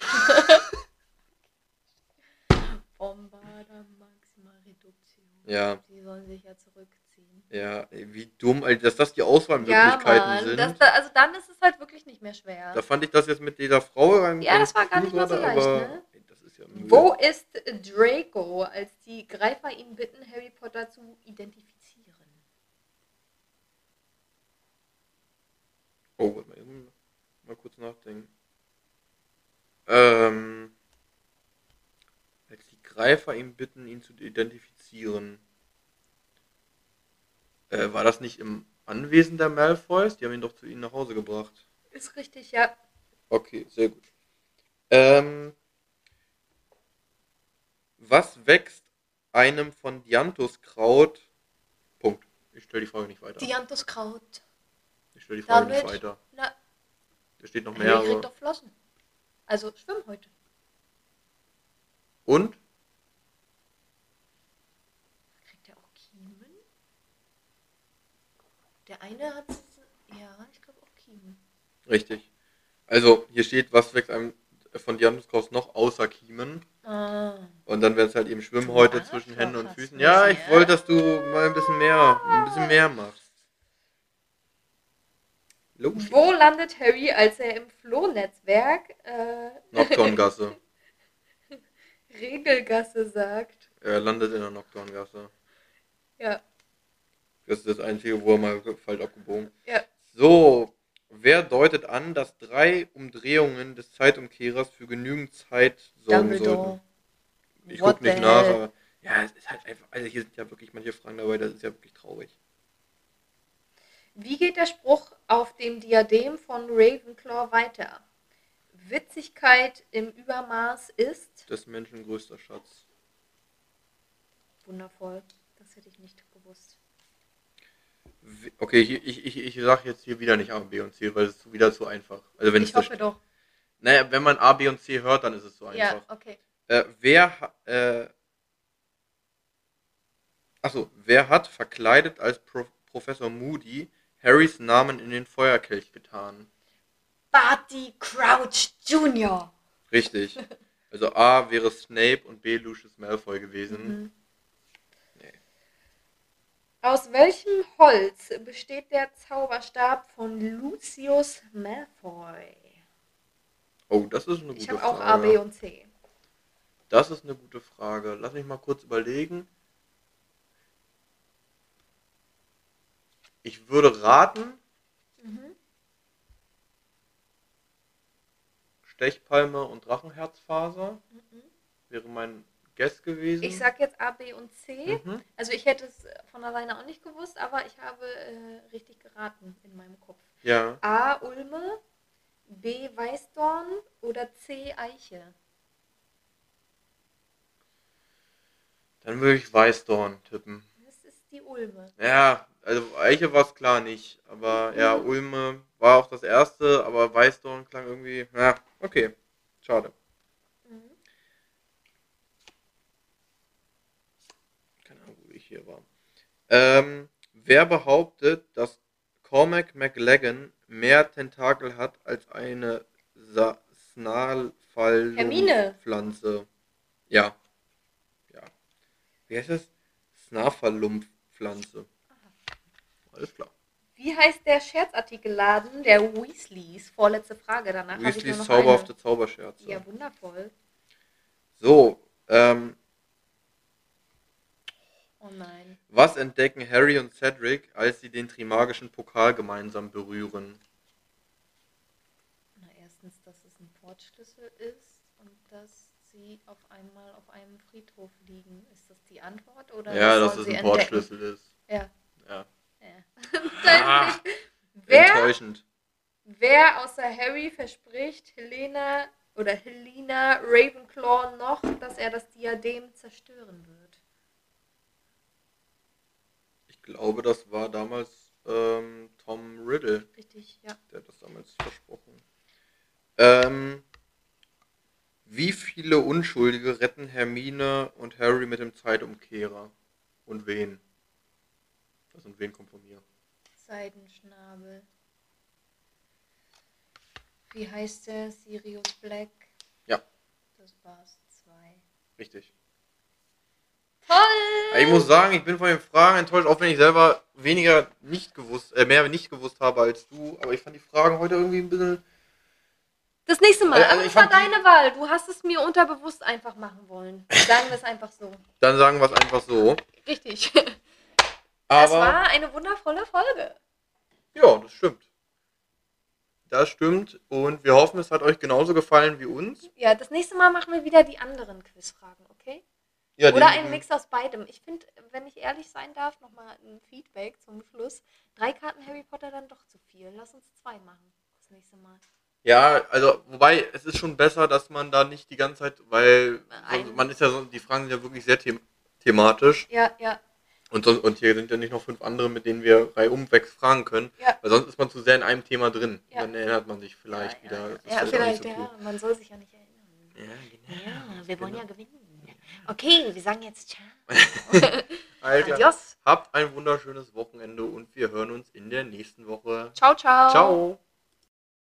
Bombarda 2.98 3.84
Maxima 3.98 4.50
Reduktio. 4.64 5.22
Ja. 5.44 5.76
Die 5.88 6.00
sollen 6.00 6.26
sich 6.26 6.42
ja 6.44 6.56
zurückziehen. 6.56 7.42
Ja, 7.50 7.86
wie 7.90 8.30
dumm, 8.38 8.64
Alter, 8.64 8.84
dass 8.84 8.96
das 8.96 9.12
die 9.12 9.20
Ja, 9.20 9.26
Auswahlmöglichkeiten 9.26 10.28
Mann. 10.28 10.44
sind. 10.44 10.56
Das, 10.58 10.78
da, 10.78 10.86
also 10.92 11.10
dann 11.14 11.34
ist 11.34 11.48
es 11.48 11.60
halt 11.60 11.78
wirklich 11.80 12.04
nicht 12.06 12.20
mehr 12.22 12.34
schwer. 12.34 12.72
Da 12.74 12.82
fand 12.82 13.04
ich 13.04 13.10
das 13.10 13.26
jetzt 13.26 13.40
mit 13.40 13.58
dieser 13.58 13.80
Frau 13.80 14.16
rein. 14.16 14.42
Ja, 14.42 14.58
das 14.58 14.74
war 14.74 14.86
gar 14.86 15.00
nicht 15.00 15.14
mal 15.14 15.28
so 15.28 15.36
leicht, 15.36 15.56
ne? 15.66 16.02
Ja. 16.58 16.66
Wo 16.68 17.14
ist 17.14 17.46
Draco, 17.82 18.62
als 18.62 18.90
die 19.06 19.26
Greifer 19.26 19.70
ihn 19.70 19.94
bitten, 19.94 20.18
Harry 20.30 20.50
Potter 20.50 20.90
zu 20.90 21.16
identifizieren? 21.24 22.14
Oh, 26.16 26.34
warte 26.34 26.48
mal, 26.50 26.64
muss 26.64 26.92
mal 27.44 27.56
kurz 27.56 27.78
nachdenken. 27.78 28.28
Ähm, 29.86 30.76
als 32.48 32.66
die 32.66 32.82
Greifer 32.82 33.34
ihn 33.34 33.54
bitten, 33.54 33.86
ihn 33.86 34.02
zu 34.02 34.12
identifizieren. 34.14 35.38
Äh, 37.70 37.92
war 37.92 38.04
das 38.04 38.20
nicht 38.20 38.38
im 38.38 38.66
Anwesen 38.84 39.38
der 39.38 39.48
Malfoys? 39.48 40.16
Die 40.16 40.24
haben 40.24 40.32
ihn 40.32 40.40
doch 40.40 40.54
zu 40.54 40.66
ihnen 40.66 40.80
nach 40.80 40.92
Hause 40.92 41.14
gebracht. 41.14 41.66
Ist 41.90 42.16
richtig, 42.16 42.52
ja. 42.52 42.76
Okay, 43.28 43.66
sehr 43.68 43.90
gut. 43.90 44.04
Ähm, 44.90 45.54
wächst 48.46 48.84
einem 49.32 49.72
von 49.72 50.02
Dianthuskraut. 50.02 51.20
Punkt. 51.98 52.26
Ich 52.52 52.64
stelle 52.64 52.82
die 52.82 52.86
Frage 52.90 53.06
nicht 53.08 53.22
weiter. 53.22 53.38
Dianthuskraut. 53.38 54.42
Ich 55.14 55.22
stelle 55.24 55.40
die 55.40 55.46
Frage 55.46 55.66
Damit. 55.66 55.84
nicht 55.84 55.94
weiter. 55.94 56.18
Na, 56.32 56.52
Da 57.38 57.46
steht 57.46 57.64
noch 57.64 57.76
mehr. 57.76 57.96
Aber... 57.96 58.20
doch 58.20 58.34
Flossen. 58.34 58.70
Also 59.46 59.72
schwimm 59.74 60.02
heute. 60.06 60.28
Und? 62.24 62.56
Kriegt 65.46 65.68
er 65.68 65.76
auch 65.78 65.92
Kiemen? 65.94 66.44
Der 68.86 69.00
eine 69.02 69.34
hat. 69.34 69.46
Ja, 70.18 70.46
ich 70.52 70.60
glaube 70.62 70.80
auch 70.82 70.94
Kiemen. 70.96 71.38
Richtig. 71.88 72.30
Also, 72.86 73.26
hier 73.30 73.44
steht, 73.44 73.72
was 73.72 73.94
wächst 73.94 74.10
einem 74.10 74.34
von 74.74 74.98
Dianthuskraut 74.98 75.52
noch 75.52 75.74
außer 75.74 76.08
Kiemen. 76.08 76.64
Ah. 76.88 77.34
Und 77.66 77.82
dann 77.82 77.96
wäre 77.96 78.08
es 78.08 78.14
halt 78.14 78.28
eben 78.28 78.40
Schwimmen 78.40 78.68
heute 78.72 78.98
Arschloch 79.00 79.20
zwischen 79.20 79.34
Händen 79.36 79.56
und 79.56 79.70
Füßen. 79.72 80.00
Ja, 80.00 80.28
ich 80.28 80.38
wollte, 80.48 80.72
dass 80.72 80.86
du 80.86 80.94
mal 80.94 81.46
ein 81.46 81.52
bisschen 81.52 81.76
mehr, 81.76 82.18
ein 82.26 82.44
bisschen 82.46 82.66
mehr 82.66 82.88
machst. 82.88 83.30
Logisch. 85.74 86.10
Wo 86.10 86.32
landet 86.32 86.80
Harry, 86.80 87.10
als 87.10 87.38
er 87.40 87.56
im 87.58 87.68
Flohnetzwerk 87.68 88.94
äh, 89.04 89.50
Nocturngasse. 89.70 90.56
Regelgasse 92.20 93.06
sagt? 93.10 93.68
Er 93.82 94.00
landet 94.00 94.32
in 94.32 94.40
der 94.40 94.50
Nocturngasse. 94.50 95.28
Ja, 96.18 96.40
Das 97.46 97.58
ist 97.58 97.68
das 97.68 97.80
Einzige, 97.80 98.20
wo 98.22 98.32
er 98.32 98.38
mal 98.38 98.62
falsch 98.84 99.02
abgebogen. 99.02 99.52
ja. 99.66 99.82
So, 100.14 100.74
wer 101.10 101.42
deutet 101.42 101.84
an, 101.86 102.14
dass 102.14 102.36
drei 102.38 102.86
Umdrehungen 102.94 103.74
des 103.76 103.92
Zeitumkehrers 103.92 104.70
für 104.70 104.86
genügend 104.86 105.34
Zeit 105.34 105.92
sorgen 105.98 106.34
Dumbledore. 106.34 106.34
sollten? 106.34 106.80
Ich 107.68 107.82
What 107.82 107.82
guck 107.82 108.02
nicht 108.02 108.18
nach, 108.18 108.48
hell? 108.48 108.48
aber 108.48 108.72
ja, 109.02 109.22
es 109.24 109.32
ist 109.32 109.50
halt 109.50 109.66
einfach, 109.66 109.86
also 109.90 110.06
hier 110.08 110.22
sind 110.22 110.36
ja 110.36 110.50
wirklich 110.50 110.74
manche 110.74 110.92
Fragen 110.94 111.18
dabei, 111.18 111.38
das 111.38 111.54
ist 111.54 111.62
ja 111.64 111.72
wirklich 111.72 111.94
traurig. 111.94 112.38
Wie 114.14 114.36
geht 114.36 114.58
der 114.58 114.66
Spruch 114.66 115.12
auf 115.28 115.56
dem 115.56 115.80
Diadem 115.80 116.36
von 116.36 116.66
Ravenclaw 116.68 117.50
weiter? 117.52 118.04
Witzigkeit 118.72 119.84
im 119.92 120.10
Übermaß 120.10 120.90
ist 120.90 121.48
Das 121.48 121.66
Menschen 121.66 122.04
größter 122.04 122.38
Schatz. 122.38 122.86
wundervoll. 124.66 125.22
Das 125.56 125.74
hätte 125.74 125.88
ich 125.88 125.98
nicht 125.98 126.30
gewusst. 126.32 126.77
Okay, 128.58 128.80
ich, 128.80 129.26
ich, 129.26 129.36
ich 129.36 129.62
sag 129.62 129.84
jetzt 129.84 130.04
hier 130.04 130.18
wieder 130.20 130.36
nicht 130.36 130.50
A, 130.50 130.58
B 130.60 130.80
und 130.80 130.94
C, 130.94 131.14
weil 131.14 131.26
es 131.26 131.36
ist 131.36 131.52
wieder 131.52 131.72
zu 131.72 131.86
einfach. 131.86 132.20
Also 132.36 132.52
wenn 132.52 132.62
Ich 132.62 132.70
es 132.70 132.74
hoffe 132.76 132.96
doch. 132.96 133.18
Naja, 133.80 134.10
wenn 134.10 134.22
man 134.22 134.38
A, 134.38 134.52
B 134.54 134.68
und 134.68 134.80
C 134.80 135.00
hört, 135.00 135.24
dann 135.24 135.34
ist 135.34 135.44
es 135.44 135.56
so 135.58 135.70
Ja, 135.72 135.90
einfach. 135.92 136.08
okay. 136.08 136.38
Äh, 136.68 136.84
wer, 137.00 137.54
äh, 137.64 138.08
achso, 140.62 140.90
wer 140.96 141.28
hat 141.28 141.46
verkleidet 141.46 142.20
als 142.20 142.38
Pro 142.44 142.66
Professor 142.90 143.30
Moody 143.30 143.90
Harrys 144.22 144.58
Namen 144.58 144.98
in 144.98 145.10
den 145.10 145.26
Feuerkelch 145.26 145.92
getan? 145.92 146.50
Barty 147.30 147.94
Crouch 147.98 148.70
Jr. 148.86 149.52
Richtig. 149.92 150.38
Also 150.90 151.14
A 151.14 151.50
wäre 151.50 151.70
Snape 151.70 152.22
und 152.24 152.40
B 152.40 152.56
Lucius 152.56 152.96
Malfoy 152.96 153.40
gewesen. 153.40 154.04
Mhm. 154.04 154.12
Aus 156.80 157.10
welchem 157.12 157.64
Holz 157.78 158.30
besteht 158.44 158.90
der 158.92 159.12
Zauberstab 159.14 160.08
von 160.12 160.40
Lucius 160.40 161.42
Malfoy? 161.52 162.54
Oh, 163.88 164.06
das 164.08 164.26
ist 164.28 164.40
eine 164.40 164.48
gute 164.54 164.60
Ich 164.62 164.68
habe 164.70 164.84
auch 164.84 164.98
Frage. 164.98 165.04
A, 165.04 165.16
B 165.16 165.36
und 165.38 165.52
C. 165.52 165.86
Das 166.88 167.10
ist 167.10 167.24
eine 167.24 167.34
gute 167.34 167.60
Frage. 167.60 168.14
Lass 168.14 168.32
mich 168.32 168.44
mal 168.46 168.58
kurz 168.58 168.84
überlegen. 168.84 169.48
Ich 173.42 173.68
würde 173.68 174.02
raten, 174.02 174.54
Mhm. 175.22 175.56
Stechpalme 178.82 179.64
und 179.64 179.86
Drachenherzfaser 179.86 181.00
Mhm. 181.10 181.42
wäre 181.88 182.08
mein 182.08 182.44
Guess 182.78 183.02
gewesen. 183.02 183.42
Ich 183.42 183.58
sag 183.58 183.80
jetzt 183.80 184.00
A, 184.00 184.12
B 184.12 184.32
und 184.32 184.52
C. 184.54 185.00
Mhm. 185.04 185.20
Also 185.36 185.50
ich 185.52 185.66
hätte 185.66 185.84
es 185.86 186.06
von 186.30 186.44
alleine 186.44 186.78
auch 186.78 186.86
nicht 186.86 187.02
gewusst, 187.02 187.36
aber 187.38 187.66
ich 187.66 187.76
habe 187.78 188.06
äh, 188.06 188.60
richtig 188.72 189.00
geraten 189.00 189.56
in 189.64 189.74
meinem 189.76 189.98
Kopf. 190.00 190.20
Ja. 190.42 190.78
A. 190.80 191.14
Ulme, 191.26 191.80
B. 192.46 192.88
Weißdorn 192.94 193.66
oder 194.00 194.32
C. 194.32 194.72
Eiche. 194.76 195.34
Dann 199.00 199.20
würde 199.20 199.34
ich 199.38 199.52
Weißdorn 199.52 200.22
tippen. 200.22 200.62
Das 200.86 201.04
ist 201.04 201.24
die 201.32 201.42
Ulme. 201.42 201.92
Ja, 201.98 202.46
also 202.62 202.96
Eiche 202.98 203.32
war 203.32 203.42
es 203.44 203.54
klar 203.56 203.80
nicht. 203.80 204.20
Aber 204.28 204.72
ja, 204.76 204.96
Mhm. 204.96 205.06
Ulme 205.08 205.62
war 205.78 205.98
auch 205.98 206.06
das 206.06 206.22
erste, 206.22 206.84
aber 206.84 207.12
Weißdorn 207.12 207.64
klang 207.68 207.86
irgendwie. 207.86 208.28
Ja, 208.34 208.54
okay. 208.78 209.14
Schade. 209.60 209.92
Mhm. 210.68 210.90
Keine 214.84 215.02
Ahnung, 215.02 215.16
wo 215.26 215.30
ich 215.32 215.44
hier 215.46 215.66
war. 215.66 215.82
Ähm, 216.50 217.08
wer 217.32 217.66
behauptet, 217.66 218.46
dass 218.54 218.80
Cormac 219.22 219.74
McLagan 219.74 220.52
mehr 220.66 221.10
Tentakel 221.10 221.76
hat 221.76 221.98
als 222.04 222.30
eine. 222.30 222.86
Snarfallumpfpflanze? 223.92 226.46
Ja. 227.08 227.34
Ja. 228.32 228.42
Wie 229.26 229.36
heißt 229.36 229.50
das? 229.50 229.68
Snarfallumpfpflanze. 230.28 231.84
Alles 233.12 233.34
klar. 233.34 233.50
Wie 233.96 234.16
heißt 234.16 234.46
der 234.46 234.60
Scherzartikelladen 234.60 235.82
der 235.82 236.14
Weasleys? 236.14 236.88
Vorletzte 236.90 237.34
Frage, 237.34 237.72
danach 237.72 237.96
habe 237.96 238.10
ich 238.10 238.16
nur 238.16 238.26
Weasleys 238.26 238.46
zauberhafte. 238.46 238.96
Zauberscherze. 238.96 239.68
Ja, 239.68 239.84
wundervoll. 239.84 240.52
So, 241.56 242.00
ähm, 242.28 242.76
Oh 245.28 245.34
nein. 245.36 245.78
was 245.88 246.16
entdecken 246.16 246.68
Harry 246.68 246.98
und 246.98 247.12
Cedric, 247.14 247.68
als 247.74 248.00
sie 248.00 248.08
den 248.08 248.28
Trimagischen 248.28 248.90
Pokal 248.90 249.34
gemeinsam 249.34 249.90
berühren? 249.90 250.58
Na, 252.56 252.68
erstens, 252.80 253.20
dass 253.22 253.44
es 253.44 253.58
ein 253.60 253.68
Portschlüssel 253.80 254.50
ist 254.58 255.02
und 255.18 255.30
dass 255.50 255.90
sie 256.10 256.40
auf 256.46 256.58
einmal 256.70 257.12
auf 257.14 257.28
einem 257.30 257.58
Friedhof 257.58 258.10
liegen. 258.26 258.66
Ist 258.72 258.88
das 258.88 259.04
die 259.04 259.20
Antwort? 259.20 259.72
Oder 259.72 259.94
ja, 259.94 260.18
dass 260.18 260.36
es 260.36 260.46
ein 260.46 260.54
entdecken? 260.54 260.68
Portschlüssel 260.68 261.20
ist. 261.20 261.52
Ja. 261.68 261.90
Ja. 262.28 262.46
ja. 262.80 263.40
Ah, 263.64 264.14
wer, 264.86 265.14
enttäuschend. 265.14 265.64
wer 266.24 266.82
außer 266.82 267.02
Harry 267.02 267.50
verspricht 267.50 268.34
Helena 268.36 269.06
oder 269.34 269.54
Helena 269.54 270.40
Ravenclaw 270.42 271.36
noch, 271.36 271.60
dass 271.80 271.98
er 271.98 272.10
das 272.10 272.28
Diadem 272.30 272.94
zerstören 272.94 273.66
wird? 273.66 274.00
Ich 276.68 276.77
glaube, 276.88 277.22
das 277.22 277.50
war 277.50 277.68
damals 277.68 278.32
ähm, 278.46 279.10
Tom 279.18 279.66
Riddle, 279.66 280.08
Richtig, 280.16 280.58
ja. 280.62 280.76
der 280.90 281.00
hat 281.00 281.08
das 281.08 281.18
damals 281.20 281.54
versprochen. 281.60 282.22
Ähm, 283.18 283.82
wie 285.26 285.52
viele 285.52 285.98
Unschuldige 285.98 286.80
retten 286.80 287.06
Hermine 287.06 287.90
und 287.96 288.18
Harry 288.18 288.46
mit 288.46 288.60
dem 288.60 288.74
Zeitumkehrer? 288.74 289.70
Und 290.24 290.46
wen? 290.46 290.80
Das 292.14 292.24
und 292.24 292.38
wen 292.38 292.52
kommt 292.52 292.70
von 292.70 292.82
mir? 292.82 293.02
Seidenschnabel. 293.66 294.82
Wie 297.52 297.70
heißt 297.70 298.06
der? 298.06 298.30
Sirius 298.30 298.92
Black? 299.00 299.30
Ja. 299.86 300.02
Das 300.56 300.74
war's. 300.82 301.18
Zwei. 301.28 301.76
Richtig. 302.18 302.52
Ich 304.78 304.88
muss 304.88 305.06
sagen, 305.06 305.34
ich 305.34 305.44
bin 305.44 305.58
von 305.58 305.68
den 305.68 305.80
Fragen 305.80 306.18
enttäuscht, 306.18 306.46
auch 306.46 306.60
wenn 306.60 306.70
ich 306.70 306.76
selber 306.76 307.22
weniger 307.34 307.86
nicht 308.00 308.34
gewusst, 308.34 308.76
äh, 308.76 308.84
mehr 308.84 309.08
nicht 309.08 309.30
gewusst 309.30 309.60
habe 309.60 309.82
als 309.82 310.08
du. 310.08 310.38
Aber 310.42 310.52
ich 310.52 310.62
fand 310.62 310.76
die 310.76 310.80
Fragen 310.80 311.18
heute 311.18 311.34
irgendwie 311.34 311.58
ein 311.58 311.68
bisschen. 311.68 312.04
Das 313.26 313.40
nächste 313.40 313.66
Mal. 313.66 313.82
Also, 313.82 313.92
Aber 313.92 314.00
ich 314.02 314.08
es 314.08 314.14
war 314.14 314.28
deine 314.28 314.64
Wahl. 314.64 314.92
Du 314.92 315.08
hast 315.08 315.28
es 315.28 315.42
mir 315.42 315.60
unterbewusst 315.60 316.22
einfach 316.22 316.56
machen 316.56 316.80
wollen. 316.88 317.26
Sagen 317.46 317.68
wir 317.68 317.76
es 317.76 317.84
einfach 317.84 318.10
so. 318.10 318.32
Dann 318.60 318.78
sagen 318.78 318.98
wir 318.98 319.06
es 319.06 319.12
einfach 319.12 319.42
so. 319.42 319.76
Richtig. 320.06 320.52
Aber 321.68 321.82
das 321.82 321.92
war 321.92 322.28
eine 322.28 322.52
wundervolle 322.54 323.04
Folge. 323.04 323.54
ja, 324.34 324.56
das 324.56 324.72
stimmt. 324.72 325.02
Das 326.48 326.68
stimmt. 326.70 327.20
Und 327.28 327.62
wir 327.64 327.74
hoffen, 327.74 328.00
es 328.00 328.10
hat 328.10 328.22
euch 328.22 328.38
genauso 328.38 328.72
gefallen 328.72 329.18
wie 329.18 329.26
uns. 329.26 329.68
Ja, 329.76 329.94
das 329.94 330.10
nächste 330.10 330.34
Mal 330.34 330.50
machen 330.50 330.72
wir 330.72 330.84
wieder 330.84 331.04
die 331.04 331.18
anderen 331.18 331.62
Quizfragen, 331.62 332.24
okay? 332.30 332.62
Ja, 333.18 333.28
Oder 333.30 333.50
den- 333.50 333.64
ein 333.64 333.70
Mix 333.70 333.90
aus 333.90 334.06
beidem. 334.06 334.46
Ich 334.48 334.60
finde, 334.60 334.86
wenn 335.10 335.26
ich 335.26 335.36
ehrlich 335.36 335.68
sein 335.68 335.92
darf, 335.94 336.20
nochmal 336.20 336.56
ein 336.64 336.80
Feedback 336.88 337.40
zum 337.42 337.62
Schluss. 337.64 338.00
Drei 338.36 338.52
Karten 338.52 338.86
Harry 338.86 339.02
Potter 339.02 339.30
dann 339.32 339.48
doch 339.48 339.64
zu 339.66 339.76
viel. 339.90 340.12
Lass 340.16 340.34
uns 340.34 340.54
zwei 340.54 340.78
machen. 340.78 341.12
Das 341.40 341.50
nächste 341.50 341.76
Mal. 341.76 341.98
Ja, 342.44 342.86
also, 342.90 343.22
wobei, 343.26 343.66
es 343.72 343.84
ist 343.84 343.98
schon 343.98 344.16
besser, 344.16 344.46
dass 344.46 344.70
man 344.70 344.92
da 344.92 345.02
nicht 345.02 345.28
die 345.30 345.36
ganze 345.36 345.64
Zeit, 345.64 345.82
weil 345.90 346.40
sonst- 346.70 346.94
man 346.94 347.10
ist 347.10 347.20
ja 347.20 347.28
so, 347.28 347.44
die 347.44 347.58
Fragen 347.58 347.84
sind 347.88 347.96
ja 347.98 348.02
wirklich 348.02 348.24
sehr 348.24 348.38
them 348.38 348.60
thematisch. 349.00 349.66
Ja, 349.70 349.90
ja. 349.98 350.20
Und, 350.70 350.84
sonst, 350.84 351.02
und 351.02 351.18
hier 351.18 351.34
sind 351.34 351.50
ja 351.50 351.56
nicht 351.56 351.72
noch 351.72 351.82
fünf 351.82 352.02
andere, 352.02 352.28
mit 352.28 352.44
denen 352.46 352.62
wir 352.62 352.92
reihum 352.96 353.30
weg 353.32 353.46
fragen 353.48 353.84
können. 353.84 354.12
Ja. 354.20 354.38
Weil 354.42 354.50
sonst 354.50 354.68
ist 354.68 354.78
man 354.78 354.90
zu 354.90 355.00
sehr 355.02 355.16
in 355.16 355.22
einem 355.22 355.42
Thema 355.44 355.70
drin. 355.70 356.00
Ja. 356.10 356.20
Dann 356.20 356.34
erinnert 356.34 356.66
man 356.66 356.78
sich 356.78 356.94
vielleicht 356.94 357.38
ja, 357.38 357.44
wieder. 357.44 357.70
Ja, 357.86 358.06
vielleicht 358.06 358.42
so 358.44 358.48
ja. 358.50 358.70
Man 358.80 358.98
soll 358.98 359.14
sich 359.16 359.30
ja 359.30 359.36
nicht 359.36 359.52
erinnern. 359.52 359.68
cool. 360.14 360.24
Ja, 360.24 360.32
genau. 360.50 361.16
Ja, 361.20 361.26
wir 361.26 361.40
wollen 361.40 361.52
Genau. 361.52 361.62
ja 361.64 361.68
gewinnen. 361.68 362.07
Okay, 362.66 363.14
wir 363.14 363.22
sagen 363.22 363.42
jetzt 363.42 363.70
ciao. 363.70 363.82
Alter, 365.20 365.54
Adios. 365.54 365.96
habt 366.04 366.34
ein 366.34 366.54
wunderschönes 366.54 367.14
Wochenende 367.14 367.64
und 367.64 367.94
wir 367.96 368.10
hören 368.10 368.30
uns 368.30 368.50
in 368.50 368.70
der 368.70 368.84
nächsten 368.84 369.26
Woche. 369.26 369.70
Ciao, 369.74 369.94
ciao. 369.94 370.30
Ciao. 370.30 370.78